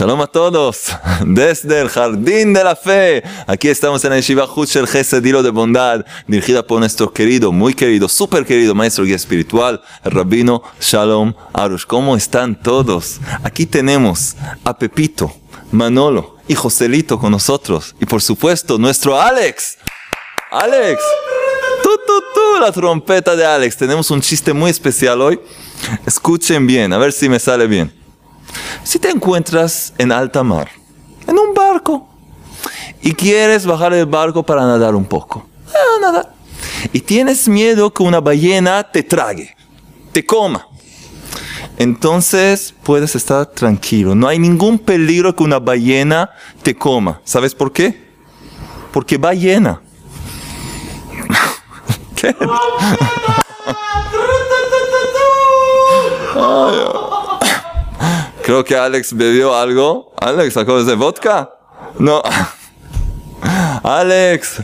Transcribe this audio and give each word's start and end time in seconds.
Shalom 0.00 0.22
a 0.22 0.26
todos, 0.26 0.96
desde 1.26 1.78
el 1.78 1.90
Jardín 1.90 2.54
de 2.54 2.64
la 2.64 2.74
Fe. 2.74 3.22
Aquí 3.46 3.68
estamos 3.68 4.02
en 4.06 4.14
el 4.14 4.22
Shiva 4.22 4.48
Huchel 4.50 4.86
Gesed 4.86 5.22
de 5.22 5.50
Bondad, 5.50 6.06
dirigida 6.26 6.66
por 6.66 6.78
nuestro 6.78 7.12
querido, 7.12 7.52
muy 7.52 7.74
querido, 7.74 8.08
súper 8.08 8.46
querido 8.46 8.74
maestro 8.74 9.04
guía 9.04 9.16
espiritual, 9.16 9.82
el 10.02 10.12
rabino 10.12 10.62
Shalom 10.80 11.34
Arush. 11.52 11.84
¿Cómo 11.84 12.16
están 12.16 12.58
todos? 12.58 13.20
Aquí 13.42 13.66
tenemos 13.66 14.36
a 14.64 14.78
Pepito, 14.78 15.34
Manolo 15.70 16.38
y 16.48 16.54
Joselito 16.54 17.18
con 17.18 17.32
nosotros. 17.32 17.94
Y 18.00 18.06
por 18.06 18.22
supuesto, 18.22 18.78
nuestro 18.78 19.20
Alex. 19.20 19.76
Alex. 20.50 21.02
Tú, 21.82 21.90
tú, 22.06 22.22
tú, 22.34 22.58
la 22.58 22.72
trompeta 22.72 23.36
de 23.36 23.44
Alex. 23.44 23.76
Tenemos 23.76 24.10
un 24.10 24.22
chiste 24.22 24.54
muy 24.54 24.70
especial 24.70 25.20
hoy. 25.20 25.38
Escuchen 26.06 26.66
bien, 26.66 26.90
a 26.94 26.96
ver 26.96 27.12
si 27.12 27.28
me 27.28 27.38
sale 27.38 27.66
bien. 27.66 27.99
Si 28.82 28.98
te 28.98 29.10
encuentras 29.10 29.92
en 29.98 30.12
alta 30.12 30.42
mar, 30.42 30.70
en 31.26 31.38
un 31.38 31.54
barco, 31.54 32.08
y 33.02 33.12
quieres 33.12 33.66
bajar 33.66 33.92
el 33.92 34.06
barco 34.06 34.42
para 34.42 34.62
nadar 34.62 34.94
un 34.94 35.04
poco, 35.04 35.46
ah, 35.68 36.00
nada. 36.00 36.34
Y 36.92 37.00
tienes 37.00 37.48
miedo 37.48 37.92
que 37.92 38.02
una 38.02 38.20
ballena 38.20 38.82
te 38.82 39.02
trague, 39.02 39.54
te 40.12 40.24
coma. 40.24 40.66
Entonces 41.76 42.74
puedes 42.82 43.14
estar 43.14 43.46
tranquilo. 43.46 44.14
No 44.14 44.28
hay 44.28 44.38
ningún 44.38 44.78
peligro 44.78 45.34
que 45.34 45.42
una 45.42 45.58
ballena 45.58 46.30
te 46.62 46.76
coma. 46.76 47.20
¿Sabes 47.24 47.54
por 47.54 47.72
qué? 47.72 48.10
Porque 48.92 49.16
ballena. 49.16 49.80
¿Qué? 52.16 52.36
Creo 58.44 58.64
que 58.64 58.76
Alex 58.76 59.14
bebió 59.14 59.54
algo. 59.54 60.12
Alex, 60.18 60.56
¿acabas 60.56 60.86
de 60.86 60.94
vodka? 60.94 61.50
No. 61.98 62.22
Alex. 63.82 64.62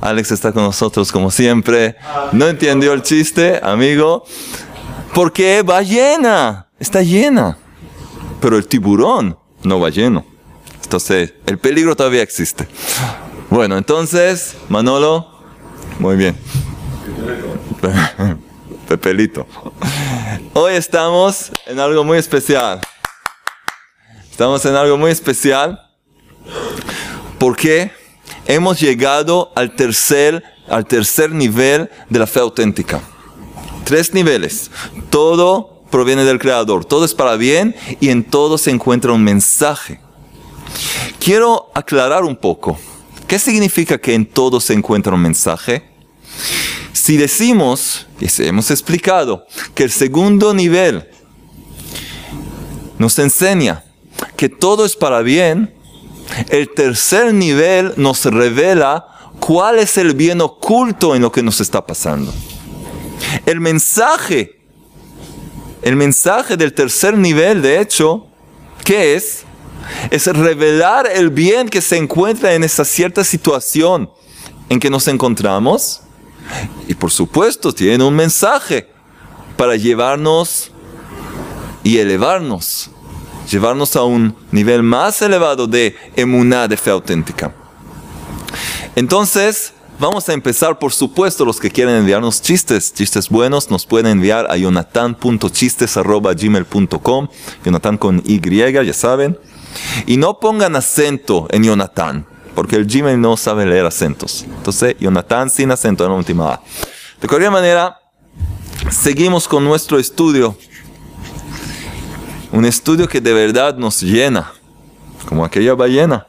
Alex 0.00 0.30
está 0.30 0.52
con 0.52 0.62
nosotros 0.62 1.10
como 1.10 1.30
siempre. 1.30 1.96
No 2.32 2.46
entendió 2.48 2.92
el 2.92 3.02
chiste, 3.02 3.60
amigo. 3.62 4.24
Porque 5.14 5.62
va 5.62 5.82
llena. 5.82 6.68
Está 6.78 7.02
llena. 7.02 7.58
Pero 8.40 8.56
el 8.56 8.66
tiburón 8.66 9.38
no 9.62 9.80
va 9.80 9.90
lleno. 9.90 10.24
Entonces, 10.82 11.34
el 11.46 11.58
peligro 11.58 11.96
todavía 11.96 12.22
existe. 12.22 12.68
Bueno, 13.50 13.76
entonces, 13.76 14.56
Manolo. 14.68 15.26
Muy 15.98 16.16
bien. 16.16 16.36
Pepelito. 18.88 19.46
Hoy 20.54 20.72
estamos 20.72 21.52
en 21.66 21.78
algo 21.78 22.04
muy 22.04 22.16
especial. 22.16 22.80
Estamos 24.30 24.64
en 24.64 24.74
algo 24.74 24.96
muy 24.96 25.10
especial 25.10 25.78
porque 27.38 27.92
hemos 28.46 28.80
llegado 28.80 29.52
al 29.54 29.76
tercer, 29.76 30.42
al 30.68 30.86
tercer 30.86 31.30
nivel 31.32 31.90
de 32.08 32.18
la 32.18 32.26
fe 32.26 32.40
auténtica. 32.40 33.02
Tres 33.84 34.14
niveles. 34.14 34.70
Todo 35.10 35.82
proviene 35.90 36.24
del 36.24 36.38
Creador. 36.38 36.86
Todo 36.86 37.04
es 37.04 37.12
para 37.12 37.36
bien 37.36 37.76
y 38.00 38.08
en 38.08 38.24
todo 38.24 38.56
se 38.56 38.70
encuentra 38.70 39.12
un 39.12 39.22
mensaje. 39.22 40.00
Quiero 41.20 41.70
aclarar 41.74 42.24
un 42.24 42.36
poco. 42.36 42.78
¿Qué 43.26 43.38
significa 43.38 43.98
que 43.98 44.14
en 44.14 44.24
todo 44.24 44.60
se 44.60 44.72
encuentra 44.72 45.12
un 45.12 45.20
mensaje? 45.20 45.97
Si 46.98 47.16
decimos, 47.16 48.06
y 48.18 48.26
hemos 48.42 48.72
explicado, 48.72 49.46
que 49.76 49.84
el 49.84 49.90
segundo 49.92 50.52
nivel 50.52 51.08
nos 52.98 53.18
enseña 53.20 53.84
que 54.36 54.48
todo 54.48 54.84
es 54.84 54.96
para 54.96 55.22
bien, 55.22 55.72
el 56.48 56.68
tercer 56.74 57.32
nivel 57.32 57.94
nos 57.96 58.24
revela 58.24 59.06
cuál 59.38 59.78
es 59.78 59.96
el 59.96 60.14
bien 60.14 60.40
oculto 60.40 61.14
en 61.14 61.22
lo 61.22 61.30
que 61.30 61.40
nos 61.40 61.60
está 61.60 61.86
pasando. 61.86 62.34
El 63.46 63.60
mensaje, 63.60 64.58
el 65.82 65.94
mensaje 65.94 66.56
del 66.56 66.74
tercer 66.74 67.16
nivel, 67.16 67.62
de 67.62 67.80
hecho, 67.80 68.26
¿qué 68.84 69.14
es? 69.14 69.44
Es 70.10 70.26
revelar 70.26 71.06
el 71.06 71.30
bien 71.30 71.68
que 71.68 71.80
se 71.80 71.96
encuentra 71.96 72.54
en 72.54 72.64
esa 72.64 72.84
cierta 72.84 73.22
situación 73.22 74.10
en 74.68 74.80
que 74.80 74.90
nos 74.90 75.06
encontramos 75.06 76.02
y 76.86 76.94
por 76.94 77.10
supuesto 77.10 77.72
tiene 77.72 78.04
un 78.04 78.14
mensaje 78.14 78.88
para 79.56 79.74
llevarnos 79.76 80.70
y 81.82 81.96
elevarnos, 81.98 82.90
llevarnos 83.50 83.96
a 83.96 84.04
un 84.04 84.36
nivel 84.52 84.82
más 84.82 85.22
elevado 85.22 85.66
de 85.66 85.96
emuná, 86.16 86.68
de 86.68 86.76
fe 86.76 86.90
auténtica. 86.90 87.54
Entonces, 88.94 89.72
vamos 89.98 90.28
a 90.28 90.32
empezar, 90.32 90.78
por 90.78 90.92
supuesto, 90.92 91.44
los 91.44 91.58
que 91.60 91.70
quieren 91.70 91.96
enviarnos 91.96 92.40
chistes, 92.40 92.94
chistes 92.94 93.28
buenos, 93.28 93.68
nos 93.70 93.84
pueden 93.86 94.12
enviar 94.12 94.48
a 94.50 94.56
jonathan.chistes.gmail.com, 94.56 97.28
Jonathan 97.64 97.98
con 97.98 98.22
Y, 98.24 98.40
ya 98.40 98.92
saben. 98.92 99.38
Y 100.06 100.16
no 100.16 100.40
pongan 100.40 100.74
acento 100.76 101.46
en 101.50 101.64
Jonathan 101.64 102.26
porque 102.58 102.74
el 102.74 102.86
Gmail 102.86 103.20
no 103.20 103.36
sabe 103.36 103.64
leer 103.64 103.86
acentos. 103.86 104.42
Entonces, 104.42 104.96
Jonathan 104.98 105.48
sin 105.48 105.70
acento 105.70 106.04
en 106.04 106.10
la 106.10 106.16
última. 106.16 106.60
De 107.20 107.28
cualquier 107.28 107.52
manera, 107.52 108.00
seguimos 108.90 109.46
con 109.46 109.62
nuestro 109.62 109.96
estudio. 109.96 110.58
Un 112.50 112.64
estudio 112.64 113.06
que 113.06 113.20
de 113.20 113.32
verdad 113.32 113.76
nos 113.76 114.02
llena, 114.02 114.52
como 115.28 115.44
aquella 115.44 115.74
ballena. 115.74 116.26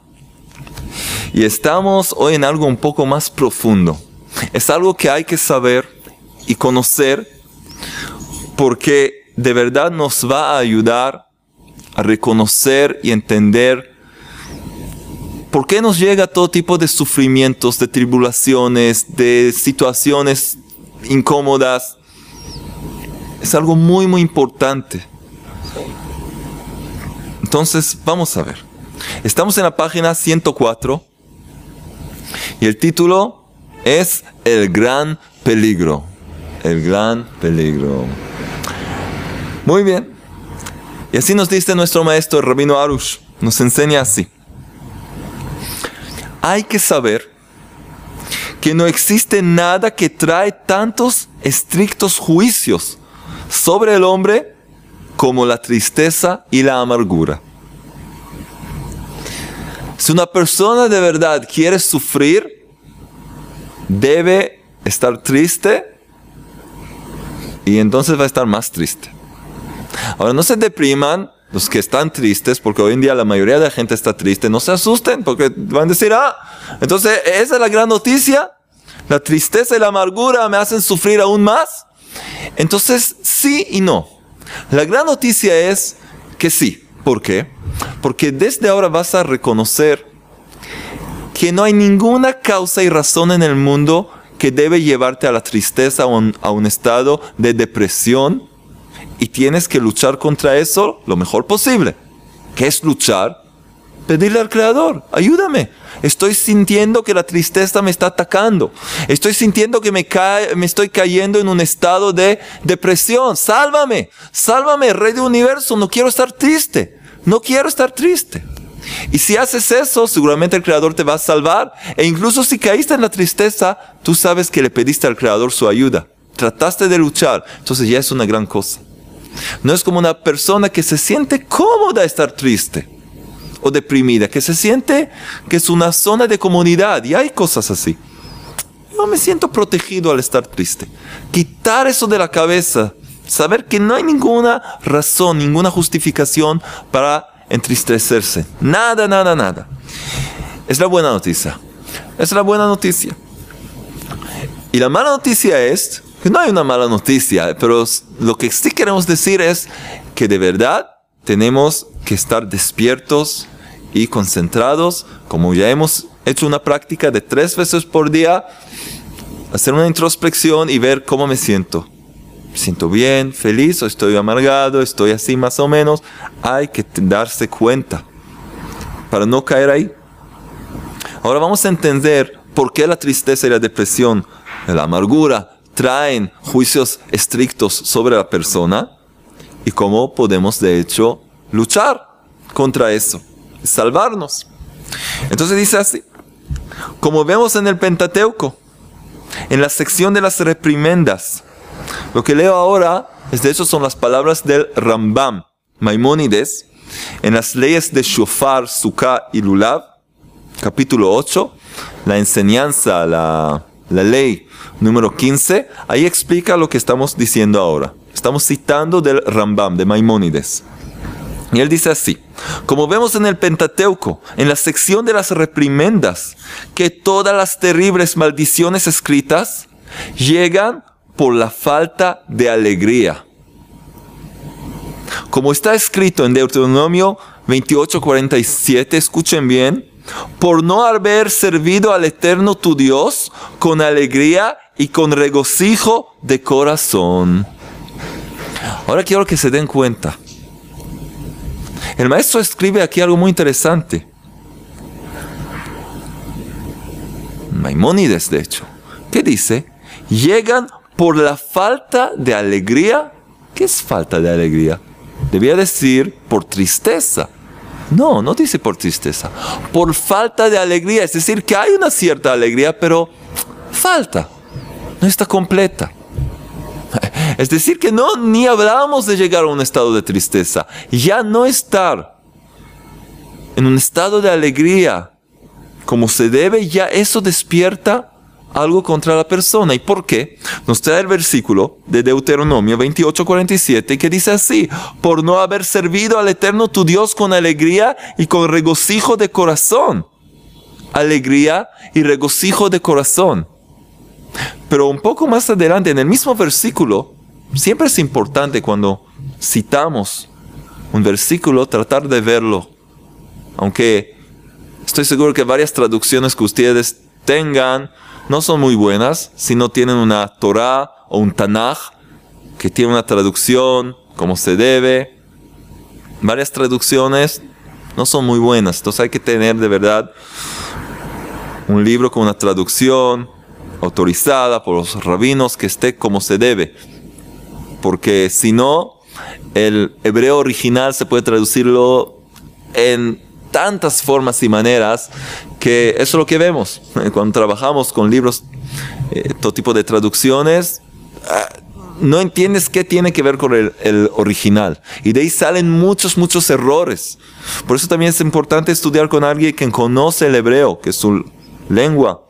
Y 1.33 1.45
estamos 1.45 2.13
hoy 2.15 2.35
en 2.35 2.43
algo 2.43 2.67
un 2.67 2.77
poco 2.77 3.07
más 3.07 3.31
profundo. 3.31 3.99
Es 4.53 4.69
algo 4.69 4.95
que 4.95 5.09
hay 5.09 5.23
que 5.23 5.35
saber 5.35 5.89
y 6.45 6.53
conocer 6.53 7.27
porque 8.55 9.31
de 9.35 9.53
verdad 9.53 9.89
nos 9.89 10.29
va 10.29 10.51
a 10.51 10.59
ayudar 10.59 11.25
a 11.95 12.03
reconocer 12.03 12.99
y 13.01 13.09
entender 13.09 13.88
¿Por 15.51 15.65
qué 15.65 15.81
nos 15.81 15.97
llega 15.97 16.27
todo 16.27 16.47
tipo 16.47 16.77
de 16.77 16.87
sufrimientos, 16.87 17.79
de 17.79 17.87
tribulaciones, 17.87 19.15
de 19.15 19.51
situaciones 19.55 20.59
incómodas? 21.09 21.97
Es 23.41 23.55
algo 23.55 23.75
muy, 23.75 24.05
muy 24.05 24.21
importante. 24.21 25.03
Entonces, 27.41 27.97
vamos 28.05 28.37
a 28.37 28.43
ver. 28.43 28.57
Estamos 29.23 29.57
en 29.57 29.63
la 29.63 29.75
página 29.75 30.13
104 30.13 31.03
y 32.61 32.67
el 32.67 32.77
título 32.77 33.43
es 33.85 34.25
El 34.45 34.69
gran 34.69 35.19
peligro. 35.43 36.03
El 36.63 36.83
gran 36.83 37.27
peligro. 37.41 38.05
Muy 39.65 39.81
bien. 39.81 40.13
Y 41.11 41.17
así 41.17 41.33
nos 41.33 41.49
dice 41.49 41.73
nuestro 41.73 42.03
maestro, 42.03 42.37
el 42.37 42.45
rabino 42.45 42.79
Arush. 42.79 43.17
Nos 43.41 43.59
enseña 43.61 44.01
así 44.01 44.27
hay 46.41 46.63
que 46.63 46.79
saber 46.79 47.29
que 48.61 48.73
no 48.73 48.85
existe 48.85 49.41
nada 49.41 49.91
que 49.91 50.09
trae 50.09 50.51
tantos 50.51 51.29
estrictos 51.41 52.17
juicios 52.17 52.97
sobre 53.49 53.95
el 53.95 54.03
hombre 54.03 54.55
como 55.15 55.45
la 55.45 55.61
tristeza 55.61 56.45
y 56.51 56.63
la 56.63 56.81
amargura. 56.81 57.41
Si 59.97 60.11
una 60.11 60.25
persona 60.25 60.87
de 60.87 60.99
verdad 60.99 61.47
quiere 61.51 61.79
sufrir, 61.79 62.65
debe 63.87 64.63
estar 64.85 65.21
triste 65.21 65.85
y 67.65 67.79
entonces 67.79 68.17
va 68.17 68.23
a 68.23 68.27
estar 68.27 68.45
más 68.45 68.71
triste. 68.71 69.11
Ahora 70.17 70.33
no 70.33 70.43
se 70.43 70.55
depriman 70.55 71.31
los 71.51 71.69
que 71.69 71.79
están 71.79 72.11
tristes, 72.11 72.59
porque 72.59 72.81
hoy 72.81 72.93
en 72.93 73.01
día 73.01 73.15
la 73.15 73.25
mayoría 73.25 73.57
de 73.57 73.65
la 73.65 73.71
gente 73.71 73.95
está 73.95 74.15
triste, 74.15 74.49
no 74.49 74.59
se 74.59 74.71
asusten, 74.71 75.23
porque 75.23 75.51
van 75.55 75.83
a 75.83 75.87
decir, 75.87 76.13
ah, 76.13 76.37
entonces 76.79 77.19
esa 77.25 77.55
es 77.55 77.61
la 77.61 77.69
gran 77.69 77.89
noticia, 77.89 78.51
la 79.07 79.19
tristeza 79.19 79.75
y 79.75 79.79
la 79.79 79.87
amargura 79.87 80.47
me 80.49 80.57
hacen 80.57 80.81
sufrir 80.81 81.19
aún 81.19 81.41
más. 81.41 81.85
Entonces, 82.55 83.15
sí 83.21 83.65
y 83.71 83.81
no. 83.81 84.07
La 84.71 84.85
gran 84.85 85.05
noticia 85.05 85.55
es 85.57 85.95
que 86.37 86.49
sí. 86.49 86.85
¿Por 87.03 87.21
qué? 87.21 87.47
Porque 88.01 88.31
desde 88.31 88.69
ahora 88.69 88.89
vas 88.89 89.15
a 89.15 89.23
reconocer 89.23 90.05
que 91.33 91.51
no 91.51 91.63
hay 91.63 91.73
ninguna 91.73 92.33
causa 92.33 92.83
y 92.83 92.89
razón 92.89 93.31
en 93.31 93.41
el 93.41 93.55
mundo 93.55 94.11
que 94.37 94.51
debe 94.51 94.81
llevarte 94.81 95.27
a 95.27 95.31
la 95.31 95.41
tristeza 95.41 96.05
o 96.05 96.21
a 96.41 96.51
un 96.51 96.65
estado 96.65 97.21
de 97.37 97.53
depresión 97.53 98.48
y 99.19 99.27
tienes 99.27 99.67
que 99.67 99.79
luchar 99.79 100.17
contra 100.17 100.57
eso 100.57 101.01
lo 101.05 101.15
mejor 101.15 101.45
posible. 101.45 101.95
¿Qué 102.55 102.67
es 102.67 102.83
luchar? 102.83 103.43
Pedirle 104.07 104.39
al 104.39 104.49
Creador, 104.49 105.03
ayúdame. 105.11 105.69
Estoy 106.01 106.33
sintiendo 106.33 107.03
que 107.03 107.13
la 107.13 107.23
tristeza 107.23 107.81
me 107.81 107.91
está 107.91 108.07
atacando. 108.07 108.71
Estoy 109.07 109.33
sintiendo 109.33 109.81
que 109.81 109.91
me, 109.91 110.05
cae, 110.05 110.55
me 110.55 110.65
estoy 110.65 110.89
cayendo 110.89 111.39
en 111.39 111.47
un 111.47 111.61
estado 111.61 112.11
de 112.11 112.39
depresión. 112.63 113.37
Sálvame, 113.37 114.09
sálvame, 114.31 114.93
Rey 114.93 115.13
del 115.13 115.23
Universo. 115.23 115.77
No 115.77 115.89
quiero 115.89 116.09
estar 116.09 116.31
triste. 116.31 116.97
no 117.25 117.41
quiero 117.41 117.69
estar 117.69 117.91
triste. 117.91 118.43
Y 119.11 119.19
si 119.19 119.37
haces 119.37 119.71
eso, 119.71 120.07
seguramente 120.07 120.55
el 120.55 120.63
Creador 120.63 120.93
te 120.93 121.03
va 121.03 121.15
a 121.15 121.19
salvar. 121.19 121.73
E 121.95 122.05
incluso 122.05 122.43
si 122.43 122.57
caíste 122.57 122.95
en 122.95 123.01
la 123.01 123.11
tristeza, 123.11 123.77
tú 124.01 124.15
sabes 124.15 124.49
que 124.49 124.63
le 124.63 124.71
pediste 124.71 125.05
al 125.05 125.17
Creador 125.17 125.51
su 125.51 125.67
ayuda. 125.67 126.07
Trataste 126.35 126.87
de 126.87 126.97
luchar. 126.97 127.43
Entonces 127.59 127.87
ya 127.87 127.99
es 127.99 128.11
una 128.11 128.25
gran 128.25 128.47
cosa. 128.47 128.79
No 129.63 129.73
es 129.73 129.83
como 129.83 129.99
una 129.99 130.13
persona 130.13 130.69
que 130.69 130.83
se 130.83 130.97
siente 130.97 131.45
cómoda 131.45 132.03
estar 132.03 132.31
triste 132.31 132.87
o 133.61 133.71
deprimida, 133.71 134.27
que 134.27 134.41
se 134.41 134.55
siente 134.55 135.09
que 135.47 135.57
es 135.57 135.69
una 135.69 135.91
zona 135.91 136.27
de 136.27 136.39
comunidad. 136.39 137.03
Y 137.03 137.13
hay 137.13 137.29
cosas 137.29 137.69
así. 137.71 137.97
Yo 138.95 139.07
me 139.07 139.17
siento 139.17 139.51
protegido 139.51 140.11
al 140.11 140.19
estar 140.19 140.45
triste. 140.45 140.87
Quitar 141.31 141.87
eso 141.87 142.07
de 142.07 142.17
la 142.17 142.29
cabeza. 142.29 142.93
Saber 143.27 143.65
que 143.65 143.79
no 143.79 143.95
hay 143.95 144.03
ninguna 144.03 144.61
razón, 144.83 145.37
ninguna 145.37 145.69
justificación 145.69 146.61
para 146.91 147.45
entristecerse. 147.49 148.45
Nada, 148.59 149.07
nada, 149.07 149.35
nada. 149.35 149.67
Es 150.67 150.79
la 150.79 150.87
buena 150.87 151.11
noticia. 151.11 151.59
Es 152.17 152.31
la 152.31 152.41
buena 152.41 152.65
noticia. 152.65 153.15
Y 154.71 154.79
la 154.79 154.89
mala 154.89 155.11
noticia 155.11 155.59
es 155.65 156.03
que 156.21 156.29
no 156.29 156.39
hay 156.39 156.49
una 156.49 156.63
mala 156.63 156.87
noticia, 156.87 157.55
pero 157.57 157.85
lo 158.19 158.37
que 158.37 158.51
sí 158.51 158.71
queremos 158.71 159.07
decir 159.07 159.41
es 159.41 159.67
que 160.15 160.27
de 160.27 160.37
verdad 160.37 160.89
tenemos 161.23 161.87
que 162.05 162.15
estar 162.15 162.47
despiertos 162.47 163.47
y 163.93 164.07
concentrados, 164.07 165.05
como 165.27 165.53
ya 165.53 165.69
hemos 165.69 166.07
hecho 166.25 166.45
una 166.45 166.61
práctica 166.61 167.11
de 167.11 167.21
tres 167.21 167.55
veces 167.55 167.85
por 167.85 168.11
día, 168.11 168.45
hacer 169.53 169.73
una 169.73 169.87
introspección 169.87 170.69
y 170.69 170.77
ver 170.77 171.05
cómo 171.05 171.25
me 171.27 171.37
siento 171.37 171.87
siento 172.53 172.89
bien, 172.89 173.33
feliz 173.33 173.81
o 173.81 173.85
estoy 173.85 174.15
amargado, 174.15 174.81
estoy 174.81 175.11
así 175.11 175.37
más 175.37 175.59
o 175.59 175.67
menos. 175.67 176.03
Hay 176.41 176.67
que 176.67 176.85
darse 177.01 177.47
cuenta 177.47 178.03
para 179.09 179.25
no 179.25 179.43
caer 179.43 179.69
ahí. 179.69 179.91
Ahora 181.23 181.39
vamos 181.39 181.65
a 181.65 181.69
entender 181.69 182.39
por 182.53 182.73
qué 182.73 182.87
la 182.87 182.97
tristeza 182.97 183.47
y 183.47 183.49
la 183.49 183.59
depresión, 183.59 184.25
la 184.67 184.83
amargura, 184.83 185.58
traen 185.79 186.29
juicios 186.41 186.99
estrictos 187.09 187.73
sobre 187.73 188.17
la 188.17 188.29
persona 188.29 188.91
y 189.63 189.71
cómo 189.71 190.13
podemos 190.13 190.59
de 190.59 190.77
hecho 190.77 191.21
luchar 191.53 192.05
contra 192.53 192.91
eso, 192.91 193.21
salvarnos. 193.63 194.45
Entonces 195.29 195.55
dice 195.55 195.77
así, 195.77 196.03
como 196.99 197.23
vemos 197.23 197.55
en 197.55 197.65
el 197.65 197.79
Pentateuco, 197.79 198.57
en 199.49 199.61
la 199.61 199.69
sección 199.69 200.13
de 200.13 200.19
las 200.19 200.41
reprimendas, 200.41 201.45
lo 202.13 202.25
que 202.25 202.35
leo 202.35 202.55
ahora 202.55 203.09
es 203.31 203.41
de 203.41 203.49
hecho 203.49 203.63
son 203.63 203.81
las 203.81 203.95
palabras 203.95 204.43
del 204.43 204.67
Rambam, 204.75 205.43
Maimónides, 205.79 206.65
en 207.21 207.35
las 207.35 207.55
leyes 207.55 207.93
de 207.93 208.01
Shofar, 208.01 208.67
Sukkah 208.67 209.29
y 209.31 209.41
Lulav, 209.41 209.85
capítulo 210.59 211.09
8, 211.13 211.53
la 212.05 212.17
enseñanza, 212.17 213.05
la, 213.05 213.63
la 213.89 214.03
ley 214.03 214.48
número 214.79 215.15
15, 215.15 215.67
ahí 215.87 216.05
explica 216.05 216.57
lo 216.57 216.69
que 216.69 216.77
estamos 216.77 217.17
diciendo 217.17 217.59
ahora. 217.59 217.93
Estamos 218.13 218.45
citando 218.45 219.01
del 219.01 219.21
Rambam, 219.25 219.77
de 219.77 219.85
Maimónides. 219.85 220.63
Y 221.51 221.61
él 221.61 221.69
dice 221.69 221.89
así, 221.89 222.19
como 222.65 222.87
vemos 222.87 223.15
en 223.15 223.25
el 223.25 223.37
Pentateuco, 223.37 224.21
en 224.37 224.47
la 224.47 224.55
sección 224.55 225.05
de 225.05 225.13
las 225.13 225.31
reprimendas, 225.31 226.37
que 226.75 226.89
todas 226.89 227.35
las 227.35 227.59
terribles 227.59 228.17
maldiciones 228.17 228.87
escritas 228.87 229.67
llegan 230.15 230.83
por 231.15 231.33
la 231.33 231.49
falta 231.49 232.21
de 232.27 232.49
alegría. 232.49 233.25
Como 235.31 235.51
está 235.51 235.73
escrito 235.73 236.25
en 236.25 236.33
Deuteronomio 236.33 237.17
28:47, 237.47 238.97
escuchen 238.97 239.47
bien, 239.47 239.89
por 240.39 240.63
no 240.63 240.85
haber 240.85 241.29
servido 241.29 241.93
al 241.93 242.05
Eterno 242.05 242.55
tu 242.55 242.75
Dios 242.75 243.31
con 243.59 243.81
alegría 243.81 244.57
y 244.79 244.87
con 244.87 245.11
regocijo 245.11 246.15
de 246.21 246.41
corazón. 246.41 247.45
Ahora 248.87 249.03
quiero 249.03 249.25
que 249.25 249.35
se 249.35 249.51
den 249.51 249.67
cuenta. 249.67 250.17
El 251.97 252.07
maestro 252.07 252.39
escribe 252.39 252.81
aquí 252.81 253.01
algo 253.01 253.17
muy 253.17 253.27
interesante. 253.27 254.07
Maimónides, 257.51 258.29
de 258.29 258.39
hecho. 258.39 258.63
¿Qué 259.11 259.21
dice? 259.21 259.65
Llegan 260.09 260.67
por 260.95 261.17
la 261.17 261.35
falta 261.35 262.11
de 262.15 262.33
alegría. 262.33 263.11
¿Qué 263.53 263.65
es 263.65 263.81
falta 263.81 264.21
de 264.21 264.29
alegría? 264.29 264.79
Debía 265.29 265.57
decir 265.57 266.15
por 266.29 266.45
tristeza. 266.45 267.27
No, 267.91 268.21
no 268.21 268.33
dice 268.33 268.59
por 268.59 268.77
tristeza. 268.77 269.29
Por 269.73 269.93
falta 269.93 270.49
de 270.49 270.57
alegría. 270.57 271.03
Es 271.03 271.11
decir, 271.11 271.43
que 271.43 271.57
hay 271.57 271.73
una 271.73 271.91
cierta 271.91 272.31
alegría, 272.31 272.79
pero 272.79 273.09
falta. 273.73 274.29
No 275.01 275.07
está 275.07 275.25
completa. 275.25 275.91
Es 277.37 277.49
decir, 277.49 277.79
que 277.79 277.91
no, 277.91 278.17
ni 278.17 278.47
hablamos 278.47 279.05
de 279.05 279.15
llegar 279.15 279.43
a 279.43 279.47
un 279.47 279.61
estado 279.61 279.93
de 279.93 280.01
tristeza. 280.01 280.67
Ya 280.91 281.23
no 281.23 281.45
estar 281.45 282.17
en 283.55 283.65
un 283.65 283.77
estado 283.77 284.21
de 284.21 284.29
alegría 284.29 285.11
como 285.85 286.07
se 286.07 286.29
debe, 286.29 286.67
ya 286.67 286.85
eso 286.85 287.21
despierta 287.21 288.11
algo 288.53 288.83
contra 288.83 289.15
la 289.15 289.27
persona. 289.27 289.73
¿Y 289.73 289.79
por 289.79 290.05
qué? 290.05 290.37
Nos 290.67 290.81
trae 290.81 290.99
el 290.99 291.07
versículo 291.07 291.77
de 291.85 292.03
Deuteronomio 292.03 292.77
28:47 292.77 293.97
que 293.97 294.09
dice 294.09 294.31
así, 294.31 294.69
por 295.01 295.23
no 295.23 295.39
haber 295.39 295.65
servido 295.65 296.19
al 296.19 296.27
Eterno 296.27 296.67
tu 296.67 296.83
Dios 296.83 297.15
con 297.15 297.33
alegría 297.33 297.97
y 298.17 298.27
con 298.27 298.49
regocijo 298.49 299.17
de 299.17 299.29
corazón. 299.29 300.05
Alegría 300.93 301.69
y 301.93 302.03
regocijo 302.03 302.69
de 302.69 302.81
corazón. 302.81 303.47
Pero 304.69 304.87
un 304.87 304.99
poco 304.99 305.27
más 305.27 305.49
adelante, 305.49 305.89
en 305.89 305.99
el 305.99 306.05
mismo 306.05 306.35
versículo, 306.35 307.13
siempre 307.55 307.87
es 307.87 307.97
importante 307.99 308.61
cuando 308.61 309.05
citamos 309.41 310.29
un 310.93 311.03
versículo 311.03 311.65
tratar 311.65 312.07
de 312.07 312.21
verlo. 312.21 312.69
Aunque 313.57 314.15
estoy 314.85 315.05
seguro 315.05 315.33
que 315.33 315.43
varias 315.43 315.73
traducciones 315.73 316.35
que 316.35 316.43
ustedes 316.43 317.01
tengan 317.25 317.91
no 318.27 318.41
son 318.41 318.59
muy 318.59 318.75
buenas 318.75 319.31
si 319.35 319.55
no 319.55 319.69
tienen 319.69 319.95
una 319.95 320.27
Torah 320.27 320.91
o 321.09 321.17
un 321.17 321.31
Tanaj 321.31 321.77
que 322.57 322.69
tiene 322.69 322.91
una 322.91 323.05
traducción 323.05 323.95
como 324.15 324.35
se 324.35 324.55
debe. 324.55 325.17
Varias 326.21 326.51
traducciones 326.51 327.41
no 327.97 328.05
son 328.05 328.25
muy 328.25 328.39
buenas, 328.39 328.77
entonces 328.77 328.99
hay 328.99 329.09
que 329.09 329.19
tener 329.19 329.55
de 329.55 329.67
verdad 329.67 330.11
un 331.67 331.83
libro 331.83 332.11
con 332.11 332.23
una 332.23 332.33
traducción 332.33 333.29
autorizada 333.81 334.63
por 334.63 334.75
los 334.75 335.03
rabinos 335.03 335.57
que 335.57 335.65
esté 335.65 335.95
como 335.95 336.21
se 336.21 336.37
debe. 336.37 336.75
Porque 337.81 338.29
si 338.29 338.51
no, 338.51 338.95
el 339.53 339.95
hebreo 340.03 340.37
original 340.37 340.93
se 340.93 341.05
puede 341.05 341.23
traducirlo 341.23 342.17
en 342.73 343.21
tantas 343.51 344.01
formas 344.01 344.43
y 344.43 344.49
maneras 344.49 345.09
que 345.59 345.95
eso 345.97 346.01
es 346.01 346.13
lo 346.13 346.25
que 346.25 346.37
vemos 346.37 346.81
cuando 347.13 347.31
trabajamos 347.31 347.91
con 347.91 348.09
libros, 348.09 348.43
eh, 349.11 349.33
todo 349.39 349.53
tipo 349.53 349.73
de 349.73 349.83
traducciones. 349.83 350.81
Ah, 351.27 351.49
no 352.01 352.21
entiendes 352.21 352.69
qué 352.69 352.85
tiene 352.85 353.11
que 353.11 353.21
ver 353.21 353.37
con 353.37 353.53
el, 353.53 353.73
el, 353.81 354.09
original. 354.13 354.81
Y 355.03 355.11
de 355.11 355.21
ahí 355.21 355.29
salen 355.29 355.69
muchos, 355.69 356.17
muchos 356.17 356.49
errores. 356.49 357.17
Por 357.67 357.75
eso 357.75 357.89
también 357.89 358.11
es 358.11 358.21
importante 358.21 358.71
estudiar 358.71 359.09
con 359.09 359.25
alguien 359.25 359.53
que 359.53 359.69
conoce 359.69 360.27
el 360.27 360.35
hebreo, 360.35 360.79
que 360.79 360.91
es 360.91 360.95
su 360.95 361.25
lengua 361.67 362.28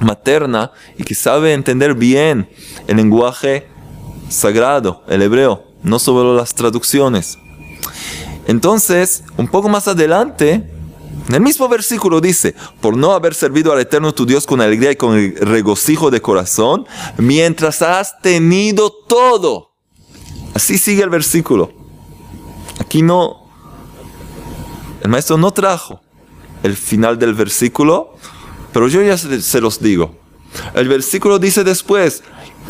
materna 0.00 0.72
y 0.96 1.04
que 1.04 1.14
sabe 1.14 1.52
entender 1.52 1.94
bien 1.94 2.48
el 2.86 2.96
lenguaje 2.96 3.68
sagrado, 4.28 5.02
el 5.08 5.22
hebreo, 5.22 5.64
no 5.82 5.98
solo 5.98 6.36
las 6.36 6.54
traducciones. 6.54 7.38
Entonces, 8.46 9.24
un 9.36 9.48
poco 9.48 9.68
más 9.68 9.88
adelante, 9.88 10.70
en 11.28 11.34
el 11.34 11.40
mismo 11.40 11.68
versículo 11.68 12.20
dice, 12.20 12.54
por 12.80 12.96
no 12.96 13.12
haber 13.12 13.34
servido 13.34 13.72
al 13.72 13.80
Eterno 13.80 14.14
tu 14.14 14.24
Dios 14.24 14.46
con 14.46 14.60
alegría 14.60 14.92
y 14.92 14.96
con 14.96 15.34
regocijo 15.36 16.10
de 16.10 16.22
corazón, 16.22 16.86
mientras 17.18 17.82
has 17.82 18.18
tenido 18.22 18.90
todo. 18.90 19.72
Así 20.54 20.78
sigue 20.78 21.02
el 21.02 21.10
versículo. 21.10 21.72
Aquí 22.80 23.02
no, 23.02 23.48
el 25.02 25.10
maestro 25.10 25.36
no 25.36 25.50
trajo 25.50 26.00
el 26.62 26.76
final 26.76 27.18
del 27.18 27.34
versículo, 27.34 28.14
pero 28.72 28.88
yo 28.88 29.02
ya 29.02 29.16
se 29.16 29.60
los 29.60 29.80
digo. 29.80 30.14
El 30.74 30.88
versículo 30.88 31.38
dice 31.38 31.64
después, 31.64 32.22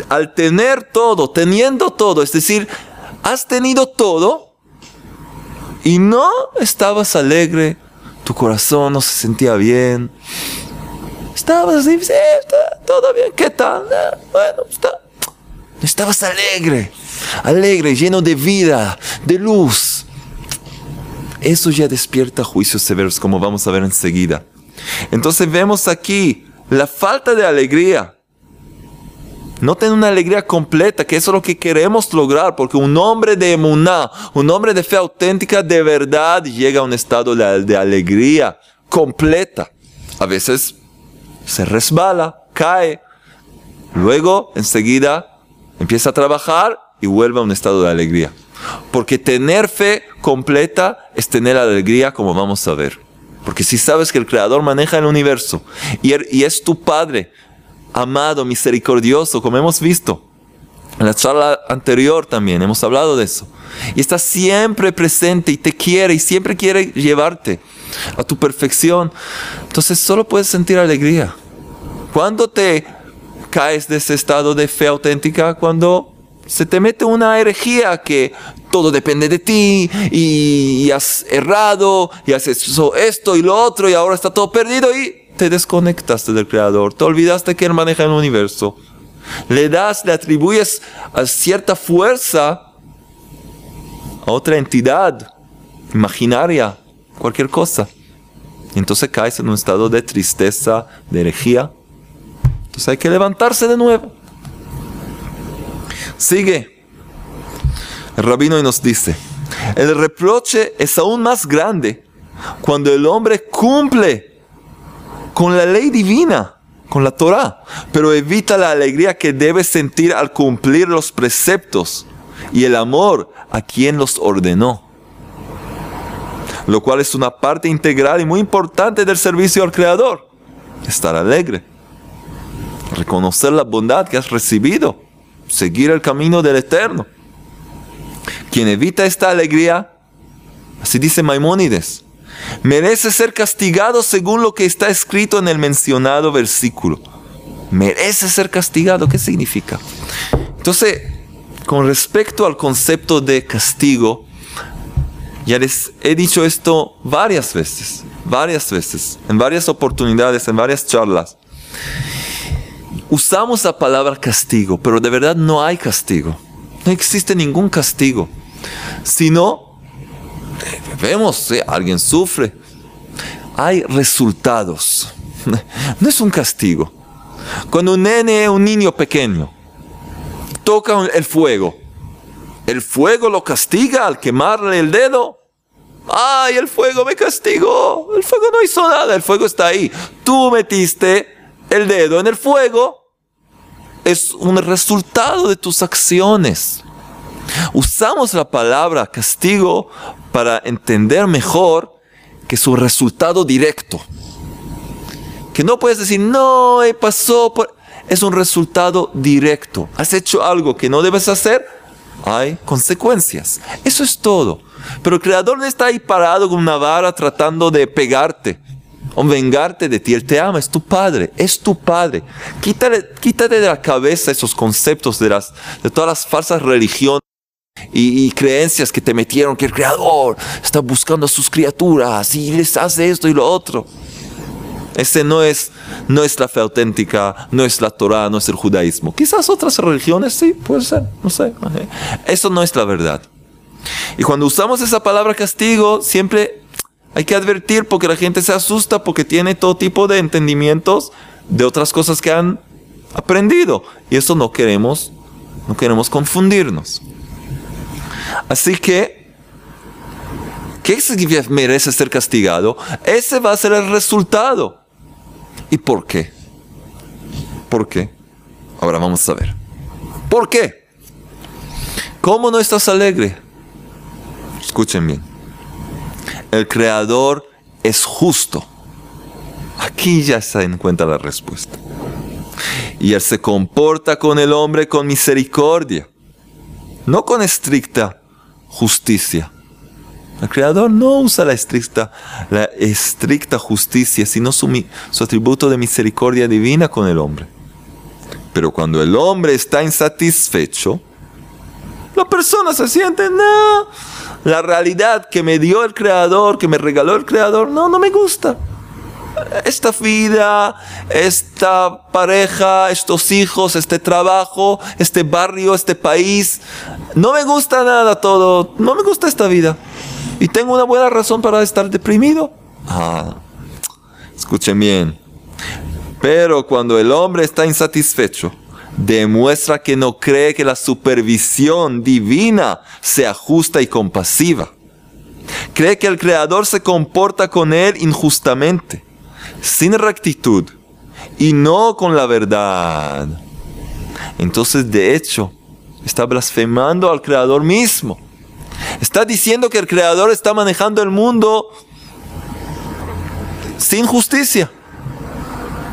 al 0.09 0.35
tener 0.35 0.83
todo, 0.85 1.31
teniendo 1.31 1.91
todo, 1.91 2.23
es 2.23 2.33
decir, 2.33 2.69
has 3.23 3.47
tenido 3.47 3.87
todo, 3.87 4.49
y 5.85 5.99
no 5.99 6.31
estabas 6.61 7.17
alegre, 7.17 7.77
tu 8.25 8.35
corazón 8.35 8.93
no 8.93 9.01
se 9.01 9.13
sentía 9.13 9.55
bien. 9.55 10.11
Estabas 11.35 11.77
así, 11.77 11.99
sí, 12.01 12.13
está 12.41 12.81
todo 12.85 13.15
bien, 13.15 13.33
¿qué 13.35 13.49
tal? 13.51 13.85
Eh, 13.85 14.19
bueno, 14.33 14.65
está. 14.69 14.91
Estabas 15.81 16.23
alegre, 16.25 16.91
alegre, 17.45 17.95
lleno 17.95 18.21
de 18.21 18.35
vida, 18.35 18.99
de 19.25 19.39
luz. 19.39 20.05
Eso 21.41 21.71
ya 21.71 21.87
despierta 21.87 22.43
juicios 22.43 22.83
severos, 22.83 23.21
como 23.21 23.39
vamos 23.39 23.65
a 23.67 23.71
ver 23.71 23.85
enseguida. 23.85 24.43
Entonces 25.11 25.51
vemos 25.51 25.89
aquí 25.89 26.47
la 26.71 26.87
falta 26.87 27.35
de 27.35 27.47
alegría. 27.47 28.15
No 29.61 29.75
tener 29.75 29.93
una 29.93 30.09
alegría 30.09 30.47
completa, 30.47 31.05
que 31.05 31.17
eso 31.17 31.33
es 31.33 31.35
lo 31.35 31.43
que 31.43 31.59
queremos 31.59 32.13
lograr, 32.13 32.55
porque 32.55 32.77
un 32.77 32.97
hombre 32.97 33.35
de 33.35 33.53
emuná, 33.53 34.09
un 34.33 34.49
hombre 34.51 34.73
de 34.73 34.85
fe 34.85 34.97
auténtica, 34.97 35.63
de 35.65 35.83
verdad 35.83 36.45
llega 36.45 36.81
a 36.81 36.85
un 36.85 36.93
estado 36.93 37.35
de, 37.35 37.65
de 37.65 37.77
alegría 37.77 38.59
completa. 38.89 39.71
A 40.21 40.27
veces 40.27 40.77
se 41.45 41.65
resbala, 41.65 42.45
cae, 42.53 43.01
luego 43.95 44.53
enseguida 44.55 45.39
empieza 45.81 46.11
a 46.11 46.13
trabajar 46.13 46.79
y 47.01 47.07
vuelve 47.07 47.41
a 47.41 47.43
un 47.43 47.51
estado 47.51 47.83
de 47.83 47.91
alegría. 47.91 48.33
Porque 48.91 49.19
tener 49.19 49.69
fe 49.69 50.05
completa 50.21 51.11
es 51.15 51.29
tener 51.29 51.57
alegría, 51.57 52.13
como 52.13 52.35
vamos 52.35 52.67
a 52.69 52.75
ver. 52.75 53.08
Porque 53.45 53.65
si 53.65 53.79
sabes 53.79 54.13
que 54.13 54.19
el 54.19 54.27
Creador 54.27 54.63
maneja 54.63 54.99
el 54.99 55.05
universo 55.05 55.63
y, 56.03 56.15
y 56.37 56.45
es 56.45 56.63
tu 56.63 56.81
Padre, 56.81 57.33
amado, 57.93 58.45
misericordioso, 58.45 59.41
como 59.43 59.57
hemos 59.57 59.81
visto. 59.81 60.25
En 60.99 61.07
la 61.07 61.15
charla 61.15 61.61
anterior 61.69 62.27
también 62.27 62.61
hemos 62.61 62.83
hablado 62.83 63.17
de 63.17 63.25
eso. 63.25 63.47
Y 63.95 64.01
está 64.01 64.19
siempre 64.19 64.93
presente 64.93 65.53
y 65.53 65.57
te 65.57 65.73
quiere 65.73 66.15
y 66.15 66.19
siempre 66.19 66.57
quiere 66.57 66.87
llevarte 66.87 67.61
a 68.17 68.25
tu 68.25 68.37
perfección. 68.37 69.13
Entonces 69.63 69.99
solo 70.01 70.27
puedes 70.27 70.49
sentir 70.49 70.79
alegría. 70.79 71.35
Cuando 72.13 72.49
te 72.49 72.85
caes 73.51 73.87
de 73.87 73.97
ese 73.97 74.15
estado 74.15 74.55
de 74.55 74.67
fe 74.67 74.89
auténtica, 74.89 75.55
cuando 75.55 76.15
se 76.49 76.67
te 76.67 76.81
mete 76.81 77.05
una 77.05 77.39
herejía 77.39 77.99
que 77.99 78.33
todo 78.71 78.91
depende 78.91 79.29
de 79.29 79.39
ti 79.39 79.91
y, 80.11 80.91
has 80.91 81.25
errado 81.31 82.11
y 82.27 82.33
has 82.33 82.47
hecho 82.49 82.95
esto 82.95 83.37
y 83.37 83.43
lo 83.43 83.55
otro 83.55 83.89
y 83.89 83.95
ahora 83.95 84.15
está 84.15 84.33
todo 84.33 84.51
perdido 84.51 84.89
y 84.97 85.29
te 85.37 85.51
desconectaste 85.51 86.33
del 86.33 86.49
Creador, 86.49 86.95
te 86.95 87.05
olvidaste 87.05 87.55
que 87.55 87.67
Él 87.67 87.75
maneja 87.75 88.05
el 88.05 88.11
universo. 88.11 88.77
Le 89.49 89.69
das, 89.69 90.05
le 90.05 90.13
atribuyes 90.13 90.83
a 91.13 91.27
cierta 91.27 91.77
fuerza 91.77 92.73
a 94.27 94.33
otra 94.33 94.57
entidad 94.57 95.35
imaginaria, 95.95 96.77
cualquier 97.19 97.51
cosa. 97.51 97.89
Entonces 98.75 99.11
caes 99.11 99.39
en 99.39 99.49
un 99.49 99.55
estado 99.55 99.89
de 99.89 100.03
tristeza, 100.03 100.87
de 101.11 101.21
herejía. 101.21 101.71
Entonces 102.67 102.89
hay 102.89 102.97
que 102.97 103.11
levantarse 103.11 103.69
de 103.69 103.77
nuevo. 103.77 104.18
Sigue. 106.19 106.85
El 108.17 108.25
rabino 108.25 108.61
nos 108.63 108.83
dice, 108.83 109.17
el 109.77 109.95
reproche 109.95 110.75
es 110.79 110.99
aún 110.99 111.23
más 111.23 111.47
grande 111.47 112.05
cuando 112.61 112.93
el 112.93 113.07
hombre 113.07 113.45
cumple 113.45 114.41
con 115.33 115.57
la 115.57 115.65
ley 115.65 115.91
divina, 115.91 116.57
con 116.89 117.05
la 117.05 117.13
Torah, 117.13 117.63
pero 117.93 118.13
evita 118.13 118.59
la 118.59 118.73
alegría 118.73 119.17
que 119.17 119.33
debe 119.33 119.63
sentir 119.63 120.13
al 120.13 120.33
cumplir 120.33 120.89
los 120.89 121.13
preceptos 121.13 122.07
y 122.53 122.65
el 122.65 122.75
amor 122.75 123.33
a 123.51 123.61
quien 123.61 123.97
los 123.97 124.19
ordenó. 124.19 124.83
Lo 126.67 126.83
cual 126.83 127.01
es 127.01 127.15
una 127.15 127.31
parte 127.31 127.69
integral 127.69 128.21
y 128.21 128.27
muy 128.27 128.41
importante 128.41 129.05
del 129.05 129.17
servicio 129.17 129.63
al 129.63 129.71
Creador. 129.71 130.29
Estar 130.87 131.15
alegre. 131.15 131.63
Reconocer 132.97 133.53
la 133.53 133.63
bondad 133.63 134.09
que 134.09 134.17
has 134.17 134.29
recibido. 134.29 135.08
Seguir 135.49 135.91
el 135.91 136.01
camino 136.01 136.43
del 136.43 136.57
Eterno. 136.57 137.07
Quien 138.51 138.69
evita 138.69 139.07
esta 139.07 139.31
alegría, 139.31 139.91
así 140.83 140.99
dice 140.99 141.23
Maimónides, 141.23 142.05
merece 142.63 143.11
ser 143.11 143.35
castigado 143.35 144.03
según 144.03 144.43
lo 144.43 144.55
que 144.55 144.65
está 144.65 144.89
escrito 144.89 145.39
en 145.39 145.49
el 145.49 145.59
mencionado 145.59 146.33
versículo. 146.33 147.01
Merece 147.71 148.29
ser 148.29 148.51
castigado, 148.51 149.09
¿qué 149.09 149.19
significa? 149.19 149.79
Entonces, 150.57 151.03
con 151.67 151.87
respecto 151.87 152.47
al 152.47 152.57
concepto 152.57 153.21
de 153.21 153.45
castigo, 153.45 154.25
ya 155.45 155.59
les 155.59 155.93
he 156.03 156.15
dicho 156.15 156.45
esto 156.45 156.97
varias 157.05 157.55
veces, 157.55 158.05
varias 158.25 158.71
veces, 158.71 159.19
en 159.29 159.39
varias 159.39 159.69
oportunidades, 159.69 160.47
en 160.49 160.57
varias 160.57 160.87
charlas. 160.87 161.37
Usamos 163.11 163.65
la 163.65 163.77
palabra 163.77 164.17
castigo, 164.17 164.79
pero 164.79 165.01
de 165.01 165.11
verdad 165.11 165.37
no 165.37 165.63
hay 165.63 165.77
castigo. 165.77 166.37
No 166.85 166.93
existe 166.93 167.35
ningún 167.35 167.69
castigo. 167.69 168.29
Sino 169.03 169.69
Vemos, 171.01 171.53
alguien 171.67 171.99
sufre. 171.99 172.53
Hay 173.57 173.83
resultados. 173.83 175.13
No 176.01 176.09
es 176.09 176.21
un 176.21 176.31
castigo. 176.31 176.93
Cuando 177.71 177.95
un 177.95 178.03
nene, 178.03 178.49
un 178.49 178.63
niño 178.63 178.93
pequeño, 178.95 179.51
toca 180.63 181.07
el 181.15 181.25
fuego, 181.25 181.75
el 182.67 182.83
fuego 182.83 183.31
lo 183.31 183.43
castiga 183.43 184.07
al 184.07 184.21
quemarle 184.21 184.79
el 184.79 184.91
dedo. 184.91 185.39
¡Ay, 186.07 186.57
el 186.57 186.69
fuego 186.69 187.05
me 187.05 187.15
castigó! 187.15 188.15
El 188.15 188.23
fuego 188.23 188.47
no 188.53 188.63
hizo 188.63 188.87
nada, 188.87 189.15
el 189.15 189.23
fuego 189.23 189.47
está 189.47 189.69
ahí. 189.69 189.91
Tú 190.25 190.51
metiste 190.51 191.35
el 191.71 191.89
dedo 191.89 192.21
en 192.21 192.27
el 192.27 192.37
fuego. 192.37 192.98
Es 194.09 194.33
un 194.33 194.57
resultado 194.57 195.49
de 195.51 195.57
tus 195.57 195.83
acciones. 195.83 196.83
Usamos 197.75 198.33
la 198.33 198.51
palabra 198.51 199.07
castigo 199.07 199.91
para 200.33 200.63
entender 200.65 201.27
mejor 201.27 201.95
que 202.47 202.57
su 202.57 202.75
resultado 202.75 203.45
directo. 203.45 204.01
Que 205.53 205.63
no 205.63 205.79
puedes 205.79 205.99
decir, 205.99 206.21
no, 206.21 206.83
eh, 206.83 206.95
pasó. 206.95 207.53
Es 208.09 208.23
un 208.23 208.33
resultado 208.33 209.11
directo. 209.13 209.91
Has 209.95 210.15
hecho 210.15 210.43
algo 210.43 210.75
que 210.75 210.89
no 210.89 211.03
debes 211.03 211.29
hacer, 211.29 211.67
hay 212.25 212.57
consecuencias. 212.65 213.61
Eso 213.85 214.03
es 214.03 214.17
todo. 214.17 214.63
Pero 215.03 215.17
el 215.17 215.23
Creador 215.23 215.59
no 215.59 215.67
está 215.67 215.85
ahí 215.85 215.99
parado 215.99 216.49
con 216.49 216.61
una 216.61 216.79
vara 216.79 217.13
tratando 217.13 217.71
de 217.71 217.87
pegarte 217.87 218.59
o 219.15 219.25
vengarte 219.25 219.89
de 219.89 220.01
ti. 220.01 220.15
Él 220.15 220.25
te 220.25 220.41
ama, 220.41 220.59
es 220.59 220.69
tu 220.69 220.81
Padre, 220.81 221.33
es 221.37 221.59
tu 221.59 221.79
Padre. 221.79 222.23
Quítale, 222.61 223.09
quítate 223.21 223.61
de 223.61 223.67
la 223.67 223.81
cabeza 223.81 224.31
esos 224.31 224.55
conceptos 224.55 225.19
de, 225.19 225.29
las, 225.29 225.53
de 225.83 225.91
todas 225.91 226.09
las 226.09 226.27
falsas 226.27 226.63
religiones 226.63 227.21
y, 227.93 228.31
creencias 228.33 228.93
que 228.93 229.01
te 229.01 229.15
metieron 229.15 229.57
que 229.57 229.67
el 229.67 229.73
creador 229.73 230.37
está 230.63 230.81
buscando 230.81 231.27
a 231.27 231.29
sus 231.29 231.49
criaturas 231.49 232.35
y 232.35 232.53
les 232.53 232.77
hace 232.77 233.09
esto 233.09 233.29
y 233.29 233.35
lo 233.35 233.47
otro. 233.47 233.87
Ese 234.95 235.23
no 235.23 235.45
es, 235.45 235.71
no 236.09 236.25
es 236.25 236.41
la 236.41 236.49
fe 236.49 236.59
auténtica, 236.59 237.49
no 237.53 237.65
es 237.65 237.81
la 237.81 237.91
Torah, 237.91 238.29
no 238.29 238.39
es 238.39 238.49
el 238.49 238.57
judaísmo. 238.57 239.15
Quizás 239.15 239.49
otras 239.49 239.79
religiones 239.79 240.35
sí, 240.35 240.53
puede 240.55 240.83
ser, 240.83 241.05
no 241.23 241.31
sé. 241.31 241.53
Eso 242.27 242.51
no 242.51 242.63
es 242.65 242.75
la 242.75 242.85
verdad. 242.85 243.23
Y 244.17 244.25
cuando 244.25 244.47
usamos 244.47 244.81
esa 244.81 245.01
palabra 245.01 245.35
castigo, 245.35 246.03
siempre 246.03 246.63
hay 247.15 247.25
que 247.25 247.35
advertir 247.35 247.87
porque 247.87 248.09
la 248.09 248.17
gente 248.17 248.43
se 248.43 248.53
asusta 248.53 249.03
porque 249.03 249.25
tiene 249.25 249.55
todo 249.55 249.77
tipo 249.77 250.07
de 250.07 250.19
entendimientos 250.19 251.13
de 251.49 251.65
otras 251.65 251.93
cosas 251.93 252.21
que 252.21 252.31
han 252.31 252.61
aprendido. 253.15 253.83
Y 254.11 254.17
eso 254.17 254.35
no 254.35 254.53
queremos, 254.53 255.13
no 255.67 255.77
queremos 255.77 256.11
confundirnos. 256.11 257.03
Así 258.49 258.77
que, 258.77 259.33
¿qué 260.83 260.99
merece 261.49 261.93
ser 261.93 262.11
castigado? 262.11 262.77
Ese 263.05 263.41
va 263.41 263.53
a 263.53 263.57
ser 263.57 263.73
el 263.73 263.91
resultado. 263.91 264.81
¿Y 265.71 265.79
por 265.79 266.07
qué? 266.07 266.33
¿Por 267.69 267.89
qué? 267.89 268.11
Ahora 268.81 268.99
vamos 268.99 269.29
a 269.29 269.35
ver. 269.35 269.55
¿Por 270.29 270.49
qué? 270.49 270.87
¿Cómo 272.21 272.51
no 272.51 272.59
estás 272.59 272.89
alegre? 272.89 273.37
Escuchen 274.61 275.07
bien. 275.07 275.28
El 276.51 276.67
Creador 276.69 277.49
es 277.83 278.05
justo. 278.05 278.65
Aquí 279.79 280.23
ya 280.23 280.41
se 280.41 280.63
encuentra 280.63 281.07
la 281.07 281.19
respuesta. 281.19 281.79
Y 283.01 283.13
Él 283.13 283.21
se 283.21 283.41
comporta 283.41 284.19
con 284.19 284.39
el 284.39 284.53
hombre 284.53 284.89
con 284.89 285.07
misericordia 285.07 286.09
no 287.09 287.25
con 287.25 287.41
estricta 287.41 288.21
justicia. 288.69 289.51
El 290.43 290.49
Creador 290.51 290.91
no 290.91 291.21
usa 291.21 291.45
la 291.47 291.55
estricta, 291.55 292.13
la 292.51 292.65
estricta 292.65 293.59
justicia, 293.59 294.27
sino 294.27 294.53
su, 294.53 294.85
su 295.11 295.25
atributo 295.25 295.71
de 295.71 295.79
misericordia 295.79 296.47
divina 296.47 296.89
con 296.89 297.09
el 297.09 297.19
hombre. 297.19 297.47
Pero 298.53 298.71
cuando 298.71 299.03
el 299.03 299.17
hombre 299.17 299.55
está 299.55 299.83
insatisfecho, 299.83 301.01
la 302.15 302.27
persona 302.27 302.75
se 302.75 302.87
siente, 302.89 303.31
no, 303.31 303.89
la 304.49 304.63
realidad 304.63 305.29
que 305.31 305.43
me 305.43 305.59
dio 305.59 305.85
el 305.85 305.95
Creador, 305.95 306.59
que 306.59 306.69
me 306.69 306.79
regaló 306.79 307.17
el 307.17 307.25
Creador, 307.25 307.69
no, 307.69 307.89
no 307.89 307.99
me 307.99 308.11
gusta 308.11 308.57
esta 309.65 309.93
vida, 309.93 310.75
esta 311.11 312.11
pareja, 312.11 312.91
estos 312.91 313.31
hijos, 313.31 313.77
este 313.77 313.99
trabajo, 313.99 314.81
este 314.99 315.23
barrio, 315.23 315.75
este 315.75 315.95
país. 315.95 316.61
No 317.15 317.33
me 317.33 317.45
gusta 317.45 317.85
nada 317.85 318.21
todo. 318.21 318.75
No 318.79 318.95
me 318.95 319.03
gusta 319.03 319.29
esta 319.29 319.47
vida. 319.47 319.77
Y 320.41 320.49
tengo 320.49 320.75
una 320.75 320.85
buena 320.85 321.11
razón 321.11 321.43
para 321.43 321.63
estar 321.63 321.89
deprimido. 321.91 322.53
Ah, 322.87 323.35
escuchen 324.37 324.79
bien. 324.79 325.19
Pero 326.21 326.67
cuando 326.67 326.99
el 326.99 327.13
hombre 327.13 327.45
está 327.45 327.65
insatisfecho, 327.67 328.53
demuestra 328.99 329.83
que 329.83 329.97
no 329.97 330.19
cree 330.19 330.55
que 330.55 330.65
la 330.65 330.77
supervisión 330.77 332.03
divina 332.03 332.81
sea 333.01 333.33
justa 333.33 333.81
y 333.81 333.87
compasiva. 333.87 334.71
Cree 335.73 335.99
que 335.99 336.07
el 336.07 336.19
Creador 336.19 336.67
se 336.67 336.83
comporta 336.83 337.49
con 337.49 337.73
él 337.73 337.95
injustamente, 337.99 339.05
sin 339.63 339.93
rectitud 339.93 340.65
y 341.39 341.53
no 341.53 341.97
con 341.97 342.17
la 342.17 342.27
verdad. 342.27 343.29
Entonces, 344.39 344.91
de 344.91 345.15
hecho, 345.15 345.53
está 346.05 346.27
blasfemando 346.27 347.11
al 347.11 347.23
Creador 347.23 347.63
mismo. 347.63 348.19
Está 349.01 349.25
diciendo 349.25 349.71
que 349.71 349.79
el 349.79 349.87
Creador 349.87 350.31
está 350.31 350.53
manejando 350.53 351.03
el 351.03 351.11
mundo 351.11 351.69
sin 353.79 354.07
justicia. 354.07 354.71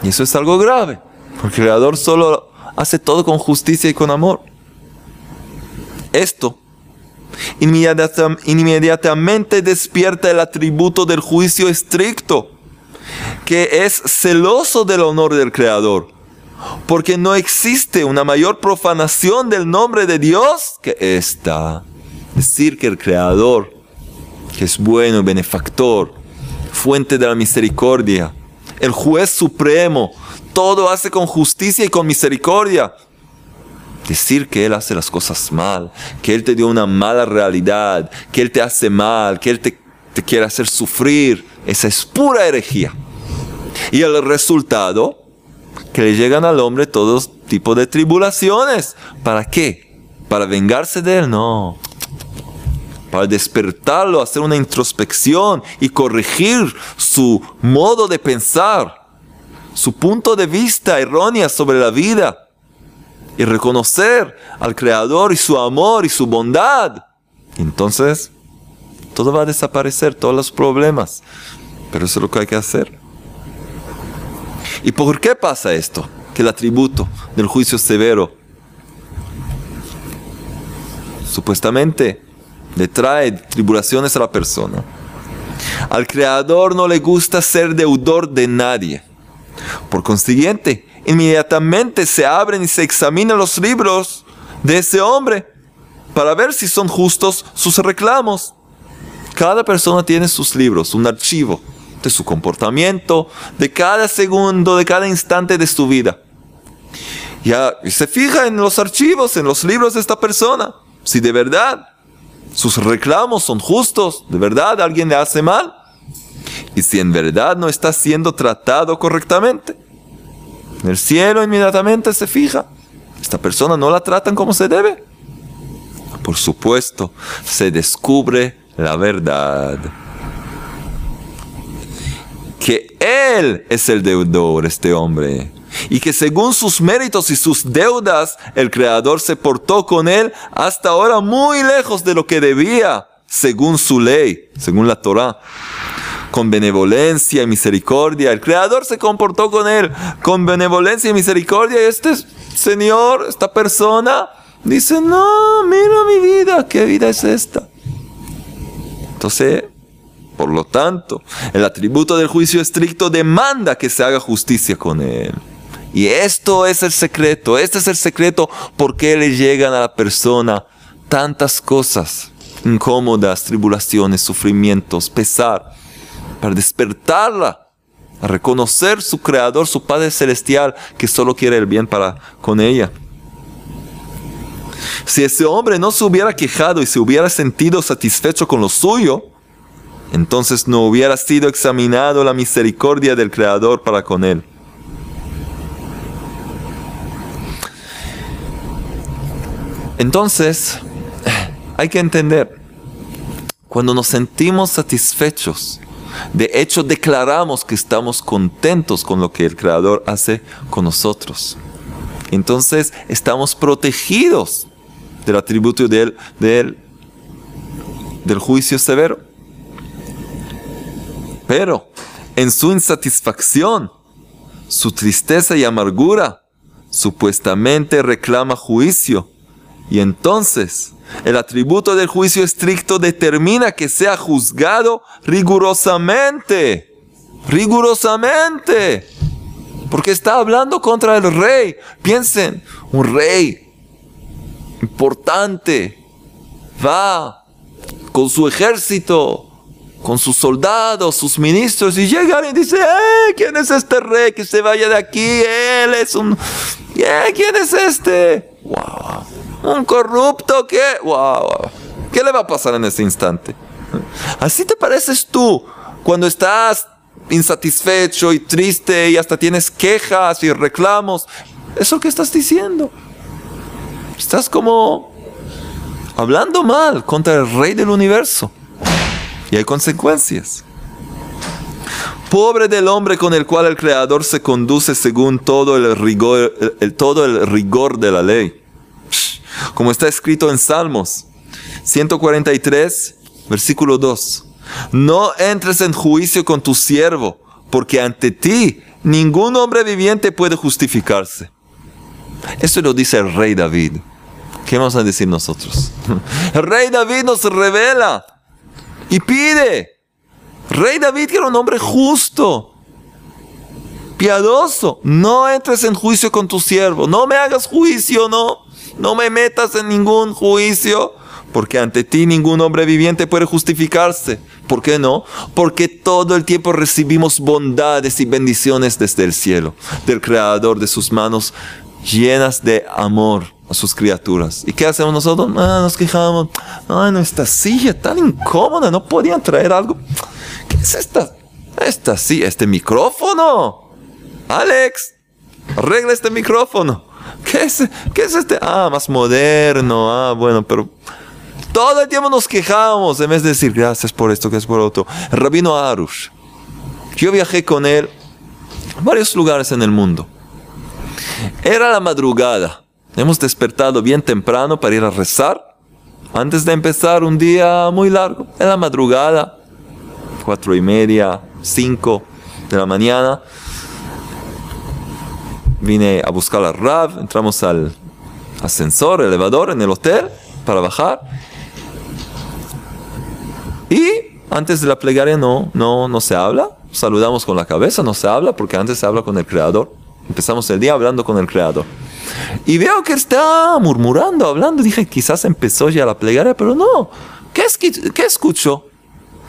Y 0.03 0.09
eso 0.09 0.23
es 0.23 0.35
algo 0.35 0.57
grave, 0.57 0.99
porque 1.41 1.61
el 1.61 1.67
Creador 1.67 1.97
solo 1.97 2.54
hace 2.75 2.99
todo 2.99 3.23
con 3.23 3.37
justicia 3.37 3.89
y 3.89 3.93
con 3.93 4.11
amor. 4.11 4.41
Esto 6.13 6.57
inmediatamente 7.59 9.61
despierta 9.61 10.31
el 10.31 10.39
atributo 10.39 11.05
del 11.05 11.19
juicio 11.19 11.69
estricto, 11.69 12.51
que 13.45 13.85
es 13.85 14.01
celoso 14.05 14.85
del 14.85 15.01
honor 15.01 15.35
del 15.35 15.51
Creador, 15.51 16.09
porque 16.85 17.17
no 17.17 17.35
existe 17.35 18.03
una 18.03 18.23
mayor 18.23 18.59
profanación 18.59 19.49
del 19.49 19.69
nombre 19.69 20.05
de 20.05 20.19
Dios 20.19 20.79
que 20.81 20.95
esta. 20.99 21.83
Decir 22.35 22.77
que 22.77 22.87
el 22.87 22.97
Creador, 22.97 23.73
que 24.57 24.65
es 24.65 24.77
bueno, 24.77 25.23
benefactor, 25.23 26.13
fuente 26.71 27.17
de 27.17 27.27
la 27.27 27.35
misericordia, 27.35 28.33
el 28.79 28.91
juez 28.91 29.29
supremo, 29.29 30.11
todo 30.55 30.89
hace 30.89 31.11
con 31.11 31.27
justicia 31.27 31.85
y 31.85 31.89
con 31.89 32.07
misericordia. 32.07 32.95
Decir 34.07 34.47
que 34.47 34.65
Él 34.65 34.73
hace 34.73 34.95
las 34.95 35.11
cosas 35.11 35.51
mal, 35.51 35.91
que 36.21 36.33
Él 36.33 36.43
te 36.43 36.55
dio 36.55 36.67
una 36.67 36.85
mala 36.85 37.25
realidad, 37.25 38.09
que 38.31 38.41
Él 38.41 38.51
te 38.51 38.61
hace 38.61 38.89
mal, 38.89 39.39
que 39.39 39.49
Él 39.49 39.59
te, 39.59 39.77
te 40.13 40.23
quiere 40.23 40.45
hacer 40.45 40.67
sufrir, 40.67 41.45
esa 41.67 41.87
es 41.87 42.05
pura 42.05 42.47
herejía. 42.47 42.93
Y 43.91 44.01
el 44.01 44.23
resultado, 44.23 45.21
que 45.91 46.01
le 46.01 46.15
llegan 46.15 46.45
al 46.45 46.59
hombre 46.61 46.87
todos 46.87 47.29
tipos 47.47 47.75
de 47.75 47.85
tribulaciones. 47.85 48.95
¿Para 49.23 49.43
qué? 49.43 49.99
¿Para 50.29 50.45
vengarse 50.45 51.01
de 51.01 51.19
Él? 51.19 51.29
No 51.29 51.77
para 53.15 53.27
despertarlo, 53.27 54.21
hacer 54.21 54.41
una 54.41 54.57
introspección 54.57 55.63
y 55.79 55.87
corregir 55.87 56.75
su 56.97 57.41
modo 57.61 58.09
de 58.09 58.19
pensar, 58.19 59.04
su 59.75 59.93
punto 59.93 60.35
de 60.35 60.47
vista 60.47 60.99
errónea 60.99 61.49
sobre 61.49 61.79
la 61.79 61.91
vida 61.91 62.47
y 63.37 63.43
reconocer 63.43 64.35
al 64.59 64.73
Creador 64.73 65.33
y 65.33 65.35
su 65.35 65.59
amor 65.59 66.05
y 66.05 66.09
su 66.09 66.25
bondad. 66.25 67.03
Entonces, 67.57 68.31
todo 69.13 69.33
va 69.33 69.41
a 69.41 69.45
desaparecer, 69.45 70.15
todos 70.15 70.33
los 70.33 70.49
problemas. 70.49 71.21
Pero 71.91 72.05
eso 72.05 72.19
es 72.19 72.21
lo 72.21 72.31
que 72.31 72.39
hay 72.39 72.47
que 72.47 72.55
hacer. 72.55 72.97
¿Y 74.81 74.93
por 74.93 75.19
qué 75.19 75.35
pasa 75.35 75.73
esto? 75.73 76.07
Que 76.33 76.41
el 76.41 76.47
atributo 76.47 77.07
del 77.35 77.47
juicio 77.47 77.77
severo 77.77 78.33
supuestamente 81.29 82.21
le 82.77 82.87
trae 82.87 83.33
tribulaciones 83.33 84.15
a 84.15 84.19
la 84.19 84.31
persona. 84.31 84.83
Al 85.89 86.07
creador 86.07 86.75
no 86.75 86.87
le 86.87 86.99
gusta 86.99 87.41
ser 87.41 87.75
deudor 87.75 88.29
de 88.29 88.47
nadie. 88.47 89.14
Por 89.89 90.03
consiguiente, 90.03 90.87
inmediatamente 91.05 92.05
se 92.05 92.25
abren 92.25 92.63
y 92.63 92.67
se 92.67 92.83
examinan 92.83 93.37
los 93.37 93.57
libros 93.57 94.25
de 94.63 94.79
ese 94.79 95.01
hombre 95.01 95.47
para 96.13 96.33
ver 96.33 96.53
si 96.53 96.67
son 96.67 96.87
justos 96.87 97.45
sus 97.53 97.77
reclamos. 97.77 98.53
Cada 99.35 99.63
persona 99.63 100.03
tiene 100.03 100.27
sus 100.27 100.55
libros, 100.55 100.93
un 100.93 101.05
archivo 101.05 101.61
de 102.01 102.09
su 102.09 102.23
comportamiento, 102.23 103.29
de 103.57 103.71
cada 103.71 104.07
segundo, 104.07 104.77
de 104.77 104.85
cada 104.85 105.07
instante 105.07 105.57
de 105.57 105.67
su 105.67 105.87
vida. 105.87 106.19
Ya, 107.43 107.75
se 107.89 108.07
fija 108.07 108.47
en 108.47 108.55
los 108.57 108.79
archivos, 108.79 109.35
en 109.37 109.45
los 109.45 109.63
libros 109.63 109.93
de 109.93 109.99
esta 109.99 110.19
persona, 110.19 110.73
si 111.03 111.19
de 111.19 111.31
verdad 111.31 111.89
sus 112.53 112.77
reclamos 112.77 113.43
son 113.43 113.59
justos, 113.59 114.23
de 114.29 114.37
verdad 114.37 114.81
alguien 114.81 115.09
le 115.09 115.15
hace 115.15 115.41
mal, 115.41 115.75
y 116.75 116.81
si 116.81 116.99
en 116.99 117.11
verdad 117.11 117.57
no 117.57 117.67
está 117.67 117.93
siendo 117.93 118.33
tratado 118.33 118.97
correctamente, 118.99 119.75
en 120.83 120.89
el 120.89 120.97
cielo 120.97 121.43
inmediatamente 121.43 122.13
se 122.13 122.27
fija, 122.27 122.65
esta 123.21 123.37
persona 123.37 123.77
no 123.77 123.89
la 123.89 124.01
tratan 124.01 124.35
como 124.35 124.53
se 124.53 124.67
debe. 124.67 125.03
Por 126.23 126.37
supuesto, 126.37 127.11
se 127.43 127.71
descubre 127.71 128.57
la 128.77 128.95
verdad. 128.95 129.79
Que 132.59 132.97
Él 132.99 133.65
es 133.69 133.89
el 133.89 134.01
deudor, 134.01 134.65
este 134.65 134.93
hombre 134.93 135.51
y 135.89 135.99
que 135.99 136.13
según 136.13 136.53
sus 136.53 136.81
méritos 136.81 137.29
y 137.29 137.35
sus 137.35 137.71
deudas, 137.71 138.37
el 138.55 138.71
Creador 138.71 139.19
se 139.19 139.35
portó 139.35 139.85
con 139.85 140.07
él 140.07 140.33
hasta 140.51 140.89
ahora 140.89 141.19
muy 141.19 141.63
lejos 141.63 142.03
de 142.03 142.13
lo 142.13 142.25
que 142.25 142.41
debía, 142.41 143.07
según 143.27 143.77
su 143.77 143.99
ley, 143.99 144.49
según 144.57 144.87
la 144.87 145.01
Torah. 145.01 145.39
Con 146.35 146.51
benevolencia 146.51 147.43
y 147.43 147.47
misericordia, 147.47 148.33
el 148.33 148.41
Creador 148.41 148.83
se 148.83 148.97
comportó 148.97 149.49
con 149.49 149.69
él 149.69 149.89
con 150.21 150.45
benevolencia 150.45 151.09
y 151.09 151.13
misericordia. 151.13 151.81
Y 151.81 151.85
este 151.85 152.13
Señor, 152.53 153.25
esta 153.29 153.53
persona, 153.53 154.27
dice, 154.65 154.99
no, 154.99 155.63
mira 155.63 156.03
mi 156.05 156.19
vida, 156.19 156.67
¿qué 156.67 156.83
vida 156.83 157.07
es 157.07 157.23
esta? 157.23 157.69
Entonces, 159.13 159.63
por 160.35 160.49
lo 160.49 160.65
tanto, 160.65 161.21
el 161.53 161.63
atributo 161.63 162.17
del 162.17 162.27
juicio 162.27 162.59
estricto 162.59 163.09
demanda 163.09 163.77
que 163.77 163.89
se 163.89 164.03
haga 164.03 164.19
justicia 164.19 164.75
con 164.75 164.99
él. 164.99 165.33
Y 165.93 166.07
esto 166.07 166.65
es 166.65 166.83
el 166.83 166.91
secreto, 166.91 167.57
este 167.57 167.77
es 167.77 167.87
el 167.87 167.95
secreto 167.95 168.49
por 168.75 168.97
qué 168.97 169.15
le 169.15 169.37
llegan 169.37 169.73
a 169.73 169.79
la 169.79 169.95
persona 169.95 170.65
tantas 171.07 171.61
cosas 171.61 172.33
incómodas, 172.65 173.45
tribulaciones, 173.45 174.19
sufrimientos, 174.19 175.09
pesar, 175.09 175.73
para 176.39 176.53
despertarla 176.53 177.67
a 178.21 178.27
reconocer 178.27 179.01
su 179.01 179.19
creador, 179.19 179.67
su 179.67 179.83
Padre 179.83 180.11
celestial, 180.11 180.75
que 180.97 181.07
solo 181.07 181.35
quiere 181.35 181.57
el 181.57 181.65
bien 181.65 181.87
para 181.87 182.15
con 182.41 182.59
ella. 182.59 182.91
Si 185.05 185.23
ese 185.23 185.45
hombre 185.45 185.79
no 185.79 185.91
se 185.91 186.03
hubiera 186.03 186.35
quejado 186.35 186.81
y 186.81 186.85
se 186.85 186.99
hubiera 186.99 187.29
sentido 187.29 187.81
satisfecho 187.81 188.47
con 188.47 188.61
lo 188.61 188.69
suyo, 188.69 189.23
entonces 190.11 190.67
no 190.67 190.85
hubiera 190.85 191.17
sido 191.17 191.49
examinado 191.49 192.23
la 192.23 192.33
misericordia 192.33 193.15
del 193.15 193.31
Creador 193.31 193.81
para 193.81 194.03
con 194.03 194.23
él. 194.23 194.43
Entonces, 199.97 200.79
hay 201.77 201.89
que 201.89 201.99
entender, 201.99 202.59
cuando 203.67 203.93
nos 203.93 204.07
sentimos 204.07 204.71
satisfechos, 204.71 205.79
de 206.33 206.49
hecho 206.53 206.83
declaramos 206.83 207.63
que 207.63 207.75
estamos 207.75 208.21
contentos 208.21 209.03
con 209.03 209.19
lo 209.19 209.31
que 209.31 209.45
el 209.45 209.55
Creador 209.55 210.03
hace 210.07 210.41
con 210.69 210.85
nosotros. 210.85 211.57
Entonces 212.31 212.93
estamos 213.07 213.55
protegidos 213.55 214.67
del 215.25 215.37
atributo 215.37 215.87
de 215.87 216.15
del 216.39 218.39
juicio 218.39 218.79
severo. 218.79 219.19
Pero 221.47 221.89
en 222.35 222.51
su 222.51 222.71
insatisfacción, 222.71 223.91
su 224.67 224.91
tristeza 224.91 225.55
y 225.55 225.63
amargura, 225.63 226.43
supuestamente 226.89 228.01
reclama 228.01 228.55
juicio 228.55 229.29
y 229.89 229.99
entonces 229.99 230.93
el 231.23 231.37
atributo 231.37 231.95
del 231.95 232.07
juicio 232.07 232.43
estricto 232.43 232.99
determina 232.99 233.71
que 233.71 233.89
sea 233.89 234.17
juzgado 234.17 235.03
rigurosamente. 235.23 236.91
Rigurosamente. 237.47 239.07
Porque 239.89 240.11
está 240.11 240.35
hablando 240.39 240.81
contra 240.81 241.17
el 241.17 241.31
rey. 241.33 241.75
Piensen, 242.01 242.63
un 242.91 243.15
rey 243.15 243.71
importante 244.81 246.03
va 246.83 247.45
con 248.11 248.29
su 248.29 248.47
ejército, 248.47 249.49
con 250.01 250.17
sus 250.17 250.35
soldados, 250.35 251.15
sus 251.15 251.37
ministros, 251.39 251.97
y 251.97 252.07
llega 252.07 252.47
y 252.47 252.53
dice, 252.53 252.77
eh, 252.77 253.33
¿quién 253.35 253.55
es 253.57 253.69
este 253.71 253.99
rey? 253.99 254.31
Que 254.31 254.45
se 254.45 254.61
vaya 254.61 254.89
de 254.89 254.95
aquí, 254.95 255.19
él 255.19 255.93
es 255.95 256.15
un... 256.15 256.37
Eh, 256.95 257.33
¿Quién 257.35 257.55
es 257.55 257.73
este? 257.73 258.51
Wow. 258.63 259.34
Un 259.65 259.85
corrupto 259.85 260.67
que... 260.67 260.81
Wow. 261.03 261.71
¿Qué 262.11 262.23
le 262.23 262.31
va 262.31 262.39
a 262.39 262.47
pasar 262.47 262.75
en 262.75 262.85
este 262.85 263.01
instante? 263.01 263.55
Así 264.39 264.63
te 264.65 264.75
pareces 264.75 265.25
tú 265.25 265.65
cuando 266.03 266.27
estás 266.27 266.87
insatisfecho 267.29 268.31
y 268.31 268.39
triste 268.39 269.09
y 269.09 269.17
hasta 269.17 269.37
tienes 269.37 269.71
quejas 269.71 270.43
y 270.43 270.53
reclamos. 270.53 271.27
Eso 271.75 271.99
que 271.99 272.07
estás 272.07 272.31
diciendo. 272.31 272.91
Estás 274.17 274.49
como 274.49 275.11
hablando 276.15 276.63
mal 276.63 277.03
contra 277.03 277.35
el 277.35 277.51
rey 277.51 277.73
del 277.73 277.89
universo. 277.89 278.51
Y 279.51 279.57
hay 279.57 279.63
consecuencias. 279.63 280.63
Pobre 282.29 282.67
del 282.67 282.87
hombre 282.87 283.17
con 283.17 283.33
el 283.33 283.45
cual 283.45 283.65
el 283.67 283.77
Creador 283.77 284.23
se 284.23 284.41
conduce 284.41 284.95
según 284.95 285.39
todo 285.39 285.77
el 285.77 285.95
rigor, 285.95 286.53
el, 286.79 286.93
todo 286.93 287.25
el 287.25 287.45
rigor 287.47 287.99
de 287.99 288.11
la 288.11 288.23
ley. 288.23 288.61
Como 289.73 289.91
está 289.91 290.07
escrito 290.07 290.49
en 290.49 290.57
Salmos 290.57 291.25
143, 291.83 293.15
versículo 293.49 293.97
2. 293.97 294.45
No 294.91 295.31
entres 295.37 295.81
en 295.81 295.93
juicio 295.93 296.43
con 296.43 296.61
tu 296.61 296.73
siervo, 296.73 297.39
porque 297.69 298.01
ante 298.01 298.31
ti 298.31 298.81
ningún 299.03 299.55
hombre 299.55 299.83
viviente 299.83 300.31
puede 300.31 300.55
justificarse. 300.55 301.51
Eso 302.59 302.81
lo 302.81 302.93
dice 302.93 303.17
el 303.17 303.33
rey 303.33 303.55
David. 303.55 303.97
¿Qué 304.65 304.77
vamos 304.77 304.95
a 304.95 305.03
decir 305.03 305.27
nosotros? 305.27 305.91
El 306.53 306.63
rey 306.63 306.89
David 306.89 307.23
nos 307.23 307.43
revela 307.43 308.25
y 309.09 309.19
pide. 309.19 309.91
Rey 310.71 310.97
David 310.97 311.27
que 311.27 311.37
era 311.37 311.47
un 311.47 311.55
hombre 311.55 311.77
justo, 311.77 312.73
piadoso. 314.17 314.99
No 315.03 315.47
entres 315.47 315.83
en 315.83 315.93
juicio 315.93 316.31
con 316.31 316.47
tu 316.47 316.59
siervo. 316.59 317.05
No 317.07 317.27
me 317.27 317.35
hagas 317.35 317.67
juicio, 317.67 318.27
no. 318.27 318.64
No 318.97 319.15
me 319.15 319.29
metas 319.29 319.75
en 319.75 319.89
ningún 319.89 320.33
juicio. 320.33 321.13
Porque 321.51 321.79
ante 321.79 322.03
ti 322.03 322.25
ningún 322.25 322.59
hombre 322.59 322.85
viviente 322.85 323.27
puede 323.27 323.45
justificarse. 323.45 324.39
¿Por 324.67 324.81
qué 324.81 324.99
no? 324.99 325.23
Porque 325.53 325.87
todo 325.87 326.35
el 326.35 326.43
tiempo 326.43 326.73
recibimos 326.73 327.39
bondades 327.39 328.19
y 328.19 328.25
bendiciones 328.25 328.99
desde 328.99 329.23
el 329.23 329.31
cielo, 329.31 329.73
del 330.05 330.19
Creador, 330.19 330.79
de 330.79 330.87
sus 330.87 331.13
manos 331.13 331.53
llenas 332.03 332.61
de 332.61 332.85
amor 332.93 333.45
a 333.69 333.73
sus 333.73 333.95
criaturas. 333.95 334.63
¿Y 334.67 334.73
qué 334.73 334.85
hacemos 334.85 335.13
nosotros? 335.13 335.49
Ah, 335.55 335.79
nos 335.81 335.95
quejamos. 335.95 336.49
Ay, 336.89 337.13
no, 337.13 337.19
esta 337.19 337.45
silla 337.45 337.99
tan 337.99 338.17
incómoda, 338.17 338.91
no 338.91 339.05
podían 339.05 339.41
traer 339.41 339.71
algo. 339.71 339.97
¿Qué 340.67 340.75
es 340.75 340.93
esta? 340.93 341.35
Esta 341.81 342.17
silla, 342.17 342.47
este 342.47 342.67
micrófono. 342.67 343.91
Alex, 344.49 345.13
arregla 345.77 346.11
este 346.11 346.29
micrófono. 346.29 347.04
¿Qué 347.43 347.63
es, 347.63 347.83
¿Qué 348.13 348.23
es 348.23 348.35
este? 348.35 348.57
Ah, 348.61 348.89
más 348.91 349.09
moderno. 349.09 350.11
Ah, 350.11 350.33
bueno, 350.33 350.63
pero 350.63 350.89
todo 351.71 352.01
el 352.01 352.07
tiempo 352.07 352.29
nos 352.29 352.47
quejamos 352.47 353.19
en 353.19 353.29
vez 353.29 353.43
de 353.43 353.49
decir 353.49 353.73
gracias 353.73 354.13
por 354.13 354.31
esto, 354.31 354.49
es 354.55 354.65
por 354.65 354.79
otro. 354.79 355.05
El 355.31 355.37
rabino 355.37 355.77
Arush. 355.77 356.29
Yo 357.15 357.31
viajé 357.31 357.63
con 357.63 357.85
él 357.85 358.09
a 358.97 359.01
varios 359.01 359.35
lugares 359.35 359.71
en 359.71 359.81
el 359.81 359.91
mundo. 359.91 360.27
Era 361.63 361.91
la 361.91 361.99
madrugada. 361.99 362.81
Hemos 363.15 363.39
despertado 363.39 364.01
bien 364.01 364.21
temprano 364.21 364.79
para 364.79 364.95
ir 364.95 365.03
a 365.03 365.09
rezar. 365.09 365.75
Antes 366.33 366.65
de 366.65 366.73
empezar 366.73 367.23
un 367.23 367.37
día 367.37 367.89
muy 367.91 368.09
largo. 368.09 368.47
Era 368.59 368.71
la 368.71 368.77
madrugada. 368.77 369.57
Cuatro 370.43 370.75
y 370.75 370.81
media, 370.81 371.39
cinco 371.61 372.23
de 372.69 372.77
la 372.77 372.85
mañana. 372.85 373.41
Vine 375.85 376.23
a 376.25 376.31
buscar 376.31 376.63
a 376.63 376.71
Rav. 376.71 377.19
Entramos 377.19 377.61
al 377.61 377.93
ascensor, 378.63 379.21
elevador 379.21 379.69
en 379.69 379.81
el 379.81 379.89
hotel 379.91 380.29
para 380.65 380.81
bajar. 380.81 381.21
Y 383.89 384.39
antes 384.49 384.81
de 384.81 384.87
la 384.87 384.97
plegaria 384.97 385.37
no, 385.37 385.69
no, 385.73 386.07
no 386.07 386.19
se 386.21 386.35
habla. 386.35 386.71
Saludamos 386.91 387.45
con 387.45 387.55
la 387.55 387.65
cabeza, 387.65 388.01
no 388.01 388.15
se 388.15 388.27
habla, 388.27 388.55
porque 388.55 388.77
antes 388.77 388.97
se 388.97 389.05
habla 389.05 389.21
con 389.21 389.37
el 389.37 389.45
Creador. 389.45 389.93
Empezamos 390.27 390.67
el 390.71 390.79
día 390.79 390.93
hablando 390.93 391.23
con 391.23 391.37
el 391.37 391.45
Creador. 391.45 391.85
Y 392.65 392.79
veo 392.79 393.03
que 393.03 393.13
está 393.13 393.77
murmurando, 393.79 394.47
hablando. 394.47 394.81
Dije, 394.81 395.05
quizás 395.05 395.45
empezó 395.45 395.89
ya 395.89 396.05
la 396.05 396.17
plegaria, 396.17 396.57
pero 396.57 396.73
no. 396.73 397.11
¿Qué, 397.53 397.61
es, 397.61 397.77
qué 397.77 398.25
escucho? 398.25 398.85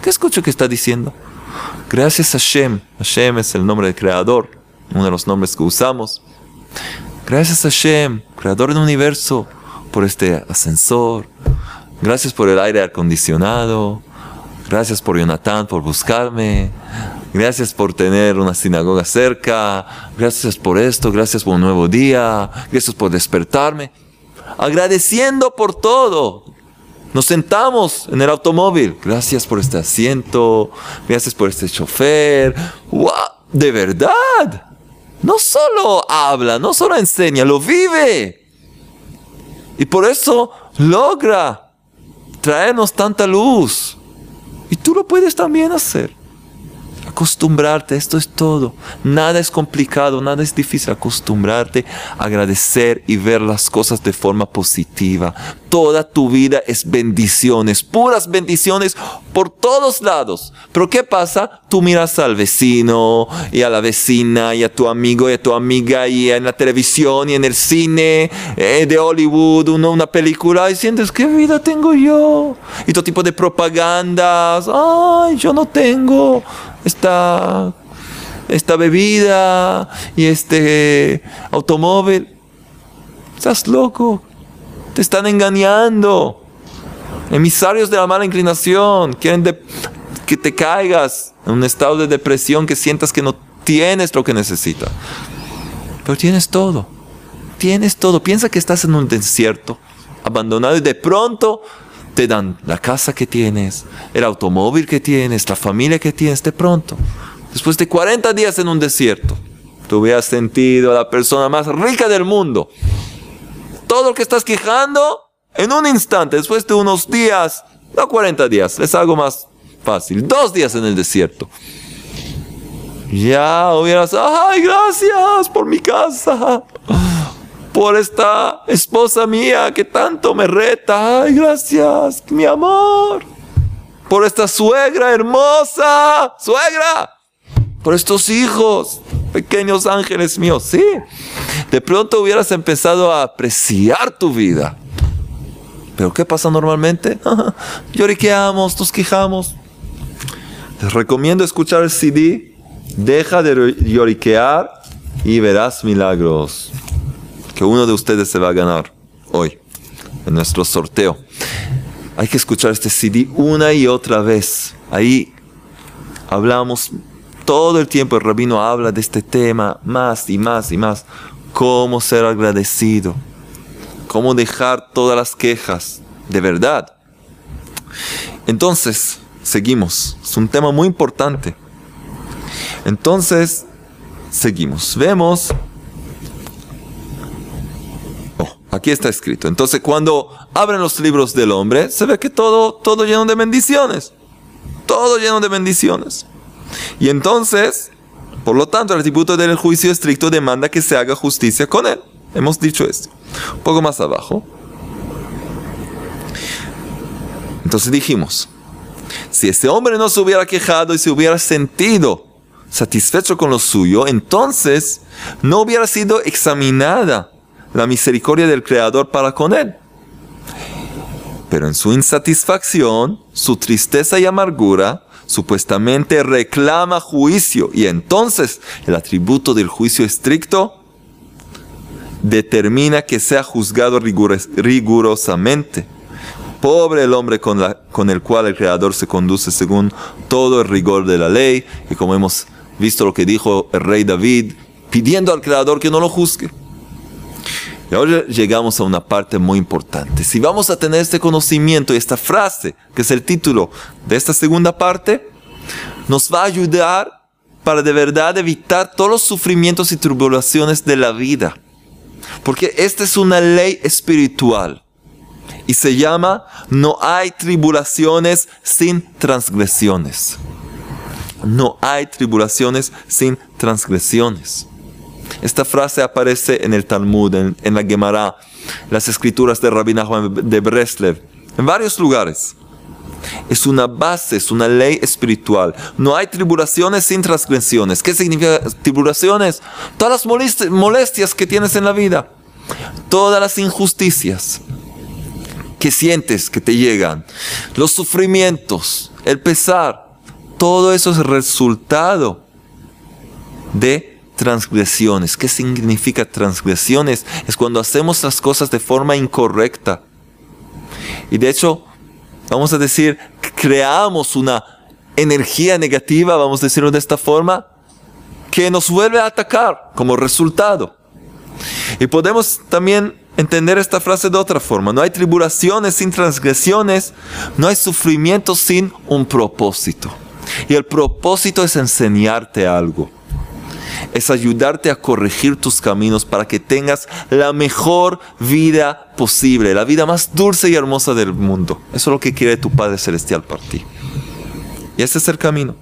¿Qué 0.03 0.11
escucho 0.11 0.42
que 0.42 0.51
está 0.51 0.68
diciendo? 0.68 1.14
Gracias 1.88 2.35
a 2.35 2.38
Hashem. 2.38 2.81
Hashem 2.99 3.38
es 3.38 3.55
el 3.55 3.64
nombre 3.64 3.87
del 3.87 3.96
Creador, 3.96 4.51
uno 4.94 5.05
de 5.05 5.11
los 5.11 5.27
nombres 5.27 5.57
que 5.57 5.62
usamos. 5.62 6.22
Gracias 7.27 7.64
a 7.64 7.68
Hashem, 7.68 8.22
Creador 8.37 8.72
del 8.72 8.83
universo, 8.83 9.46
por 9.90 10.05
este 10.05 10.44
ascensor. 10.49 11.27
Gracias 12.03 12.33
por 12.33 12.49
el 12.49 12.59
aire 12.59 12.83
acondicionado. 12.83 14.03
Gracias 14.68 15.01
por 15.01 15.18
Jonathan, 15.18 15.66
por 15.66 15.83
buscarme. 15.83 16.70
Gracias 17.33 17.72
por 17.72 17.94
tener 17.94 18.38
una 18.38 18.55
sinagoga 18.55 19.05
cerca. 19.05 19.87
Gracias 20.18 20.57
por 20.57 20.79
esto. 20.79 21.12
Gracias 21.12 21.44
por 21.44 21.55
un 21.55 21.61
nuevo 21.61 21.88
día. 21.88 22.51
Gracias 22.70 22.94
por 22.94 23.11
despertarme. 23.11 23.90
Agradeciendo 24.59 25.55
por 25.55 25.75
todo. 25.75 26.44
Nos 27.12 27.27
sentamos 27.27 28.09
en 28.11 28.20
el 28.20 28.31
automóvil. 28.31 28.96
Gracias 29.05 29.46
por 29.46 29.59
este 29.59 29.79
asiento. 29.79 30.70
Gracias 31.09 31.35
por 31.35 31.49
este 31.49 31.68
chofer. 31.68 32.55
¡Wow! 32.90 33.11
De 33.53 33.72
verdad. 33.72 34.65
No 35.27 35.41
solo 35.41 36.09
habla, 36.09 36.61
no 36.61 36.73
solo 36.73 36.95
enseña, 36.95 37.45
lo 37.45 37.59
vive. 37.59 38.47
Y 39.77 39.85
por 39.85 40.05
eso 40.05 40.53
logra 40.79 41.73
traernos 42.41 42.93
tanta 42.93 43.27
luz. 43.27 43.97
Y 44.71 44.77
tú 44.77 44.95
lo 44.95 45.05
puedes 45.05 45.35
también 45.35 45.73
hacer. 45.73 46.15
Acostumbrarte, 47.16 47.96
esto 47.96 48.18
es 48.18 48.29
todo. 48.29 48.74
Nada 49.02 49.40
es 49.40 49.50
complicado, 49.50 50.20
nada 50.20 50.42
es 50.42 50.55
difícil. 50.55 50.90
Acostumbrarte, 50.92 51.87
agradecer 52.18 53.02
y 53.07 53.16
ver 53.16 53.40
las 53.40 53.70
cosas 53.70 54.02
de 54.05 54.12
forma 54.12 54.44
positiva. 54.44 55.35
Toda 55.70 56.07
tu 56.07 56.29
vida 56.29 56.62
es 56.66 56.88
bendiciones, 56.88 57.83
puras 57.83 58.31
bendiciones 58.31 58.98
por 59.33 59.48
todos 59.48 60.02
lados. 60.02 60.52
Pero 60.72 60.90
¿qué 60.90 61.05
pasa? 61.05 61.62
Tú 61.70 61.81
miras 61.81 62.18
al 62.18 62.37
vecino 62.37 63.29
y 63.50 63.62
a 63.62 63.70
la 63.70 63.81
vecina 63.81 64.55
y 64.55 64.62
a 64.62 64.74
tu 64.74 64.87
amigo 64.87 65.31
y 65.31 65.33
a 65.33 65.42
tu 65.42 65.55
amiga 65.55 66.07
y 66.09 66.31
en 66.31 66.44
la 66.44 66.52
televisión 66.52 67.31
y 67.31 67.35
en 67.35 67.46
el 67.46 67.55
cine 67.55 68.31
eh, 68.59 68.85
de 68.87 68.98
Hollywood, 68.98 69.70
una, 69.70 69.88
una 69.88 70.07
película 70.07 70.70
y 70.70 70.76
sientes, 70.76 71.11
¿qué 71.11 71.26
vida 71.26 71.61
tengo 71.61 71.94
yo? 71.94 72.57
Y 72.87 72.92
todo 72.92 73.05
tipo 73.05 73.22
de 73.22 73.33
propagandas. 73.33 74.68
Ay, 74.68 75.37
yo 75.37 75.55
no 75.55 75.64
tengo 75.64 76.42
esta, 76.87 77.75
esta 78.49 78.77
bebida 78.77 79.90
y 80.14 80.27
este 80.27 81.20
automóvil. 81.51 82.29
Estás 83.37 83.66
loco. 83.66 84.22
Te 84.94 85.03
están 85.03 85.27
engañando. 85.27 86.42
Emisarios 87.31 87.90
de 87.90 87.96
la 87.96 88.07
mala 88.07 88.25
inclinación. 88.25 89.14
Quieren 89.14 89.42
que 90.27 90.37
te 90.37 90.55
caigas 90.55 91.35
en 91.44 91.55
un 91.55 91.64
estado 91.64 91.96
de 91.99 92.07
depresión 92.07 92.66
que 92.66 92.77
sientas 92.77 93.12
que 93.12 93.20
no 93.20 93.35
tienes 93.64 94.14
lo 94.14 94.22
que 94.22 94.33
necesitas. 94.33 94.90
Pero 96.05 96.16
tienes 96.16 96.49
todo. 96.49 96.87
Tienes 97.59 97.96
todo. 97.96 98.22
Piensa 98.22 98.49
que 98.49 98.61
estás 98.61 98.85
en 98.85 98.94
un 98.94 99.09
desierto, 99.09 99.77
abandonado 100.22 100.77
y 100.77 100.81
de 100.81 100.94
pronto 100.94 101.62
te 102.16 102.26
dan 102.26 102.59
la 102.66 102.79
casa 102.79 103.14
que 103.14 103.29
tienes, 103.29 103.85
el 104.12 104.24
automóvil 104.24 104.87
que 104.87 104.98
tienes, 104.98 105.48
la 105.48 105.55
familia 105.55 106.00
que 106.00 106.12
tienes 106.12 106.42
de 106.42 106.50
pronto. 106.50 106.96
Después 107.52 107.76
de 107.76 107.87
40 107.87 108.33
días 108.33 108.59
en 108.59 108.66
un 108.66 108.81
desierto, 108.81 109.37
tú 109.88 109.98
hubieras 109.98 110.24
sentido 110.24 110.90
a 110.90 110.94
la 110.94 111.11
persona 111.11 111.48
más 111.48 111.68
rica 111.68 112.09
del 112.09 112.24
mundo 112.24 112.68
todo 113.87 114.09
lo 114.09 114.14
que 114.14 114.22
estás 114.22 114.44
quejando 114.44 115.20
en 115.55 115.72
un 115.72 115.87
instante, 115.87 116.37
después 116.37 116.66
de 116.66 116.74
unos 116.74 117.09
días, 117.09 117.64
no 117.96 118.09
40 118.09 118.48
días, 118.48 118.79
es 118.79 118.94
algo 118.94 119.16
más 119.16 119.48
fácil, 119.83 120.26
dos 120.26 120.52
días 120.52 120.74
en 120.74 120.85
el 120.85 120.94
desierto. 120.94 121.48
Ya 123.11 123.74
hubieras, 123.74 124.12
ay, 124.14 124.61
gracias 124.61 125.48
por 125.48 125.64
mi 125.64 125.79
casa, 125.79 126.62
por 127.77 127.95
esta 127.95 128.62
esposa 128.67 129.27
mía 129.27 129.71
que 129.71 129.85
tanto 129.85 130.35
me 130.35 130.47
reta, 130.47 131.25
ay, 131.25 131.35
gracias, 131.35 132.25
mi 132.31 132.47
amor, 132.47 133.23
por 134.09 134.25
esta 134.25 134.49
suegra 134.49 135.12
hermosa, 135.12 136.35
suegra, 136.39 137.11
por 137.83 137.93
estos 137.93 138.31
hijos, 138.31 139.03
pequeños 139.31 139.85
ángeles 139.85 140.39
míos, 140.39 140.62
sí 140.62 140.83
de 141.71 141.83
pronto 141.83 142.23
hubieras 142.23 142.51
empezado 142.51 143.12
a 143.12 143.23
apreciar 143.23 144.11
tu 144.11 144.33
vida. 144.33 144.79
Pero 145.99 146.15
¿qué 146.15 146.25
pasa 146.25 146.49
normalmente? 146.49 147.19
Lloriqueamos, 147.93 148.81
nos 148.81 148.91
quejamos. 148.91 149.55
Les 150.81 150.95
recomiendo 150.95 151.45
escuchar 151.45 151.83
el 151.83 151.91
CD. 151.91 152.57
Deja 152.97 153.43
de 153.43 153.75
lloriquear 153.81 154.71
y 155.27 155.41
verás 155.41 155.85
milagros. 155.85 156.73
Que 157.57 157.64
uno 157.64 157.87
de 157.87 157.92
ustedes 157.95 158.31
se 158.31 158.38
va 158.38 158.51
a 158.51 158.53
ganar 158.53 158.92
hoy 159.33 159.59
en 160.27 160.35
nuestro 160.35 160.62
sorteo. 160.62 161.16
Hay 162.14 162.29
que 162.29 162.37
escuchar 162.37 162.71
este 162.71 162.90
CD 162.90 163.29
una 163.35 163.73
y 163.73 163.87
otra 163.87 164.21
vez. 164.21 164.75
Ahí 164.90 165.33
hablamos 166.29 166.90
todo 167.47 167.81
el 167.81 167.88
tiempo, 167.88 168.16
el 168.16 168.23
rabino 168.23 168.62
habla 168.62 168.92
de 168.92 169.01
este 169.01 169.23
tema 169.23 169.81
más 169.85 170.29
y 170.29 170.37
más 170.37 170.71
y 170.71 170.77
más. 170.77 171.07
Cómo 171.55 171.99
ser 172.03 172.27
agradecido. 172.27 173.14
Cómo 174.07 174.35
dejar 174.35 174.92
todas 174.92 175.16
las 175.16 175.35
quejas. 175.35 176.03
De 176.29 176.42
verdad. 176.42 176.92
Entonces, 178.47 179.19
seguimos. 179.42 180.19
Es 180.23 180.37
un 180.37 180.47
tema 180.47 180.73
muy 180.73 180.88
importante. 180.88 181.57
Entonces, 182.85 183.64
seguimos. 184.31 184.95
Vemos 184.95 185.55
Aquí 188.77 188.91
está 188.91 189.09
escrito. 189.09 189.49
Entonces 189.49 189.81
cuando 189.81 190.29
abren 190.53 190.81
los 190.81 191.01
libros 191.01 191.33
del 191.33 191.51
hombre, 191.51 191.91
se 191.91 192.05
ve 192.05 192.19
que 192.19 192.29
todo, 192.29 192.75
todo 192.75 193.07
lleno 193.07 193.25
de 193.25 193.35
bendiciones. 193.35 194.12
Todo 194.85 195.17
lleno 195.17 195.41
de 195.41 195.49
bendiciones. 195.49 196.27
Y 197.01 197.09
entonces, 197.09 197.91
por 198.45 198.55
lo 198.55 198.69
tanto, 198.69 198.93
el 198.93 199.01
atributo 199.01 199.35
del 199.39 199.57
juicio 199.57 199.91
estricto 199.91 200.29
demanda 200.29 200.69
que 200.69 200.83
se 200.83 200.95
haga 200.95 201.17
justicia 201.17 201.67
con 201.67 201.87
él. 201.87 202.03
Hemos 202.35 202.61
dicho 202.61 202.85
esto. 202.85 203.09
Un 203.55 203.61
poco 203.61 203.81
más 203.81 203.99
abajo. 203.99 204.45
Entonces 207.65 207.91
dijimos, 207.91 208.47
si 209.31 209.49
este 209.49 209.71
hombre 209.71 209.97
no 209.97 210.11
se 210.11 210.21
hubiera 210.21 210.45
quejado 210.45 210.93
y 210.93 210.99
se 210.99 211.09
hubiera 211.11 211.39
sentido 211.39 212.27
satisfecho 212.69 213.39
con 213.39 213.49
lo 213.49 213.59
suyo, 213.59 214.07
entonces 214.07 215.01
no 215.41 215.62
hubiera 215.62 215.87
sido 215.87 216.21
examinada 216.23 217.33
la 217.77 217.87
misericordia 217.87 218.47
del 218.47 218.62
Creador 218.62 219.11
para 219.11 219.33
con 219.33 219.53
él. 219.53 219.75
Pero 221.51 221.67
en 221.69 221.75
su 221.75 221.93
insatisfacción, 221.93 223.21
su 223.35 223.57
tristeza 223.57 224.19
y 224.19 224.25
amargura, 224.25 225.05
supuestamente 225.27 226.23
reclama 226.23 227.01
juicio 227.01 227.71
y 227.75 227.87
entonces 227.87 228.61
el 228.87 228.95
atributo 228.95 229.53
del 229.53 229.69
juicio 229.69 230.05
estricto 230.05 230.75
determina 232.23 233.03
que 233.03 233.21
sea 233.21 233.43
juzgado 233.43 234.01
rigurosamente. 234.01 235.87
Pobre 236.62 237.03
el 237.03 237.12
hombre 237.12 237.41
con, 237.41 237.62
con 237.93 238.09
el 238.09 238.23
cual 238.23 238.47
el 238.47 238.57
Creador 238.57 238.95
se 238.95 239.07
conduce 239.07 239.51
según 239.51 239.93
todo 240.29 240.62
el 240.62 240.69
rigor 240.69 241.05
de 241.05 241.19
la 241.19 241.29
ley 241.29 241.67
y 241.91 241.95
como 241.95 242.15
hemos 242.15 242.47
visto 242.79 243.05
lo 243.05 243.12
que 243.12 243.27
dijo 243.27 243.69
el 243.73 243.81
rey 243.81 244.05
David, 244.05 244.55
pidiendo 244.91 245.35
al 245.35 245.43
Creador 245.43 245.79
que 245.79 245.91
no 245.91 246.01
lo 246.01 246.09
juzgue. 246.09 246.51
Y 247.90 247.94
ahora 247.94 248.25
llegamos 248.27 248.81
a 248.81 248.85
una 248.85 249.01
parte 249.05 249.38
muy 249.38 249.59
importante. 249.59 250.25
Si 250.25 250.40
vamos 250.40 250.70
a 250.70 250.79
tener 250.79 251.01
este 251.01 251.20
conocimiento 251.20 251.94
y 251.94 251.96
esta 251.96 252.16
frase, 252.16 252.75
que 252.94 253.03
es 253.03 253.11
el 253.11 253.22
título 253.22 253.70
de 254.07 254.16
esta 254.16 254.33
segunda 254.33 254.77
parte, 254.77 255.31
nos 256.09 256.33
va 256.33 256.42
a 256.42 256.46
ayudar 256.46 257.29
para 257.62 257.83
de 257.83 257.92
verdad 257.92 258.38
evitar 258.38 258.92
todos 258.94 259.11
los 259.11 259.22
sufrimientos 259.22 259.92
y 259.92 259.96
tribulaciones 259.96 260.85
de 260.85 260.96
la 260.96 261.12
vida. 261.12 261.57
Porque 262.42 262.75
esta 262.77 263.05
es 263.05 263.16
una 263.16 263.40
ley 263.40 263.81
espiritual. 263.83 264.83
Y 265.68 265.75
se 265.75 265.96
llama, 265.96 266.44
no 266.70 266.99
hay 267.01 267.31
tribulaciones 267.31 268.49
sin 268.62 269.03
transgresiones. 269.18 270.38
No 271.44 271.77
hay 271.81 272.07
tribulaciones 272.07 272.92
sin 273.09 273.38
transgresiones. 273.57 274.66
Esta 275.43 275.65
frase 275.65 276.03
aparece 276.03 276.65
en 276.65 276.75
el 276.75 276.87
Talmud, 276.87 277.35
en, 277.35 277.75
la 277.75 277.85
Gemara, 277.85 278.37
las 278.91 279.09
escrituras 279.09 279.61
de 279.61 279.71
Rabbi 279.71 279.95
Nachman 279.95 280.49
de 280.49 280.61
Breslev, 280.61 281.23
en 281.57 281.67
varios 281.67 281.99
lugares. 281.99 282.57
Es 283.49 283.67
una 283.67 283.87
base, 283.87 284.37
es 284.37 284.51
una 284.51 284.69
ley 284.69 284.99
espiritual. 285.03 285.75
No 285.99 286.15
hay 286.15 286.27
tribulaciones 286.27 287.05
sin 287.05 287.23
transgresiones. 287.23 288.03
¿Qué 288.03 288.15
significa 288.15 288.61
tribulaciones? 288.83 289.62
Todas 289.97 290.27
las 290.27 290.71
molestias 290.71 291.35
que 291.35 291.47
tienes 291.47 291.75
en 291.77 291.85
la 291.85 291.93
vida. 291.93 292.29
Todas 293.09 293.41
las 293.41 293.59
injusticias 293.59 294.61
que 295.79 295.91
sientes 295.91 296.51
que 296.51 296.61
te 296.61 296.77
llegan. 296.77 297.25
Los 297.75 297.93
sufrimientos, 297.93 299.11
el 299.25 299.41
pesar. 299.41 300.07
Todo 300.59 300.93
eso 300.93 301.11
es 301.11 301.19
resultado 301.19 302.43
de 303.75 304.15
transgresiones. 304.37 305.37
¿Qué 305.37 305.49
significa 305.49 306.25
transgresiones? 306.25 307.27
Es 307.49 307.57
cuando 307.57 307.81
hacemos 307.81 308.22
las 308.22 308.40
cosas 308.40 308.70
de 308.70 308.79
forma 308.79 309.16
incorrecta. 309.16 310.03
Y 311.31 311.38
de 311.38 311.49
hecho, 311.49 311.85
vamos 312.51 312.72
a 312.72 312.79
decir, 312.79 313.18
creamos 313.57 314.37
una 314.37 314.62
energía 315.16 315.79
negativa, 315.79 316.37
vamos 316.37 316.62
a 316.62 316.66
decirlo 316.66 316.90
de 316.90 316.99
esta 316.99 317.16
forma, 317.16 317.66
que 318.51 318.70
nos 318.70 318.88
vuelve 318.88 319.18
a 319.18 319.27
atacar 319.27 319.92
como 319.94 320.16
resultado. 320.16 320.96
Y 321.99 322.07
podemos 322.07 322.61
también 322.68 323.18
entender 323.37 323.79
esta 323.79 324.01
frase 324.01 324.31
de 324.31 324.38
otra 324.38 324.61
forma. 324.61 324.92
No 324.92 325.01
hay 325.01 325.11
tribulaciones 325.11 325.94
sin 325.96 326.11
transgresiones, 326.11 327.12
no 327.57 327.66
hay 327.66 327.77
sufrimiento 327.77 328.55
sin 328.55 328.92
un 329.09 329.27
propósito. 329.27 330.11
Y 330.68 330.75
el 330.75 330.85
propósito 330.85 331.64
es 331.64 331.75
enseñarte 331.77 332.66
algo 332.66 333.11
es 334.12 334.30
ayudarte 334.30 334.90
a 334.90 334.96
corregir 334.96 335.56
tus 335.56 335.80
caminos 335.80 336.24
para 336.24 336.46
que 336.46 336.61
tengas 336.61 337.09
la 337.30 337.52
mejor 337.52 338.20
vida 338.40 339.12
posible, 339.16 339.74
la 339.74 339.85
vida 339.85 340.06
más 340.06 340.35
dulce 340.35 340.68
y 340.68 340.74
hermosa 340.74 341.14
del 341.14 341.32
mundo. 341.32 341.80
Eso 341.88 342.11
es 342.11 342.12
lo 342.12 342.20
que 342.20 342.35
quiere 342.35 342.56
tu 342.56 342.70
Padre 342.70 342.98
Celestial 342.98 343.42
para 343.42 343.62
ti. 343.62 343.85
Y 344.96 345.02
ese 345.02 345.18
es 345.18 345.28
el 345.28 345.38
camino. 345.38 345.74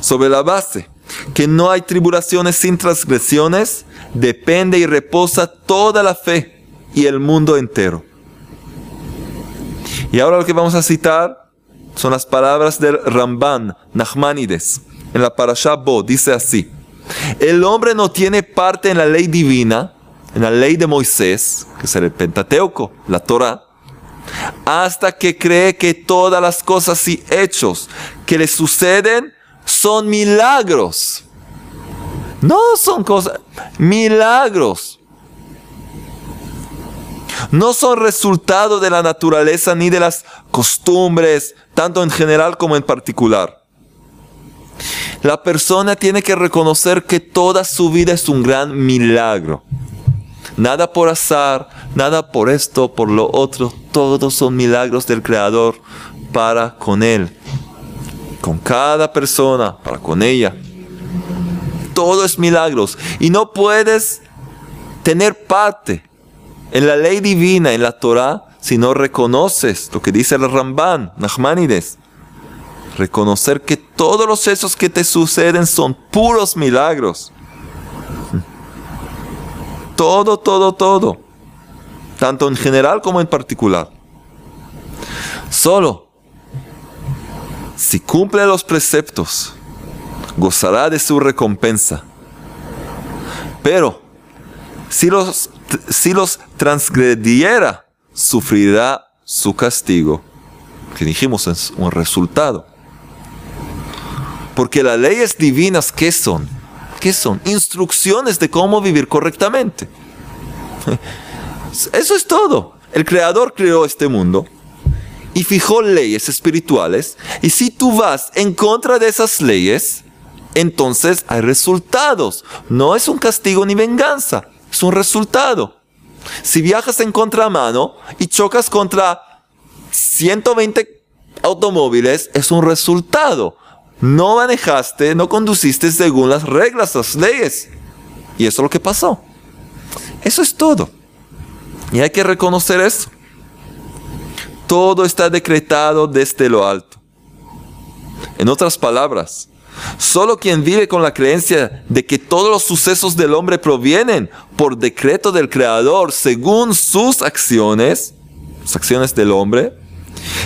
Sobre 0.00 0.28
la 0.28 0.42
base 0.42 0.88
que 1.34 1.46
no 1.46 1.70
hay 1.70 1.82
tribulaciones 1.82 2.56
sin 2.56 2.78
transgresiones, 2.78 3.84
depende 4.14 4.78
y 4.78 4.86
reposa 4.86 5.46
toda 5.46 6.02
la 6.02 6.14
fe 6.14 6.64
y 6.94 7.06
el 7.06 7.20
mundo 7.20 7.56
entero. 7.56 8.04
Y 10.12 10.20
ahora 10.20 10.38
lo 10.38 10.46
que 10.46 10.52
vamos 10.52 10.74
a 10.74 10.82
citar 10.82 11.50
son 11.94 12.12
las 12.12 12.26
palabras 12.26 12.78
del 12.78 12.98
Ramban 13.04 13.76
Nachmanides 13.92 14.82
en 15.12 15.22
la 15.22 15.34
Parashá 15.34 15.74
Bo. 15.74 16.02
Dice 16.02 16.32
así: 16.32 16.70
el 17.40 17.64
hombre 17.64 17.94
no 17.94 18.10
tiene 18.10 18.42
parte 18.42 18.90
en 18.90 18.98
la 18.98 19.06
ley 19.06 19.26
divina, 19.26 19.92
en 20.34 20.42
la 20.42 20.50
ley 20.50 20.76
de 20.76 20.86
Moisés, 20.86 21.66
que 21.78 21.86
es 21.86 21.96
el 21.96 22.10
Pentateuco, 22.12 22.92
la 23.08 23.20
Torah, 23.20 23.64
hasta 24.64 25.12
que 25.12 25.38
cree 25.38 25.76
que 25.76 25.94
todas 25.94 26.42
las 26.42 26.62
cosas 26.62 27.06
y 27.08 27.22
hechos 27.30 27.88
que 28.26 28.38
le 28.38 28.46
suceden 28.46 29.32
son 29.64 30.08
milagros. 30.08 31.24
No 32.40 32.58
son 32.76 33.02
cosas, 33.02 33.40
milagros. 33.78 35.00
No 37.50 37.72
son 37.72 37.98
resultado 37.98 38.80
de 38.80 38.90
la 38.90 39.02
naturaleza 39.02 39.74
ni 39.74 39.90
de 39.90 40.00
las 40.00 40.24
costumbres, 40.50 41.54
tanto 41.74 42.02
en 42.02 42.10
general 42.10 42.56
como 42.56 42.76
en 42.76 42.82
particular. 42.82 43.65
La 45.22 45.42
persona 45.42 45.96
tiene 45.96 46.22
que 46.22 46.34
reconocer 46.34 47.04
que 47.04 47.20
toda 47.20 47.64
su 47.64 47.90
vida 47.90 48.12
es 48.12 48.28
un 48.28 48.42
gran 48.42 48.86
milagro. 48.86 49.62
Nada 50.56 50.92
por 50.92 51.08
azar, 51.08 51.68
nada 51.94 52.30
por 52.30 52.48
esto, 52.48 52.94
por 52.94 53.10
lo 53.10 53.30
otro. 53.32 53.72
Todos 53.92 54.34
son 54.34 54.56
milagros 54.56 55.06
del 55.06 55.22
Creador 55.22 55.76
para 56.32 56.76
con 56.76 57.02
Él. 57.02 57.36
Con 58.40 58.58
cada 58.58 59.12
persona, 59.12 59.76
para 59.76 59.98
con 59.98 60.22
ella. 60.22 60.54
Todo 61.94 62.24
es 62.24 62.38
milagros. 62.38 62.96
Y 63.18 63.30
no 63.30 63.52
puedes 63.52 64.22
tener 65.02 65.46
parte 65.46 66.04
en 66.70 66.86
la 66.86 66.96
ley 66.96 67.20
divina, 67.20 67.72
en 67.72 67.82
la 67.82 67.92
Torah, 67.92 68.44
si 68.60 68.78
no 68.78 68.94
reconoces 68.94 69.90
lo 69.92 70.02
que 70.02 70.12
dice 70.12 70.34
el 70.34 70.50
Ramban, 70.50 71.12
Nachmanides 71.16 71.98
reconocer 72.96 73.62
que 73.62 73.76
todos 73.76 74.26
los 74.26 74.46
hechos 74.46 74.74
que 74.74 74.88
te 74.88 75.04
suceden 75.04 75.66
son 75.66 75.94
puros 75.94 76.56
milagros. 76.56 77.32
Todo, 79.96 80.38
todo, 80.38 80.74
todo. 80.74 81.18
Tanto 82.18 82.48
en 82.48 82.56
general 82.56 83.00
como 83.00 83.20
en 83.20 83.26
particular. 83.26 83.90
Solo 85.50 86.06
si 87.76 88.00
cumple 88.00 88.46
los 88.46 88.64
preceptos, 88.64 89.54
gozará 90.36 90.88
de 90.88 90.98
su 90.98 91.20
recompensa. 91.20 92.02
Pero 93.62 94.00
si 94.88 95.10
los, 95.10 95.50
si 95.88 96.12
los 96.12 96.40
transgrediera, 96.56 97.86
sufrirá 98.12 99.06
su 99.24 99.54
castigo. 99.54 100.22
Que 100.96 101.04
dijimos 101.04 101.46
es 101.46 101.72
un 101.76 101.90
resultado. 101.90 102.66
Porque 104.56 104.82
las 104.82 104.98
leyes 104.98 105.36
divinas, 105.38 105.92
¿qué 105.92 106.10
son? 106.10 106.48
¿Qué 106.98 107.12
son? 107.12 107.40
Instrucciones 107.44 108.40
de 108.40 108.50
cómo 108.50 108.80
vivir 108.80 109.06
correctamente. 109.06 109.88
Eso 111.92 112.16
es 112.16 112.26
todo. 112.26 112.74
El 112.92 113.04
Creador 113.04 113.52
creó 113.54 113.84
este 113.84 114.08
mundo 114.08 114.46
y 115.34 115.44
fijó 115.44 115.82
leyes 115.82 116.30
espirituales. 116.30 117.18
Y 117.42 117.50
si 117.50 117.70
tú 117.70 117.94
vas 117.94 118.32
en 118.34 118.54
contra 118.54 118.98
de 118.98 119.08
esas 119.08 119.42
leyes, 119.42 120.02
entonces 120.54 121.26
hay 121.28 121.42
resultados. 121.42 122.42
No 122.70 122.96
es 122.96 123.08
un 123.08 123.18
castigo 123.18 123.66
ni 123.66 123.74
venganza, 123.74 124.48
es 124.72 124.82
un 124.82 124.92
resultado. 124.92 125.76
Si 126.42 126.62
viajas 126.62 127.00
en 127.00 127.12
contramano 127.12 127.96
y 128.18 128.26
chocas 128.26 128.70
contra 128.70 129.44
120 129.90 131.04
automóviles, 131.42 132.30
es 132.32 132.50
un 132.50 132.64
resultado. 132.64 133.58
No 134.00 134.36
manejaste, 134.36 135.14
no 135.14 135.28
conduciste 135.28 135.90
según 135.90 136.28
las 136.28 136.42
reglas, 136.42 136.94
las 136.94 137.14
leyes. 137.14 137.68
Y 138.38 138.46
eso 138.46 138.60
es 138.60 138.64
lo 138.64 138.70
que 138.70 138.80
pasó. 138.80 139.22
Eso 140.22 140.42
es 140.42 140.54
todo. 140.54 140.90
Y 141.92 142.00
hay 142.00 142.10
que 142.10 142.22
reconocer 142.22 142.80
eso. 142.80 143.10
Todo 144.66 145.04
está 145.04 145.30
decretado 145.30 146.06
desde 146.06 146.48
lo 146.48 146.66
alto. 146.66 146.98
En 148.38 148.48
otras 148.48 148.76
palabras, 148.76 149.48
solo 149.98 150.38
quien 150.38 150.64
vive 150.64 150.88
con 150.88 151.02
la 151.02 151.14
creencia 151.14 151.84
de 151.88 152.04
que 152.04 152.18
todos 152.18 152.50
los 152.50 152.64
sucesos 152.64 153.16
del 153.16 153.34
hombre 153.34 153.58
provienen 153.58 154.28
por 154.56 154.76
decreto 154.76 155.32
del 155.32 155.48
Creador 155.48 156.12
según 156.12 156.74
sus 156.74 157.22
acciones, 157.22 158.14
las 158.62 158.76
acciones 158.76 159.14
del 159.14 159.30
hombre, 159.30 159.72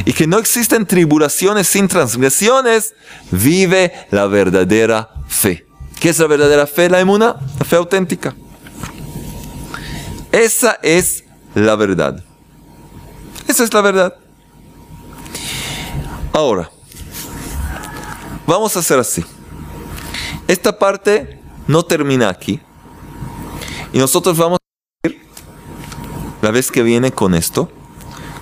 y 0.04 0.12
que 0.12 0.26
no 0.26 0.38
existen 0.38 0.86
tribulaciones 0.86 1.66
sin 1.66 1.88
transgresiones, 1.88 2.94
vive 3.30 3.92
la 4.10 4.26
verdadera 4.26 5.10
fe. 5.28 5.66
¿Qué 6.00 6.08
es 6.08 6.18
la 6.18 6.26
verdadera 6.26 6.66
fe, 6.66 6.88
la 6.88 7.00
emuna? 7.00 7.36
La 7.58 7.64
fe 7.64 7.76
auténtica. 7.76 8.34
Esa 10.32 10.78
es 10.82 11.24
la 11.54 11.76
verdad. 11.76 12.22
Esa 13.46 13.64
es 13.64 13.74
la 13.74 13.80
verdad. 13.80 14.14
Ahora, 16.32 16.70
vamos 18.46 18.76
a 18.76 18.80
hacer 18.80 18.98
así. 18.98 19.24
Esta 20.46 20.78
parte 20.78 21.40
no 21.66 21.84
termina 21.84 22.28
aquí. 22.28 22.60
Y 23.92 23.98
nosotros 23.98 24.36
vamos 24.38 24.58
a 25.02 25.08
ir 25.08 25.20
la 26.40 26.50
vez 26.50 26.70
que 26.70 26.82
viene 26.82 27.12
con 27.12 27.34
esto. 27.34 27.70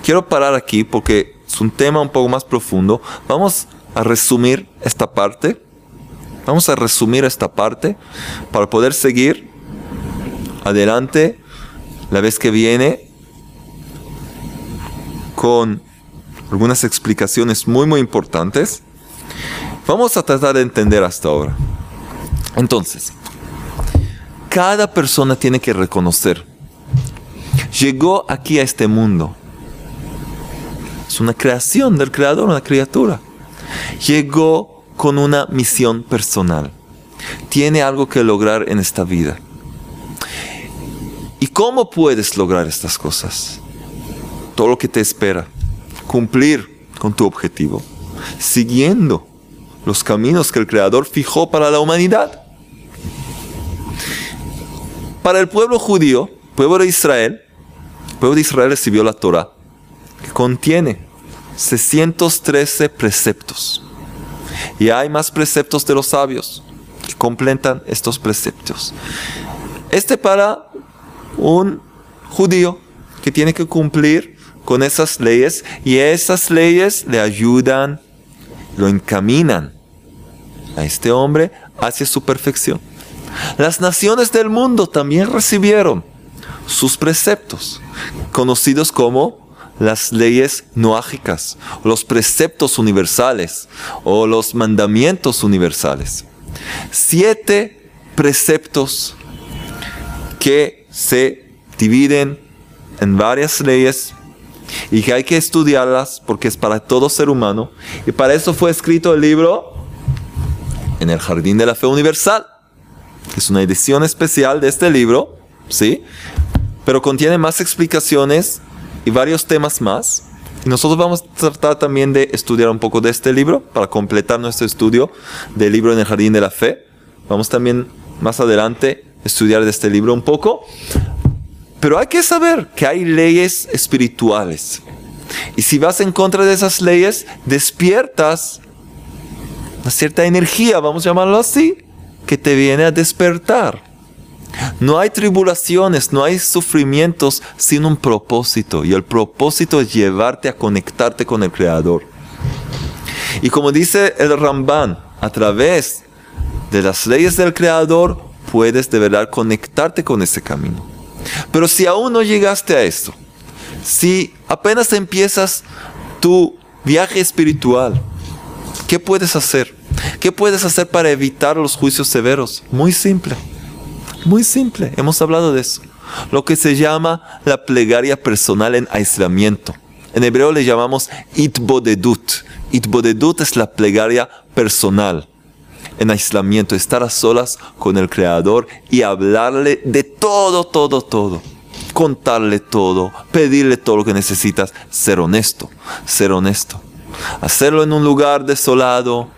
Quiero 0.03 0.29
parar 0.29 0.55
aquí 0.55 0.85
porque 0.85 1.37
es 1.47 1.61
un 1.61 1.71
tema 1.71 2.01
un 2.01 2.09
poco 2.09 2.29
más 2.29 2.45
profundo. 2.45 3.03
Vamos 3.27 3.69
a 3.95 4.03
resumir 4.03 4.69
esta 4.81 5.13
parte. 5.13 5.61
Vamos 6.47 6.69
a 6.69 6.77
resumir 6.77 7.25
esta 7.25 7.53
parte 7.53 7.97
para 8.51 8.71
poder 8.71 8.95
seguir 8.95 9.51
adelante 10.65 11.39
la 12.11 12.21
vez 12.21 12.39
que 12.39 12.51
viene 12.51 13.09
con 15.35 15.83
algunas 16.51 16.85
explicaciones 16.85 17.69
muy 17.69 17.87
muy 17.87 18.01
importantes. 18.01 18.83
Vamos 19.87 20.17
a 20.17 20.23
tratar 20.23 20.55
de 20.55 20.63
entender 20.63 21.05
hasta 21.05 21.29
ahora. 21.29 21.57
Entonces, 22.57 23.13
cada 24.49 24.93
persona 24.93 25.37
tiene 25.37 25.61
que 25.61 25.73
reconocer, 25.73 26.45
llegó 27.79 28.25
aquí 28.29 28.59
a 28.59 28.63
este 28.63 28.89
mundo. 28.89 29.37
Es 31.09 31.21
una 31.21 31.35
creación 31.35 31.97
del 31.97 32.12
creador, 32.12 32.49
una 32.49 32.61
criatura. 32.61 33.18
Llegó 34.07 34.85
con 34.97 35.18
una 35.18 35.47
misión 35.47 36.03
personal. 36.03 36.71
Tiene 37.49 37.83
algo 37.83 38.09
que 38.09 38.23
lograr 38.23 38.68
en 38.68 38.79
esta 38.79 39.05
vida. 39.05 39.38
¿Y 41.40 41.47
cómo 41.47 41.88
puedes 41.88 42.37
lograr 42.37 42.66
estas 42.66 42.99
cosas? 42.99 43.61
Todo 44.55 44.68
lo 44.68 44.79
que 44.79 44.88
te 44.88 45.01
espera 45.01 45.47
cumplir 46.07 46.87
con 46.99 47.14
tu 47.14 47.25
objetivo, 47.25 47.81
siguiendo 48.38 49.27
los 49.87 50.03
caminos 50.03 50.51
que 50.51 50.59
el 50.59 50.66
Creador 50.66 51.07
fijó 51.07 51.51
para 51.51 51.71
la 51.71 51.79
humanidad. 51.79 52.42
Para 55.23 55.38
el 55.38 55.49
pueblo 55.49 55.79
judío, 55.79 56.29
pueblo 56.57 56.79
de 56.79 56.87
Israel, 56.87 57.40
el 58.11 58.16
pueblo 58.16 58.35
de 58.35 58.40
Israel 58.40 58.71
recibió 58.71 59.05
la 59.05 59.12
Torah, 59.12 59.51
que 60.22 60.31
contiene 60.31 61.07
613 61.57 62.88
preceptos. 62.88 63.83
Y 64.78 64.90
hay 64.90 65.09
más 65.09 65.31
preceptos 65.31 65.85
de 65.87 65.94
los 65.94 66.07
sabios 66.09 66.62
que 67.07 67.14
completan 67.14 67.83
estos 67.87 68.18
preceptos. 68.18 68.94
Este 69.90 70.16
para 70.16 70.68
un 71.37 71.81
judío 72.31 72.78
que 73.22 73.33
tiene 73.33 73.54
que 73.54 73.66
cumplir 73.66 74.37
con 74.64 74.83
esas 74.83 75.18
leyes 75.18 75.64
y 75.85 75.96
esas 75.96 76.50
leyes 76.50 77.07
le 77.07 77.20
ayudan, 77.20 78.00
lo 78.76 78.87
encaminan 78.87 79.72
a 80.76 80.85
este 80.85 81.11
hombre 81.11 81.50
hacia 81.81 82.07
su 82.07 82.22
perfección. 82.22 82.81
Las 83.57 83.81
naciones 83.81 84.31
del 84.31 84.48
mundo 84.48 84.87
también 84.87 85.33
recibieron 85.33 86.04
sus 86.66 86.96
preceptos, 86.96 87.81
conocidos 88.33 88.92
como 88.92 89.48
las 89.79 90.12
leyes 90.12 90.64
noágicas, 90.75 91.57
los 91.85 92.05
preceptos 92.05 92.79
universales 92.79 93.69
o 94.05 94.27
los 94.27 94.55
mandamientos 94.55 95.45
universales. 95.45 96.25
Siete 96.91 97.91
preceptos 98.14 99.14
que 100.38 100.87
se 100.91 101.51
dividen 101.79 102.38
en 103.01 103.17
varias 103.17 103.61
leyes 103.61 104.14
y 104.91 105.03
que 105.03 105.12
hay 105.12 105.25
que 105.25 105.37
estudiarlas 105.37 106.21
porque 106.25 106.49
es 106.49 106.57
para 106.57 106.81
todo 106.81 107.09
ser 107.09 107.29
humano. 107.29 107.71
Y 108.07 108.12
para 108.12 108.35
eso 108.35 108.53
fue 108.55 108.71
escrito 108.71 109.14
el 109.14 109.21
libro 109.21 109.75
en 111.01 111.11
el 111.11 111.19
Jardín 111.21 111.59
de 111.59 111.67
la 111.67 111.75
Fe 111.75 111.87
Universal, 111.87 112.47
es 113.37 113.51
una 113.51 113.62
edición 113.62 114.03
especial 114.03 114.61
de 114.61 114.69
este 114.69 114.91
libro, 114.91 115.38
¿sí? 115.69 116.03
Pero 116.85 117.03
contiene 117.03 117.38
más 117.38 117.61
explicaciones 117.61 118.61
y 119.09 119.11
varios 119.11 119.47
temas 119.47 119.81
más. 119.81 120.25
Y 120.66 120.68
nosotros 120.68 120.99
vamos 120.99 121.23
a 121.23 121.35
tratar 121.35 121.79
también 121.79 122.12
de 122.12 122.29
estudiar 122.33 122.68
un 122.68 122.79
poco 122.79 123.01
de 123.01 123.09
este 123.09 123.33
libro 123.33 123.62
para 123.62 123.87
completar 123.87 124.38
nuestro 124.38 124.66
estudio 124.66 125.11
del 125.55 125.73
libro 125.73 125.94
en 125.94 125.99
el 125.99 126.05
Jardín 126.05 126.35
de 126.35 126.42
la 126.42 126.51
Fe. 126.51 126.85
Vamos 127.27 127.49
también 127.49 127.87
más 128.21 128.38
adelante 128.38 129.07
a 129.25 129.27
estudiar 129.27 129.64
de 129.64 129.71
este 129.71 129.88
libro 129.88 130.12
un 130.12 130.21
poco. 130.21 130.66
Pero 131.81 131.99
hay 131.99 132.09
que 132.09 132.23
saber 132.23 132.68
que 132.77 132.87
hay 132.87 133.07
leyes 133.07 133.66
espirituales. 133.73 134.83
Y 135.57 135.62
si 135.62 135.79
vas 135.79 136.03
en 136.03 136.12
contra 136.12 136.44
de 136.44 136.53
esas 136.53 136.83
leyes, 136.83 137.27
despiertas 137.47 138.61
una 139.81 139.90
cierta 139.90 140.27
energía, 140.27 140.81
vamos 140.81 141.07
a 141.07 141.11
llamarlo 141.11 141.38
así, 141.38 141.79
que 142.27 142.37
te 142.37 142.55
viene 142.55 142.85
a 142.85 142.90
despertar. 142.90 143.88
No 144.81 144.99
hay 144.99 145.11
tribulaciones, 145.11 146.12
no 146.12 146.25
hay 146.25 146.38
sufrimientos 146.38 147.42
sin 147.57 147.85
un 147.85 147.97
propósito. 147.97 148.85
Y 148.85 148.92
el 148.92 149.05
propósito 149.05 149.81
es 149.81 149.92
llevarte 149.92 150.49
a 150.49 150.57
conectarte 150.57 151.25
con 151.25 151.42
el 151.42 151.51
Creador. 151.53 152.03
Y 153.42 153.51
como 153.51 153.73
dice 153.73 154.14
el 154.18 154.38
Ramban, 154.38 154.99
a 155.21 155.31
través 155.31 156.05
de 156.71 156.83
las 156.83 157.07
leyes 157.07 157.37
del 157.37 157.55
Creador 157.55 158.21
puedes 158.51 158.90
de 158.90 158.99
verdad 158.99 159.31
conectarte 159.31 160.05
con 160.05 160.23
ese 160.23 160.42
camino. 160.42 160.85
Pero 161.53 161.68
si 161.68 161.87
aún 161.87 162.12
no 162.12 162.23
llegaste 162.23 162.77
a 162.77 162.83
esto, 162.83 163.13
si 163.85 164.35
apenas 164.46 164.92
empiezas 164.92 165.63
tu 166.21 166.56
viaje 166.85 167.21
espiritual, 167.21 168.00
¿qué 168.87 168.98
puedes 168.98 169.37
hacer? 169.37 169.75
¿Qué 170.21 170.33
puedes 170.33 170.65
hacer 170.65 170.88
para 170.88 171.11
evitar 171.11 171.56
los 171.56 171.77
juicios 171.77 172.09
severos? 172.09 172.63
Muy 172.71 172.92
simple, 172.92 173.35
muy 174.29 174.44
simple, 174.44 174.92
hemos 174.96 175.20
hablado 175.22 175.52
de 175.52 175.62
eso. 175.62 175.81
Lo 176.31 176.44
que 176.44 176.54
se 176.54 176.76
llama 176.76 177.40
la 177.44 177.64
plegaria 177.64 178.22
personal 178.22 178.74
en 178.74 178.87
aislamiento. 178.90 179.74
En 180.14 180.22
hebreo 180.22 180.52
le 180.52 180.64
llamamos 180.64 181.10
itbodedut. 181.35 182.44
Itbodedut 182.70 183.40
es 183.40 183.56
la 183.56 183.70
plegaria 183.70 184.29
personal 184.54 185.26
en 185.98 186.10
aislamiento, 186.10 186.74
estar 186.74 187.02
a 187.02 187.10
solas 187.10 187.58
con 187.79 187.96
el 187.96 188.08
Creador 188.08 188.66
y 188.90 189.02
hablarle 189.02 189.81
de 189.85 190.04
todo, 190.04 190.64
todo, 190.64 191.02
todo. 191.02 191.42
Contarle 191.92 192.60
todo, 192.60 193.12
pedirle 193.33 193.76
todo 193.76 193.96
lo 193.96 194.04
que 194.04 194.14
necesitas, 194.14 194.72
ser 194.90 195.20
honesto, 195.20 195.70
ser 196.06 196.33
honesto. 196.33 196.81
Hacerlo 197.40 197.83
en 197.83 197.92
un 197.92 198.04
lugar 198.04 198.44
desolado, 198.44 199.29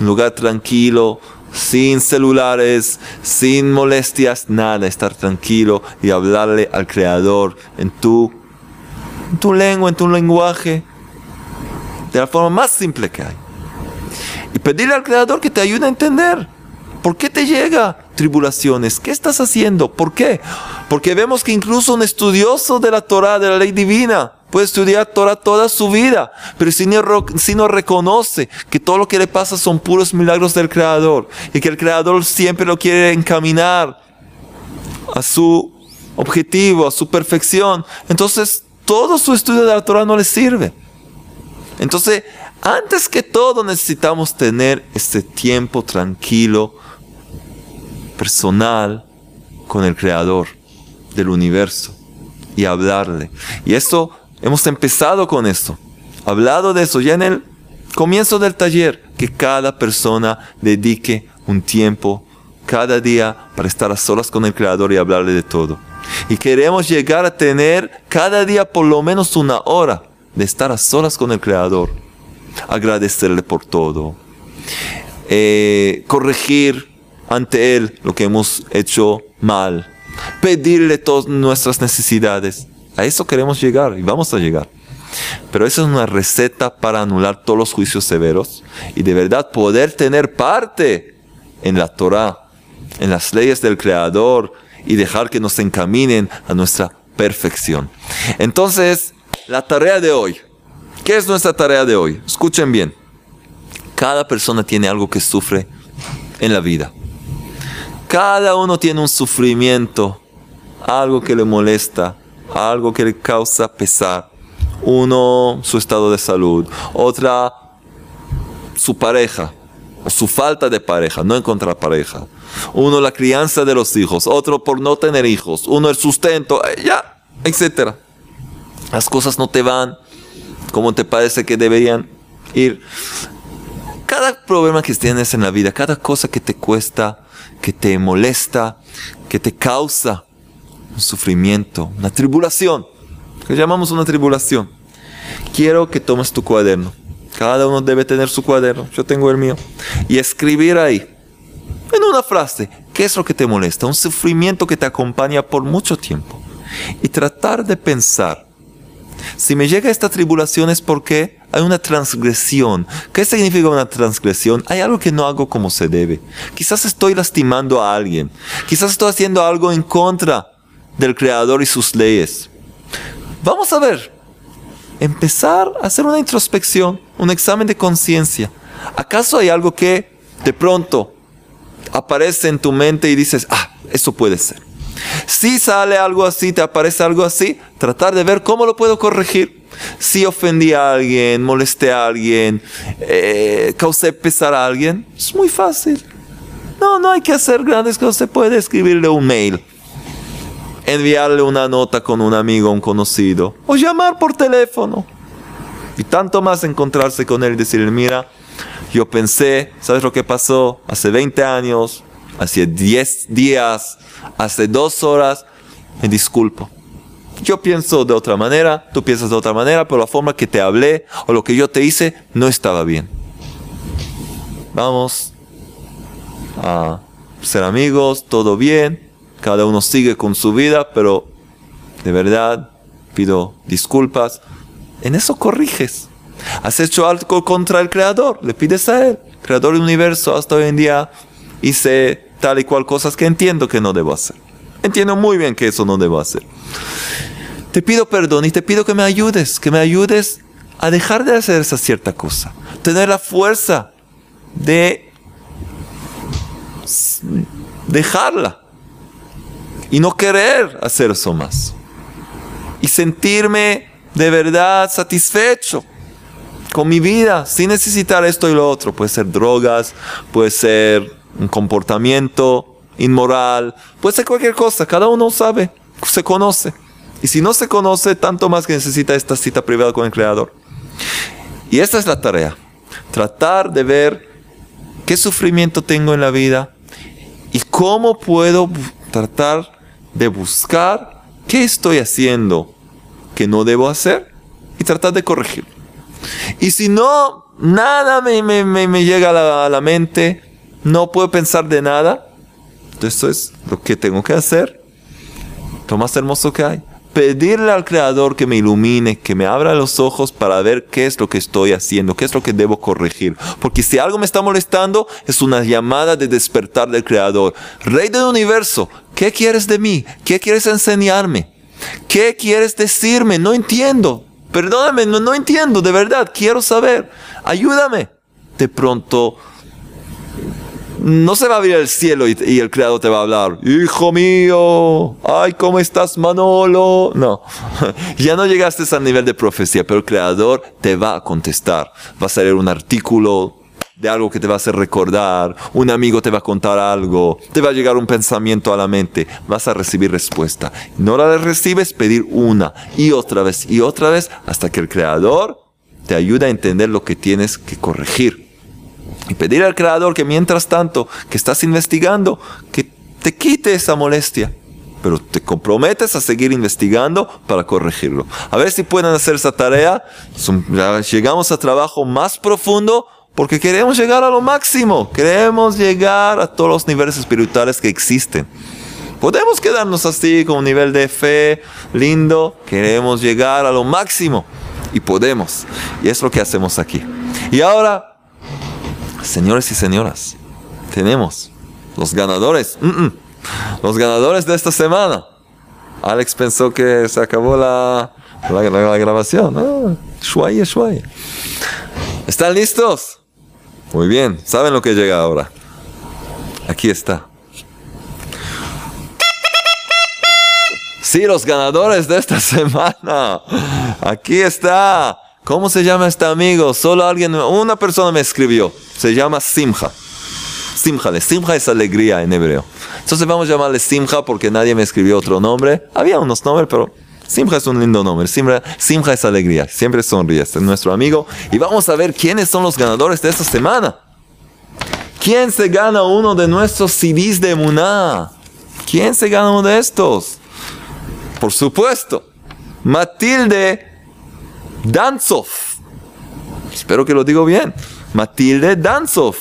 un 0.00 0.06
lugar 0.06 0.30
tranquilo, 0.30 1.20
sin 1.56 2.00
celulares, 2.00 3.00
sin 3.22 3.72
molestias, 3.72 4.46
nada, 4.48 4.86
estar 4.86 5.14
tranquilo 5.14 5.82
y 6.02 6.10
hablarle 6.10 6.68
al 6.72 6.86
Creador 6.86 7.56
en 7.78 7.90
tu, 7.90 8.30
en 9.32 9.38
tu 9.38 9.54
lengua, 9.54 9.88
en 9.88 9.94
tu 9.94 10.06
lenguaje, 10.06 10.84
de 12.12 12.20
la 12.20 12.26
forma 12.26 12.50
más 12.50 12.70
simple 12.70 13.10
que 13.10 13.22
hay. 13.22 13.34
Y 14.54 14.58
pedirle 14.58 14.94
al 14.94 15.02
Creador 15.02 15.40
que 15.40 15.50
te 15.50 15.62
ayude 15.62 15.86
a 15.86 15.88
entender. 15.88 16.46
¿Por 17.02 17.16
qué 17.16 17.30
te 17.30 17.46
llega 17.46 17.96
tribulaciones? 18.16 19.00
¿Qué 19.00 19.10
estás 19.10 19.40
haciendo? 19.40 19.92
¿Por 19.92 20.12
qué? 20.12 20.40
Porque 20.88 21.14
vemos 21.14 21.42
que 21.42 21.52
incluso 21.52 21.94
un 21.94 22.02
estudioso 22.02 22.80
de 22.80 22.90
la 22.90 23.00
Torah, 23.00 23.38
de 23.38 23.48
la 23.48 23.58
ley 23.58 23.72
divina, 23.72 24.32
puede 24.56 24.64
estudiar 24.64 25.04
Torah 25.04 25.36
toda 25.36 25.68
su 25.68 25.90
vida, 25.90 26.32
pero 26.56 26.72
si 26.72 26.86
no, 26.86 27.68
reconoce 27.68 28.48
que 28.70 28.80
todo 28.80 28.96
lo 28.96 29.06
que 29.06 29.18
le 29.18 29.26
pasa 29.26 29.58
son 29.58 29.78
puros 29.78 30.14
milagros 30.14 30.54
del 30.54 30.70
Creador 30.70 31.28
y 31.52 31.60
que 31.60 31.68
el 31.68 31.76
Creador 31.76 32.24
siempre 32.24 32.64
lo 32.64 32.78
quiere 32.78 33.12
encaminar 33.12 34.00
a 35.14 35.20
su 35.20 35.74
objetivo, 36.16 36.86
a 36.86 36.90
su 36.90 37.06
perfección, 37.06 37.84
entonces 38.08 38.64
todo 38.86 39.18
su 39.18 39.34
estudio 39.34 39.66
de 39.66 39.74
la 39.74 39.84
Torah 39.84 40.06
no 40.06 40.16
le 40.16 40.24
sirve. 40.24 40.72
Entonces, 41.78 42.24
antes 42.62 43.10
que 43.10 43.22
todo 43.22 43.62
necesitamos 43.62 44.34
tener 44.34 44.86
este 44.94 45.20
tiempo 45.20 45.82
tranquilo, 45.82 46.76
personal, 48.16 49.04
con 49.68 49.84
el 49.84 49.94
Creador 49.94 50.48
del 51.14 51.28
universo 51.28 51.94
y 52.56 52.64
hablarle. 52.64 53.30
Y 53.66 53.74
esto, 53.74 54.12
hemos 54.46 54.64
empezado 54.68 55.26
con 55.26 55.44
esto, 55.44 55.76
hablado 56.24 56.72
de 56.72 56.84
eso 56.84 57.00
ya 57.00 57.14
en 57.14 57.22
el 57.22 57.42
comienzo 57.96 58.38
del 58.38 58.54
taller, 58.54 59.02
que 59.18 59.28
cada 59.28 59.76
persona 59.76 60.38
dedique 60.62 61.28
un 61.48 61.60
tiempo 61.60 62.24
cada 62.64 63.00
día 63.00 63.36
para 63.56 63.66
estar 63.66 63.90
a 63.90 63.96
solas 63.96 64.30
con 64.30 64.44
el 64.44 64.54
Creador 64.54 64.92
y 64.92 64.98
hablarle 64.98 65.32
de 65.32 65.42
todo. 65.42 65.78
Y 66.28 66.36
queremos 66.36 66.88
llegar 66.88 67.24
a 67.24 67.36
tener 67.36 67.90
cada 68.08 68.44
día 68.44 68.64
por 68.64 68.86
lo 68.86 69.02
menos 69.02 69.34
una 69.34 69.58
hora 69.64 70.04
de 70.36 70.44
estar 70.44 70.70
a 70.70 70.78
solas 70.78 71.18
con 71.18 71.32
el 71.32 71.40
Creador, 71.40 71.90
agradecerle 72.68 73.42
por 73.42 73.64
todo, 73.64 74.14
eh, 75.28 76.04
corregir 76.06 76.88
ante 77.28 77.76
Él 77.76 77.98
lo 78.04 78.14
que 78.14 78.24
hemos 78.24 78.64
hecho 78.70 79.22
mal, 79.40 79.92
pedirle 80.40 80.98
todas 80.98 81.26
nuestras 81.26 81.80
necesidades. 81.80 82.68
A 82.96 83.04
eso 83.04 83.26
queremos 83.26 83.60
llegar 83.60 83.98
y 83.98 84.02
vamos 84.02 84.32
a 84.32 84.38
llegar. 84.38 84.68
Pero 85.52 85.66
esa 85.66 85.82
es 85.82 85.86
una 85.86 86.06
receta 86.06 86.76
para 86.76 87.02
anular 87.02 87.42
todos 87.44 87.58
los 87.58 87.72
juicios 87.72 88.04
severos 88.04 88.64
y 88.94 89.02
de 89.02 89.14
verdad 89.14 89.50
poder 89.50 89.92
tener 89.92 90.34
parte 90.34 91.14
en 91.62 91.78
la 91.78 91.88
Torah, 91.88 92.48
en 92.98 93.10
las 93.10 93.32
leyes 93.32 93.60
del 93.60 93.76
Creador 93.76 94.52
y 94.84 94.96
dejar 94.96 95.30
que 95.30 95.40
nos 95.40 95.58
encaminen 95.58 96.28
a 96.48 96.54
nuestra 96.54 96.92
perfección. 97.16 97.90
Entonces, 98.38 99.14
la 99.46 99.62
tarea 99.62 100.00
de 100.00 100.12
hoy. 100.12 100.36
¿Qué 101.04 101.16
es 101.16 101.26
nuestra 101.26 101.52
tarea 101.52 101.84
de 101.84 101.96
hoy? 101.96 102.20
Escuchen 102.26 102.72
bien. 102.72 102.94
Cada 103.94 104.26
persona 104.26 104.64
tiene 104.64 104.88
algo 104.88 105.08
que 105.08 105.20
sufre 105.20 105.66
en 106.40 106.52
la 106.52 106.60
vida. 106.60 106.92
Cada 108.08 108.56
uno 108.56 108.78
tiene 108.78 109.00
un 109.00 109.08
sufrimiento, 109.08 110.20
algo 110.86 111.20
que 111.20 111.34
le 111.34 111.44
molesta, 111.44 112.16
algo 112.54 112.92
que 112.92 113.04
le 113.04 113.18
causa 113.18 113.70
pesar. 113.72 114.28
Uno, 114.82 115.60
su 115.62 115.78
estado 115.78 116.10
de 116.10 116.18
salud. 116.18 116.66
Otra, 116.92 117.52
su 118.74 118.96
pareja, 118.96 119.52
o 120.04 120.10
su 120.10 120.26
falta 120.28 120.68
de 120.68 120.80
pareja, 120.80 121.24
no 121.24 121.34
encontrar 121.36 121.76
pareja. 121.76 122.26
Uno, 122.74 123.00
la 123.00 123.12
crianza 123.12 123.64
de 123.64 123.74
los 123.74 123.96
hijos. 123.96 124.26
Otro, 124.26 124.62
por 124.62 124.80
no 124.80 124.96
tener 124.96 125.26
hijos. 125.26 125.66
Uno, 125.66 125.88
el 125.88 125.96
sustento, 125.96 126.62
eh, 126.64 126.82
ya, 126.84 127.22
etc. 127.44 127.94
Las 128.92 129.08
cosas 129.08 129.38
no 129.38 129.48
te 129.48 129.62
van 129.62 129.96
como 130.76 130.92
te 130.92 131.06
parece 131.06 131.46
que 131.46 131.56
deberían 131.56 132.06
ir. 132.52 132.82
Cada 134.04 134.44
problema 134.44 134.82
que 134.82 134.94
tienes 134.94 135.32
en 135.32 135.40
la 135.40 135.50
vida, 135.50 135.72
cada 135.72 135.96
cosa 135.96 136.28
que 136.28 136.38
te 136.38 136.54
cuesta, 136.54 137.20
que 137.62 137.72
te 137.72 137.98
molesta, 137.98 138.76
que 139.26 139.40
te 139.40 139.54
causa 139.54 140.25
un 140.96 141.02
sufrimiento, 141.02 141.92
una 141.98 142.10
tribulación, 142.10 142.86
que 143.46 143.54
llamamos 143.54 143.90
una 143.90 144.04
tribulación. 144.04 144.68
Quiero 145.54 145.90
que 145.90 146.00
tomes 146.00 146.32
tu 146.32 146.42
cuaderno. 146.42 146.92
Cada 147.38 147.68
uno 147.68 147.82
debe 147.82 148.04
tener 148.06 148.30
su 148.30 148.42
cuaderno. 148.42 148.88
Yo 148.92 149.04
tengo 149.04 149.30
el 149.30 149.36
mío. 149.36 149.56
Y 150.08 150.16
escribir 150.18 150.78
ahí, 150.78 151.06
en 151.92 152.02
una 152.02 152.22
frase, 152.22 152.70
qué 152.94 153.04
es 153.04 153.14
lo 153.14 153.24
que 153.24 153.34
te 153.34 153.46
molesta. 153.46 153.86
Un 153.86 153.94
sufrimiento 153.94 154.66
que 154.66 154.76
te 154.76 154.86
acompaña 154.86 155.42
por 155.42 155.62
mucho 155.62 155.98
tiempo. 155.98 156.42
Y 157.02 157.08
tratar 157.08 157.64
de 157.64 157.76
pensar, 157.76 158.46
si 159.36 159.54
me 159.54 159.68
llega 159.68 159.90
esta 159.90 160.08
tribulación 160.08 160.70
es 160.70 160.80
porque 160.80 161.38
hay 161.52 161.62
una 161.62 161.78
transgresión. 161.78 162.86
¿Qué 163.12 163.24
significa 163.26 163.68
una 163.68 163.88
transgresión? 163.88 164.64
Hay 164.66 164.80
algo 164.80 164.98
que 164.98 165.12
no 165.12 165.26
hago 165.26 165.46
como 165.48 165.68
se 165.68 165.88
debe. 165.88 166.20
Quizás 166.54 166.86
estoy 166.86 167.14
lastimando 167.14 167.82
a 167.82 167.94
alguien. 167.94 168.30
Quizás 168.66 168.92
estoy 168.92 169.10
haciendo 169.10 169.44
algo 169.44 169.72
en 169.72 169.82
contra 169.82 170.55
del 170.98 171.14
Creador 171.14 171.62
y 171.62 171.66
sus 171.66 171.94
leyes. 171.94 172.48
Vamos 173.42 173.72
a 173.72 173.78
ver. 173.78 174.12
Empezar 174.98 175.72
a 175.82 175.86
hacer 175.86 176.06
una 176.06 176.18
introspección, 176.18 177.00
un 177.18 177.30
examen 177.30 177.66
de 177.66 177.76
conciencia. 177.76 178.50
¿Acaso 178.96 179.38
hay 179.38 179.48
algo 179.48 179.74
que 179.74 180.10
de 180.44 180.52
pronto 180.52 181.12
aparece 181.92 182.48
en 182.48 182.58
tu 182.58 182.72
mente 182.72 183.10
y 183.10 183.14
dices, 183.14 183.46
ah, 183.50 183.70
eso 183.92 184.12
puede 184.12 184.38
ser? 184.38 184.62
Si 185.26 185.58
sale 185.58 185.98
algo 185.98 186.24
así, 186.24 186.52
te 186.52 186.62
aparece 186.62 187.02
algo 187.02 187.24
así, 187.24 187.58
tratar 187.78 188.14
de 188.14 188.24
ver 188.24 188.42
cómo 188.42 188.64
lo 188.64 188.76
puedo 188.76 188.98
corregir. 188.98 189.66
Si 189.98 190.24
ofendí 190.24 190.72
a 190.72 190.94
alguien, 190.94 191.42
molesté 191.42 191.92
a 191.92 192.06
alguien, 192.06 192.62
eh, 193.00 193.74
causé 193.76 194.12
pesar 194.12 194.54
a 194.54 194.64
alguien, 194.64 195.06
es 195.14 195.34
muy 195.34 195.50
fácil. 195.50 196.02
No, 196.80 196.98
no 196.98 197.10
hay 197.10 197.20
que 197.20 197.32
hacer 197.32 197.62
grandes 197.62 197.98
cosas. 197.98 198.16
Se 198.16 198.26
puede 198.26 198.56
escribirle 198.56 199.08
un 199.08 199.26
mail, 199.26 199.62
enviarle 200.86 201.42
una 201.42 201.68
nota 201.68 202.02
con 202.02 202.20
un 202.20 202.32
amigo, 202.32 202.70
un 202.70 202.80
conocido, 202.80 203.54
o 203.66 203.76
llamar 203.76 204.18
por 204.18 204.32
teléfono. 204.32 205.04
Y 205.98 206.04
tanto 206.04 206.40
más 206.40 206.62
encontrarse 206.64 207.26
con 207.26 207.42
él 207.42 207.54
y 207.54 207.56
decirle, 207.56 207.90
mira, 207.90 208.28
yo 208.92 209.08
pensé, 209.08 209.72
¿sabes 209.80 210.02
lo 210.02 210.12
que 210.12 210.24
pasó? 210.24 210.80
Hace 210.86 211.10
20 211.10 211.42
años, 211.42 212.04
hace 212.38 212.66
10 212.66 213.26
días, 213.28 213.98
hace 214.38 214.68
dos 214.68 215.02
horas, 215.02 215.44
me 216.00 216.08
disculpo. 216.08 216.70
Yo 217.42 217.60
pienso 217.60 218.04
de 218.04 218.14
otra 218.14 218.36
manera, 218.36 218.88
tú 218.92 219.02
piensas 219.02 219.30
de 219.30 219.36
otra 219.36 219.52
manera, 219.52 219.86
pero 219.86 219.98
la 219.98 220.06
forma 220.06 220.34
que 220.34 220.46
te 220.46 220.60
hablé 220.60 221.06
o 221.26 221.32
lo 221.32 221.44
que 221.44 221.54
yo 221.54 221.68
te 221.68 221.82
hice 221.82 222.14
no 222.32 222.46
estaba 222.46 222.84
bien. 222.84 223.08
Vamos 224.72 225.32
a 226.62 227.00
ser 227.42 227.62
amigos, 227.62 228.24
todo 228.26 228.56
bien, 228.56 229.05
cada 229.46 229.64
uno 229.64 229.80
sigue 229.80 230.16
con 230.16 230.34
su 230.34 230.52
vida, 230.52 230.90
pero 230.92 231.28
de 232.02 232.10
verdad 232.10 232.70
pido 233.14 233.54
disculpas. 233.64 234.40
En 235.02 235.14
eso 235.14 235.36
corriges. 235.36 236.08
Has 236.64 236.80
hecho 236.80 237.06
algo 237.06 237.44
contra 237.44 237.80
el 237.80 237.88
Creador, 237.88 238.40
le 238.42 238.54
pides 238.54 238.88
a 238.88 239.06
Él, 239.06 239.20
Creador 239.42 239.74
del 239.74 239.82
universo, 239.82 240.34
hasta 240.34 240.56
hoy 240.56 240.64
en 240.64 240.74
día 240.74 241.12
hice 241.62 242.26
tal 242.40 242.58
y 242.58 242.64
cual 242.64 242.86
cosas 242.86 243.16
que 243.16 243.24
entiendo 243.24 243.68
que 243.68 243.80
no 243.80 243.92
debo 243.92 244.12
hacer. 244.12 244.34
Entiendo 244.82 245.14
muy 245.14 245.38
bien 245.38 245.54
que 245.54 245.68
eso 245.68 245.84
no 245.84 245.96
debo 245.96 246.18
hacer. 246.18 246.42
Te 247.70 247.82
pido 247.82 248.08
perdón 248.08 248.46
y 248.46 248.50
te 248.50 248.62
pido 248.62 248.84
que 248.84 248.94
me 248.94 249.04
ayudes, 249.04 249.60
que 249.60 249.70
me 249.70 249.78
ayudes 249.78 250.40
a 250.80 250.90
dejar 250.90 251.24
de 251.24 251.36
hacer 251.36 251.60
esa 251.60 251.78
cierta 251.78 252.12
cosa. 252.12 252.52
Tener 252.82 253.08
la 253.08 253.20
fuerza 253.20 253.92
de 254.56 255.12
dejarla 257.86 258.65
y 259.90 260.00
no 260.00 260.16
querer 260.16 260.78
hacer 260.82 261.10
eso 261.10 261.32
más. 261.32 261.74
Y 262.80 262.88
sentirme 262.88 263.88
de 264.14 264.30
verdad 264.30 264.90
satisfecho 264.90 265.84
con 266.72 266.88
mi 266.88 267.00
vida 267.00 267.46
sin 267.46 267.68
necesitar 267.68 268.24
esto 268.24 268.48
y 268.48 268.54
lo 268.54 268.68
otro. 268.68 268.92
Puede 268.92 269.08
ser 269.08 269.30
drogas, 269.30 269.94
puede 270.32 270.50
ser 270.50 271.14
un 271.38 271.48
comportamiento 271.48 272.80
inmoral, 272.98 273.74
puede 274.00 274.16
ser 274.16 274.24
cualquier 274.24 274.54
cosa, 274.54 274.86
cada 274.86 275.08
uno 275.08 275.30
sabe, 275.30 275.70
se 276.06 276.22
conoce. 276.24 276.72
Y 277.22 277.28
si 277.28 277.40
no 277.40 277.54
se 277.54 277.68
conoce, 277.68 278.14
tanto 278.14 278.48
más 278.48 278.66
que 278.66 278.74
necesita 278.74 279.14
esta 279.14 279.36
cita 279.36 279.64
privada 279.64 279.92
con 279.92 280.04
el 280.04 280.12
Creador. 280.12 280.52
Y 281.70 281.80
esta 281.80 281.98
es 281.98 282.06
la 282.06 282.20
tarea, 282.20 282.56
tratar 283.10 283.72
de 283.72 283.82
ver 283.82 284.28
qué 285.04 285.16
sufrimiento 285.16 285.82
tengo 285.82 286.14
en 286.14 286.20
la 286.20 286.30
vida 286.30 286.74
y 287.52 287.60
cómo 287.60 288.18
puedo 288.18 288.68
tratar 289.10 289.75
de 290.16 290.28
buscar 290.28 291.22
qué 291.46 291.64
estoy 291.64 291.98
haciendo 291.98 292.72
que 293.34 293.46
no 293.46 293.64
debo 293.64 293.88
hacer 293.88 294.32
y 294.78 294.84
tratar 294.84 295.12
de 295.12 295.22
corregir. 295.22 295.64
Y 296.60 296.70
si 296.70 296.88
no, 296.88 297.44
nada 297.58 298.20
me, 298.20 298.42
me, 298.42 299.04
llega 299.04 299.30
a 299.30 299.32
la, 299.32 299.66
a 299.66 299.68
la 299.68 299.80
mente, 299.80 300.42
no 300.84 301.12
puedo 301.12 301.30
pensar 301.30 301.68
de 301.68 301.82
nada. 301.82 302.26
Esto 303.02 303.28
es 303.28 303.52
lo 303.70 303.80
que 303.80 303.96
tengo 303.96 304.22
que 304.22 304.32
hacer. 304.32 304.82
Lo 305.88 305.98
más 305.98 306.16
hermoso 306.16 306.52
que 306.52 306.64
hay. 306.64 306.82
Pedirle 307.12 307.72
al 307.72 307.84
Creador 307.84 308.36
que 308.36 308.46
me 308.46 308.56
ilumine, 308.56 309.18
que 309.18 309.34
me 309.34 309.46
abra 309.46 309.74
los 309.74 310.00
ojos 310.00 310.32
para 310.32 310.60
ver 310.60 310.86
qué 310.86 311.06
es 311.06 311.18
lo 311.18 311.28
que 311.28 311.38
estoy 311.38 311.72
haciendo, 311.72 312.14
qué 312.14 312.26
es 312.26 312.34
lo 312.34 312.42
que 312.42 312.52
debo 312.52 312.78
corregir. 312.78 313.36
Porque 313.58 313.82
si 313.82 313.98
algo 313.98 314.18
me 314.18 314.26
está 314.26 314.42
molestando, 314.42 315.06
es 315.26 315.40
una 315.40 315.62
llamada 315.64 316.16
de 316.16 316.28
despertar 316.28 316.90
del 316.90 317.04
Creador. 317.04 317.54
Rey 317.84 318.10
del 318.10 318.24
universo, 318.24 318.90
¿qué 319.16 319.32
quieres 319.32 319.66
de 319.66 319.80
mí? 319.80 320.04
¿Qué 320.24 320.38
quieres 320.38 320.68
enseñarme? 320.68 321.50
¿Qué 322.06 322.36
quieres 322.36 322.76
decirme? 322.76 323.40
No 323.40 323.52
entiendo 323.52 324.26
perdóname, 324.56 325.04
no, 325.04 325.34
entiendo, 325.34 325.82
de 325.82 325.92
verdad, 325.92 326.32
quiero 326.32 326.62
saber, 326.62 327.10
ayúdame. 327.44 328.08
De 328.56 328.68
pronto 328.68 329.36
no 330.98 331.36
se 331.36 331.46
va 331.46 331.56
a 331.56 331.58
abrir 331.58 331.74
el 331.74 331.88
cielo 331.88 332.26
y, 332.26 332.34
y, 332.40 332.58
el 332.58 332.70
creador 332.70 332.98
te 332.98 333.10
va 333.10 333.18
a 333.18 333.22
hablar, 333.22 333.58
hijo 333.62 334.12
mío, 334.12 335.14
ay, 335.22 335.52
¿cómo 335.52 335.78
estás 335.78 336.16
Manolo? 336.16 337.12
No, 337.14 337.42
ya 338.16 338.34
no 338.34 338.46
llegaste 338.46 338.82
a 338.82 338.86
ese 338.86 338.98
nivel 339.00 339.26
de 339.26 339.34
profecía, 339.34 339.86
pero 339.86 339.98
el 339.98 340.06
creador 340.06 340.62
te 340.80 340.96
va 340.96 341.16
a 341.16 341.20
contestar. 341.20 341.92
Va 342.20 342.26
a 342.26 342.30
salir 342.30 342.54
un 342.54 342.66
artículo 342.66 343.58
de 343.96 344.08
algo 344.08 344.30
que 344.30 344.38
te 344.38 344.46
va 344.46 344.54
a 344.54 344.56
hacer 344.56 344.76
recordar, 344.76 345.56
un 345.72 345.90
amigo 345.90 346.20
te 346.20 346.30
va 346.30 346.38
a 346.38 346.42
contar 346.42 346.78
algo, 346.78 347.38
te 347.52 347.60
va 347.60 347.70
a 347.70 347.72
llegar 347.72 347.96
un 347.96 348.06
pensamiento 348.06 348.72
a 348.72 348.76
la 348.76 348.86
mente, 348.86 349.26
vas 349.48 349.68
a 349.68 349.74
recibir 349.74 350.10
respuesta. 350.10 350.72
No 350.98 351.16
la 351.16 351.38
recibes, 351.38 351.92
pedir 351.92 352.26
una 352.30 352.74
y 352.96 353.12
otra 353.12 353.42
vez 353.42 353.70
y 353.70 353.80
otra 353.80 354.10
vez 354.10 354.30
hasta 354.46 354.70
que 354.70 354.80
el 354.80 354.88
creador 354.88 355.66
te 356.06 356.14
ayude 356.14 356.46
a 356.46 356.50
entender 356.50 356.88
lo 356.88 357.04
que 357.04 357.16
tienes 357.16 357.58
que 357.58 357.76
corregir. 357.76 358.46
Y 359.28 359.34
pedir 359.34 359.64
al 359.64 359.74
Creador 359.74 360.14
que 360.14 360.24
mientras 360.24 360.68
tanto 360.68 361.08
que 361.28 361.36
estás 361.36 361.64
investigando, 361.64 362.38
que 362.70 362.88
te 363.22 363.34
quite 363.34 363.74
esa 363.74 363.96
molestia. 363.96 364.54
Pero 365.02 365.18
te 365.18 365.40
comprometes 365.40 366.16
a 366.16 366.20
seguir 366.20 366.52
investigando 366.52 367.28
para 367.46 367.64
corregirlo. 367.64 368.26
A 368.50 368.56
ver 368.56 368.70
si 368.70 368.82
pueden 368.82 369.12
hacer 369.12 369.34
esa 369.34 369.52
tarea. 369.52 370.04
Llegamos 371.10 371.52
a 371.52 371.58
trabajo 371.58 372.04
más 372.04 372.38
profundo 372.38 373.06
porque 373.36 373.60
queremos 373.60 373.96
llegar 373.96 374.24
a 374.24 374.30
lo 374.30 374.40
máximo. 374.40 375.10
Queremos 375.12 375.78
llegar 375.78 376.40
a 376.40 376.48
todos 376.48 376.70
los 376.70 376.88
niveles 376.88 377.16
espirituales 377.16 377.80
que 377.80 377.88
existen. 377.88 378.46
Podemos 379.20 379.60
quedarnos 379.60 380.04
así 380.04 380.44
con 380.44 380.58
un 380.58 380.64
nivel 380.64 380.92
de 380.92 381.06
fe 381.06 381.62
lindo. 381.92 382.56
Queremos 382.66 383.22
llegar 383.22 383.64
a 383.64 383.70
lo 383.70 383.84
máximo. 383.84 384.44
Y 384.92 384.98
podemos. 384.98 385.64
Y 386.02 386.08
es 386.08 386.20
lo 386.22 386.30
que 386.30 386.40
hacemos 386.40 386.78
aquí. 386.78 387.04
Y 387.52 387.60
ahora 387.60 388.16
Señores 389.26 389.70
y 389.72 389.74
señoras, 389.74 390.36
tenemos 390.94 391.50
los 391.96 392.14
ganadores. 392.14 392.78
Los 393.82 393.98
ganadores 393.98 394.46
de 394.46 394.54
esta 394.54 394.70
semana. 394.70 395.26
Alex 396.00 396.34
pensó 396.34 396.72
que 396.72 397.08
se 397.08 397.20
acabó 397.20 397.56
la, 397.56 398.12
la, 398.48 398.96
grabación. 398.96 399.56
Ah, 399.58 399.96
¿Están 402.26 402.54
listos? 402.54 403.20
Muy 403.96 404.08
bien. 404.08 404.38
¿Saben 404.44 404.74
lo 404.74 404.82
que 404.82 404.92
llega 404.92 405.18
ahora? 405.18 405.50
Aquí 406.68 406.90
está. 406.90 407.24
Sí, 411.00 411.24
los 411.24 411.46
ganadores 411.46 412.06
de 412.06 412.18
esta 412.18 412.38
semana. 412.40 413.40
Aquí 414.02 414.38
está. 414.42 415.18
¿Cómo 415.44 415.70
se 415.70 415.82
llama 415.82 416.08
este 416.08 416.26
amigo? 416.26 416.74
Solo 416.74 417.06
alguien, 417.06 417.34
una 417.34 417.76
persona 417.76 418.12
me 418.12 418.20
escribió. 418.20 418.70
Se 418.98 419.14
llama 419.14 419.40
Simcha. 419.40 419.90
Simcha, 420.74 421.18
Simcha 421.18 421.56
es 421.56 421.66
alegría 421.66 422.20
en 422.22 422.34
hebreo. 422.34 422.66
Entonces 423.00 423.26
vamos 423.26 423.48
a 423.48 423.52
llamarle 423.52 423.78
Simcha 423.78 424.22
porque 424.26 424.50
nadie 424.50 424.74
me 424.74 424.82
escribió 424.82 425.16
otro 425.16 425.40
nombre. 425.40 425.88
Había 425.94 426.18
unos 426.20 426.44
nombres, 426.44 426.68
pero 426.68 426.92
Simcha 427.26 427.56
es 427.56 427.66
un 427.66 427.80
lindo 427.80 428.02
nombre. 428.04 428.26
Simcha, 428.28 429.12
es 429.12 429.24
alegría. 429.24 429.68
Siempre 429.68 430.02
sonríe. 430.02 430.42
Este 430.42 430.58
es 430.58 430.64
nuestro 430.64 430.92
amigo. 430.92 431.26
Y 431.52 431.58
vamos 431.58 431.88
a 431.88 431.96
ver 431.96 432.14
quiénes 432.14 432.48
son 432.48 432.62
los 432.62 432.76
ganadores 432.76 433.20
de 433.22 433.28
esta 433.30 433.44
semana. 433.44 433.96
¿Quién 435.22 435.50
se 435.50 435.68
gana 435.68 436.02
uno 436.02 436.34
de 436.34 436.46
nuestros 436.46 436.92
CDs 436.92 437.40
de 437.40 437.54
Muná? 437.54 438.30
¿Quién 438.88 439.14
se 439.14 439.28
gana 439.28 439.50
uno 439.50 439.62
de 439.62 439.78
estos? 439.78 440.38
Por 441.40 441.52
supuesto, 441.52 442.30
Matilde 442.84 443.84
Danzov. 444.84 445.46
Espero 446.72 447.04
que 447.04 447.12
lo 447.12 447.24
digo 447.24 447.44
bien. 447.44 447.74
Matilde 448.12 448.76
Danzov, 448.76 449.34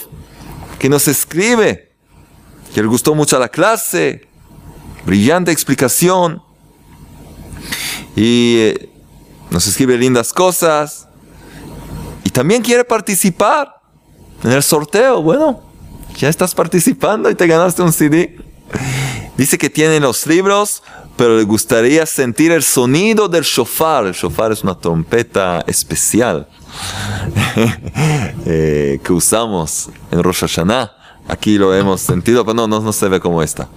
que 0.79 0.89
nos 0.89 1.07
escribe, 1.07 1.91
que 2.73 2.81
le 2.81 2.87
gustó 2.87 3.13
mucho 3.13 3.37
la 3.37 3.49
clase, 3.49 4.27
brillante 5.05 5.51
explicación, 5.51 6.41
y 8.15 8.57
eh, 8.57 8.89
nos 9.49 9.67
escribe 9.67 9.97
lindas 9.97 10.33
cosas, 10.33 11.07
y 12.23 12.29
también 12.29 12.61
quiere 12.61 12.83
participar 12.83 13.81
en 14.43 14.51
el 14.51 14.63
sorteo. 14.63 15.21
Bueno, 15.21 15.61
ya 16.17 16.29
estás 16.29 16.55
participando 16.55 17.29
y 17.29 17.35
te 17.35 17.47
ganaste 17.47 17.81
un 17.81 17.93
CD. 17.93 18.37
Dice 19.37 19.57
que 19.57 19.69
tiene 19.69 19.99
los 19.99 20.25
libros 20.25 20.81
pero 21.15 21.37
le 21.37 21.43
gustaría 21.43 22.05
sentir 22.05 22.51
el 22.51 22.63
sonido 22.63 23.27
del 23.27 23.43
shofar. 23.43 24.05
El 24.07 24.13
shofar 24.13 24.51
es 24.51 24.63
una 24.63 24.75
trompeta 24.75 25.63
especial 25.67 26.47
eh, 28.45 28.99
que 29.03 29.13
usamos 29.13 29.89
en 30.11 30.23
Rosh 30.23 30.41
Hashanah. 30.41 30.91
Aquí 31.27 31.57
lo 31.57 31.73
hemos 31.73 32.01
sentido, 32.01 32.45
pero 32.45 32.53
no, 32.53 32.67
no, 32.67 32.81
no 32.81 32.93
se 32.93 33.09
ve 33.09 33.19
como 33.19 33.41
esta. 33.41 33.67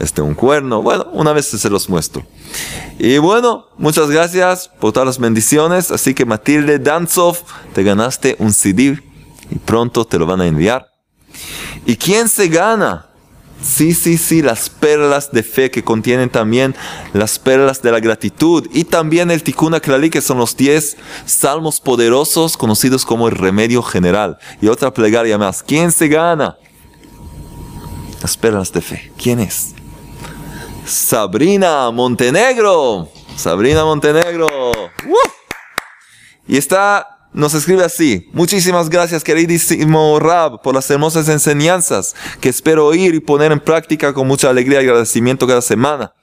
Este, 0.00 0.20
un 0.20 0.34
cuerno. 0.34 0.82
Bueno, 0.82 1.06
una 1.12 1.32
vez 1.32 1.46
se 1.46 1.70
los 1.70 1.88
muestro. 1.88 2.26
Y 2.98 3.18
bueno, 3.18 3.66
muchas 3.78 4.10
gracias 4.10 4.70
por 4.80 4.92
todas 4.92 5.06
las 5.06 5.18
bendiciones. 5.18 5.90
Así 5.90 6.14
que 6.14 6.26
Matilde 6.26 6.78
Danzov, 6.78 7.38
te 7.72 7.82
ganaste 7.82 8.36
un 8.38 8.52
CD 8.52 8.98
y 9.50 9.58
pronto 9.64 10.04
te 10.04 10.18
lo 10.18 10.26
van 10.26 10.42
a 10.42 10.46
enviar. 10.46 10.86
¿Y 11.86 11.96
quién 11.96 12.28
se 12.28 12.48
gana? 12.48 13.06
Sí, 13.62 13.94
sí, 13.94 14.18
sí, 14.18 14.42
las 14.42 14.68
perlas 14.68 15.32
de 15.32 15.42
fe 15.42 15.70
que 15.70 15.82
contienen 15.82 16.28
también 16.28 16.74
las 17.14 17.38
perlas 17.38 17.80
de 17.80 17.92
la 17.92 17.98
gratitud 17.98 18.68
y 18.74 18.84
también 18.84 19.30
el 19.30 19.42
Tikkun 19.42 19.80
Klali 19.80 20.10
que 20.10 20.20
son 20.20 20.36
los 20.36 20.54
10 20.54 20.98
salmos 21.24 21.80
poderosos 21.80 22.58
conocidos 22.58 23.06
como 23.06 23.26
el 23.26 23.34
remedio 23.34 23.82
general. 23.82 24.36
Y 24.60 24.68
otra 24.68 24.92
plegaria 24.92 25.38
más. 25.38 25.62
¿Quién 25.62 25.92
se 25.92 26.08
gana? 26.08 26.58
Las 28.24 28.38
perlas 28.38 28.72
de 28.72 28.80
fe. 28.80 29.12
¿Quién 29.22 29.38
es? 29.38 29.74
Sabrina 30.86 31.90
Montenegro. 31.90 33.10
Sabrina 33.36 33.84
Montenegro. 33.84 34.48
Y 36.48 36.56
está 36.56 37.28
nos 37.34 37.52
escribe 37.52 37.84
así, 37.84 38.30
muchísimas 38.32 38.88
gracias 38.88 39.22
queridísimo 39.24 40.18
Rab 40.20 40.62
por 40.62 40.74
las 40.74 40.90
hermosas 40.90 41.28
enseñanzas 41.28 42.14
que 42.40 42.48
espero 42.48 42.86
oír 42.86 43.14
y 43.14 43.20
poner 43.20 43.52
en 43.52 43.60
práctica 43.60 44.14
con 44.14 44.26
mucha 44.26 44.48
alegría 44.48 44.80
y 44.80 44.86
agradecimiento 44.86 45.46
cada 45.46 45.60
semana. 45.60 46.14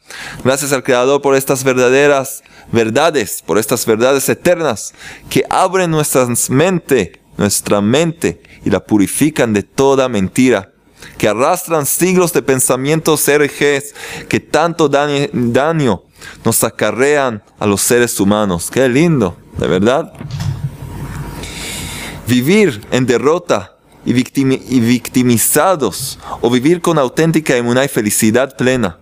Gracias 0.44 0.74
al 0.74 0.84
Creador 0.84 1.22
por 1.22 1.36
estas 1.36 1.64
verdaderas 1.64 2.44
verdades, 2.72 3.44
por 3.46 3.60
estas 3.60 3.86
verdades 3.86 4.28
eternas 4.28 4.96
que 5.30 5.44
abren 5.52 5.92
nuestra 5.92 6.26
mente, 6.50 7.22
nuestra 7.38 7.80
mente 7.80 8.42
y 8.66 8.72
la 8.72 8.80
purifican 8.80 9.54
de 9.54 9.62
toda 9.62 10.10
mentira, 10.10 10.71
que 11.18 11.28
arrastran 11.28 11.86
siglos 11.86 12.34
de 12.34 12.42
pensamientos 12.42 13.28
herejes 13.28 13.94
que 14.28 14.40
tanto 14.40 14.90
daño 14.90 16.02
nos 16.44 16.64
acarrean 16.64 17.44
a 17.60 17.66
los 17.66 17.82
seres 17.82 18.20
humanos. 18.20 18.70
Qué 18.72 18.88
lindo, 18.88 19.36
de 19.58 19.68
verdad. 19.68 20.14
Vivir 22.28 22.86
en 22.92 23.06
derrota 23.06 23.76
y, 24.06 24.14
victimizados 24.14 26.20
o 26.42 26.50
vivir 26.50 26.82
con 26.82 26.98
auténtica 26.98 27.58
inmunidad 27.58 27.84
y 27.84 27.90
felicidad 27.90 28.56
plena, 28.58 28.98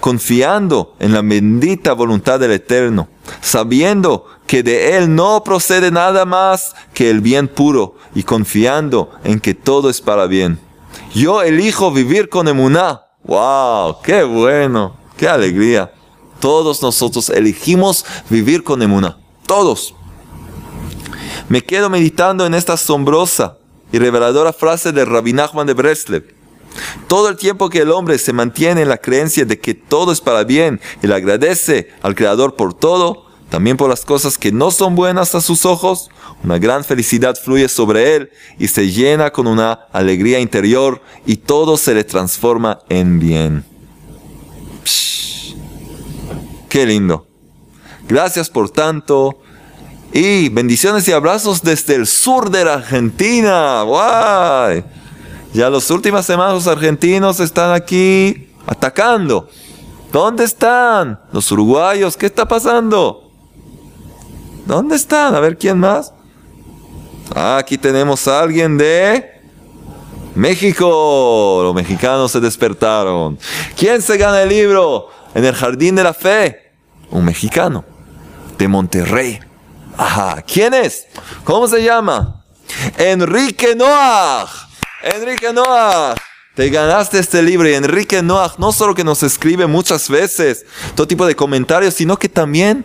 confiando 0.00 0.94
en 1.00 1.12
la 1.12 1.22
bendita 1.22 1.92
voluntad 1.92 2.40
del 2.40 2.52
Eterno, 2.52 3.08
sabiendo 3.40 4.26
que 4.46 4.62
de 4.62 4.96
Él 4.96 5.14
no 5.14 5.42
procede 5.44 5.90
nada 5.90 6.24
más 6.24 6.74
que 6.94 7.10
el 7.10 7.20
bien 7.20 7.48
puro 7.48 7.96
y 8.14 8.22
confiando 8.22 9.10
en 9.24 9.40
que 9.40 9.54
todo 9.54 9.90
es 9.90 10.00
para 10.00 10.26
bien. 10.26 10.58
Yo 11.14 11.42
elijo 11.42 11.90
vivir 11.90 12.28
con 12.28 12.48
emuná. 12.48 13.02
¡Wow! 13.24 13.96
¡Qué 14.02 14.22
bueno! 14.24 14.96
¡Qué 15.16 15.28
alegría! 15.28 15.92
Todos 16.40 16.82
nosotros 16.82 17.30
elegimos 17.30 18.04
vivir 18.30 18.62
con 18.62 18.82
emuná. 18.82 19.18
Todos. 19.46 19.94
Me 21.48 21.62
quedo 21.62 21.90
meditando 21.90 22.46
en 22.46 22.54
esta 22.54 22.74
asombrosa 22.74 23.56
y 23.90 23.98
reveladora 23.98 24.52
frase 24.52 24.92
de 24.92 25.04
Rabbi 25.04 25.32
Nachman 25.32 25.66
de 25.66 25.74
Breslev. 25.74 26.34
Todo 27.06 27.28
el 27.28 27.36
tiempo 27.36 27.70
que 27.70 27.80
el 27.80 27.90
hombre 27.90 28.18
se 28.18 28.32
mantiene 28.32 28.82
en 28.82 28.88
la 28.88 28.98
creencia 28.98 29.44
de 29.44 29.58
que 29.58 29.74
todo 29.74 30.12
es 30.12 30.20
para 30.20 30.44
bien 30.44 30.80
y 31.02 31.06
le 31.06 31.14
agradece 31.14 31.88
al 32.02 32.14
Creador 32.14 32.54
por 32.54 32.74
todo, 32.74 33.26
también 33.48 33.76
por 33.76 33.88
las 33.88 34.04
cosas 34.04 34.38
que 34.38 34.52
no 34.52 34.70
son 34.70 34.94
buenas 34.94 35.34
a 35.34 35.40
sus 35.40 35.64
ojos, 35.64 36.10
una 36.44 36.58
gran 36.58 36.84
felicidad 36.84 37.36
fluye 37.36 37.68
sobre 37.68 38.16
él 38.16 38.30
y 38.58 38.68
se 38.68 38.90
llena 38.90 39.30
con 39.30 39.46
una 39.46 39.72
alegría 39.92 40.38
interior 40.38 41.02
y 41.26 41.36
todo 41.36 41.76
se 41.76 41.94
le 41.94 42.04
transforma 42.04 42.80
en 42.88 43.18
bien. 43.18 43.64
¡Qué 46.68 46.86
lindo! 46.86 47.26
Gracias 48.08 48.48
por 48.48 48.70
tanto 48.70 49.40
y 50.12 50.48
bendiciones 50.48 51.06
y 51.08 51.12
abrazos 51.12 51.62
desde 51.62 51.94
el 51.94 52.06
sur 52.06 52.50
de 52.50 52.64
la 52.64 52.74
Argentina. 52.74 53.82
¡Guay! 53.82 54.84
Ya 55.52 55.70
las 55.70 55.90
últimas 55.90 56.24
semanas 56.24 56.54
los 56.54 56.66
argentinos 56.66 57.40
están 57.40 57.72
aquí 57.72 58.48
atacando. 58.66 59.48
¿Dónde 60.12 60.44
están 60.44 61.20
los 61.32 61.50
uruguayos? 61.52 62.16
¿Qué 62.16 62.26
está 62.26 62.46
pasando? 62.46 63.30
¿Dónde 64.66 64.96
están? 64.96 65.34
A 65.34 65.40
ver, 65.40 65.58
¿quién 65.58 65.78
más? 65.78 66.12
Aquí 67.34 67.78
tenemos 67.78 68.26
a 68.28 68.40
alguien 68.40 68.78
de 68.78 69.40
México. 70.34 71.60
Los 71.62 71.74
mexicanos 71.74 72.32
se 72.32 72.40
despertaron. 72.40 73.38
¿Quién 73.76 74.00
se 74.02 74.16
gana 74.16 74.42
el 74.42 74.48
libro 74.48 75.08
en 75.34 75.44
el 75.44 75.54
Jardín 75.54 75.94
de 75.96 76.04
la 76.04 76.14
Fe? 76.14 76.72
Un 77.10 77.24
mexicano 77.24 77.84
de 78.56 78.68
Monterrey. 78.68 79.40
Ajá, 79.96 80.42
¿quién 80.42 80.74
es? 80.74 81.06
¿Cómo 81.44 81.66
se 81.66 81.82
llama? 81.82 82.44
Enrique 82.96 83.74
Noah. 83.74 84.46
Enrique 85.02 85.52
Noah. 85.52 86.14
Te 86.54 86.70
ganaste 86.70 87.18
este 87.18 87.42
libro 87.42 87.68
y 87.68 87.74
Enrique 87.74 88.22
Noah 88.22 88.54
no 88.58 88.72
solo 88.72 88.94
que 88.94 89.04
nos 89.04 89.22
escribe 89.22 89.66
muchas 89.66 90.08
veces 90.08 90.66
todo 90.94 91.06
tipo 91.06 91.24
de 91.24 91.36
comentarios, 91.36 91.94
sino 91.94 92.16
que 92.16 92.28
también 92.28 92.84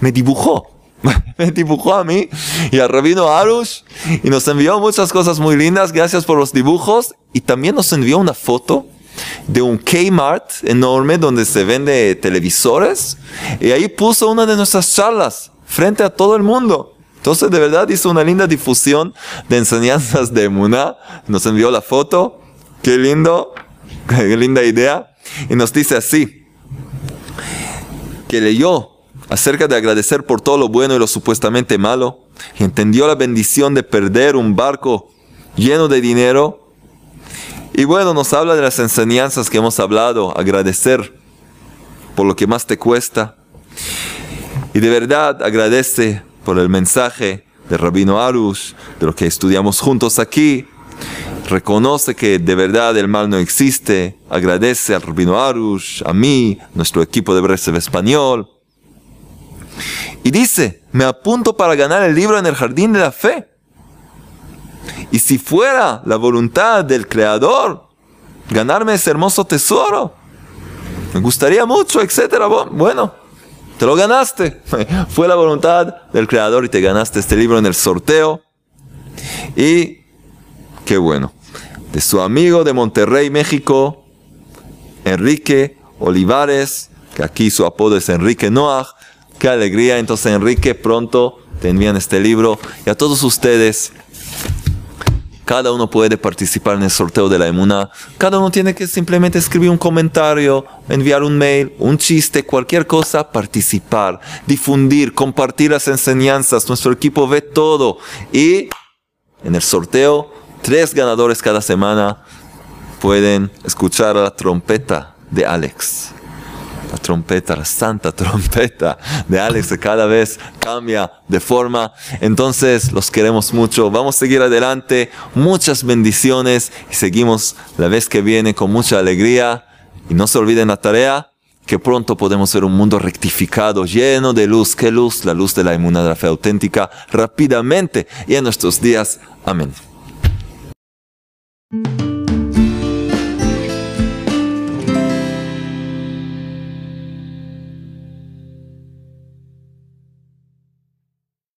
me 0.00 0.12
dibujó. 0.12 0.79
me 1.38 1.50
dibujó 1.50 1.94
a 1.94 2.04
mí 2.04 2.28
y 2.70 2.78
a 2.78 2.88
Rabino 2.88 3.28
Arush 3.28 3.82
y 4.22 4.30
nos 4.30 4.46
envió 4.48 4.78
muchas 4.80 5.12
cosas 5.12 5.38
muy 5.38 5.56
lindas. 5.56 5.92
Gracias 5.92 6.24
por 6.24 6.38
los 6.38 6.52
dibujos 6.52 7.14
y 7.32 7.40
también 7.40 7.74
nos 7.74 7.92
envió 7.92 8.18
una 8.18 8.34
foto 8.34 8.86
de 9.46 9.62
un 9.62 9.78
Kmart 9.78 10.64
enorme 10.64 11.18
donde 11.18 11.44
se 11.44 11.64
vende 11.64 12.14
televisores 12.14 13.18
y 13.60 13.72
ahí 13.72 13.88
puso 13.88 14.30
una 14.30 14.46
de 14.46 14.56
nuestras 14.56 14.94
charlas 14.94 15.50
frente 15.66 16.02
a 16.02 16.10
todo 16.10 16.36
el 16.36 16.42
mundo. 16.42 16.94
Entonces 17.16 17.50
de 17.50 17.58
verdad 17.58 17.88
hizo 17.88 18.10
una 18.10 18.24
linda 18.24 18.46
difusión 18.46 19.14
de 19.48 19.58
enseñanzas 19.58 20.32
de 20.32 20.48
Muna. 20.48 20.96
Nos 21.26 21.44
envió 21.46 21.70
la 21.70 21.82
foto 21.82 22.40
Qué 22.82 22.96
lindo, 22.96 23.54
qué 24.08 24.36
linda 24.36 24.62
idea. 24.62 25.14
Y 25.48 25.54
nos 25.54 25.72
dice 25.72 25.96
así, 25.96 26.46
que 28.28 28.40
leyó 28.40 28.90
acerca 29.30 29.68
de 29.68 29.76
agradecer 29.76 30.24
por 30.24 30.40
todo 30.40 30.58
lo 30.58 30.68
bueno 30.68 30.94
y 30.94 30.98
lo 30.98 31.06
supuestamente 31.06 31.78
malo, 31.78 32.18
entendió 32.58 33.06
la 33.06 33.14
bendición 33.14 33.74
de 33.74 33.84
perder 33.84 34.36
un 34.36 34.56
barco 34.56 35.08
lleno 35.56 35.88
de 35.88 36.00
dinero. 36.00 36.68
Y 37.72 37.84
bueno, 37.84 38.12
nos 38.12 38.32
habla 38.32 38.56
de 38.56 38.62
las 38.62 38.78
enseñanzas 38.80 39.48
que 39.48 39.58
hemos 39.58 39.78
hablado, 39.78 40.36
agradecer 40.36 41.16
por 42.16 42.26
lo 42.26 42.34
que 42.34 42.48
más 42.48 42.66
te 42.66 42.76
cuesta. 42.76 43.36
Y 44.74 44.80
de 44.80 44.90
verdad 44.90 45.42
agradece 45.42 46.22
por 46.44 46.58
el 46.58 46.68
mensaje 46.68 47.44
de 47.68 47.76
Rabino 47.76 48.20
Arush, 48.20 48.72
de 48.98 49.06
lo 49.06 49.14
que 49.14 49.26
estudiamos 49.26 49.78
juntos 49.80 50.18
aquí, 50.18 50.66
reconoce 51.48 52.16
que 52.16 52.40
de 52.40 52.54
verdad 52.56 52.96
el 52.98 53.06
mal 53.06 53.30
no 53.30 53.38
existe, 53.38 54.18
agradece 54.28 54.94
al 54.94 55.02
Rabino 55.02 55.40
Arush, 55.40 56.02
a 56.04 56.12
mí, 56.12 56.58
nuestro 56.74 57.00
equipo 57.00 57.32
de 57.32 57.40
Breslev 57.40 57.76
español. 57.76 58.59
Y 60.22 60.30
dice, 60.30 60.82
me 60.92 61.04
apunto 61.04 61.56
para 61.56 61.74
ganar 61.74 62.02
el 62.02 62.14
libro 62.14 62.38
en 62.38 62.46
el 62.46 62.54
jardín 62.54 62.92
de 62.92 63.00
la 63.00 63.12
fe. 63.12 63.48
Y 65.10 65.18
si 65.18 65.38
fuera 65.38 66.02
la 66.04 66.16
voluntad 66.16 66.84
del 66.84 67.08
Creador, 67.08 67.88
ganarme 68.50 68.94
ese 68.94 69.10
hermoso 69.10 69.44
tesoro, 69.44 70.14
me 71.14 71.20
gustaría 71.20 71.66
mucho, 71.66 72.00
etcétera. 72.00 72.46
Bueno, 72.46 73.12
te 73.78 73.86
lo 73.86 73.96
ganaste. 73.96 74.60
Fue 75.08 75.26
la 75.26 75.34
voluntad 75.34 76.08
del 76.12 76.28
Creador 76.28 76.64
y 76.64 76.68
te 76.68 76.80
ganaste 76.80 77.18
este 77.18 77.36
libro 77.36 77.58
en 77.58 77.66
el 77.66 77.74
sorteo. 77.74 78.42
Y 79.56 80.00
qué 80.84 80.96
bueno 80.98 81.32
de 81.92 82.00
su 82.00 82.20
amigo 82.20 82.64
de 82.64 82.72
Monterrey, 82.72 83.30
México, 83.30 84.04
Enrique 85.04 85.76
Olivares, 85.98 86.90
que 87.14 87.22
aquí 87.24 87.50
su 87.50 87.66
apodo 87.66 87.96
es 87.96 88.08
Enrique 88.08 88.50
Noah. 88.50 88.94
Qué 89.40 89.48
alegría. 89.48 89.98
Entonces, 89.98 90.32
Enrique, 90.32 90.76
pronto 90.76 91.40
te 91.60 91.70
envían 91.70 91.96
este 91.96 92.20
libro. 92.20 92.60
Y 92.86 92.90
a 92.90 92.94
todos 92.94 93.24
ustedes, 93.24 93.92
cada 95.44 95.72
uno 95.72 95.90
puede 95.90 96.16
participar 96.16 96.76
en 96.76 96.84
el 96.84 96.90
sorteo 96.90 97.28
de 97.28 97.40
la 97.40 97.48
emuna. 97.48 97.90
Cada 98.18 98.38
uno 98.38 98.52
tiene 98.52 98.72
que 98.72 98.86
simplemente 98.86 99.38
escribir 99.38 99.70
un 99.70 99.78
comentario, 99.78 100.64
enviar 100.88 101.24
un 101.24 101.36
mail, 101.36 101.72
un 101.80 101.98
chiste, 101.98 102.44
cualquier 102.44 102.86
cosa, 102.86 103.32
participar, 103.32 104.20
difundir, 104.46 105.12
compartir 105.12 105.72
las 105.72 105.88
enseñanzas. 105.88 106.68
Nuestro 106.68 106.92
equipo 106.92 107.26
ve 107.26 107.40
todo. 107.40 107.98
Y 108.32 108.68
en 109.42 109.56
el 109.56 109.62
sorteo 109.62 110.38
Tres 110.62 110.92
ganadores 110.92 111.40
cada 111.40 111.62
semana 111.62 112.22
pueden 113.00 113.50
escuchar 113.64 114.14
la 114.16 114.36
trompeta 114.36 115.14
de 115.30 115.46
Alex. 115.46 116.12
La 116.90 116.98
trompeta, 116.98 117.56
la 117.56 117.64
santa 117.64 118.12
trompeta 118.16 118.98
de 119.28 119.38
Alex 119.38 119.76
cada 119.80 120.06
vez 120.06 120.38
cambia 120.58 121.10
de 121.28 121.40
forma. 121.40 121.92
Entonces 122.20 122.92
los 122.92 123.10
queremos 123.10 123.52
mucho. 123.54 123.90
Vamos 123.90 124.16
a 124.16 124.18
seguir 124.18 124.42
adelante. 124.42 125.10
Muchas 125.34 125.84
bendiciones 125.84 126.72
y 126.90 126.94
seguimos 126.94 127.56
la 127.78 127.88
vez 127.88 128.08
que 128.08 128.22
viene 128.22 128.54
con 128.54 128.72
mucha 128.72 128.98
alegría. 128.98 129.66
Y 130.08 130.14
no 130.14 130.26
se 130.26 130.38
olviden 130.38 130.68
la 130.68 130.76
tarea 130.76 131.30
que 131.70 131.78
pronto 131.78 132.16
podemos 132.16 132.52
ver 132.52 132.64
un 132.64 132.72
mundo 132.72 132.98
rectificado, 132.98 133.84
lleno 133.84 134.32
de 134.32 134.48
luz. 134.48 134.74
¿Qué 134.74 134.90
luz? 134.90 135.24
La 135.24 135.34
luz 135.34 135.54
de 135.54 135.62
la 135.62 135.72
inmunidad 135.72 136.16
fe 136.16 136.26
auténtica 136.26 136.90
rápidamente 137.12 138.08
y 138.26 138.34
en 138.34 138.42
nuestros 138.42 138.80
días. 138.80 139.20
Amén. 139.44 139.72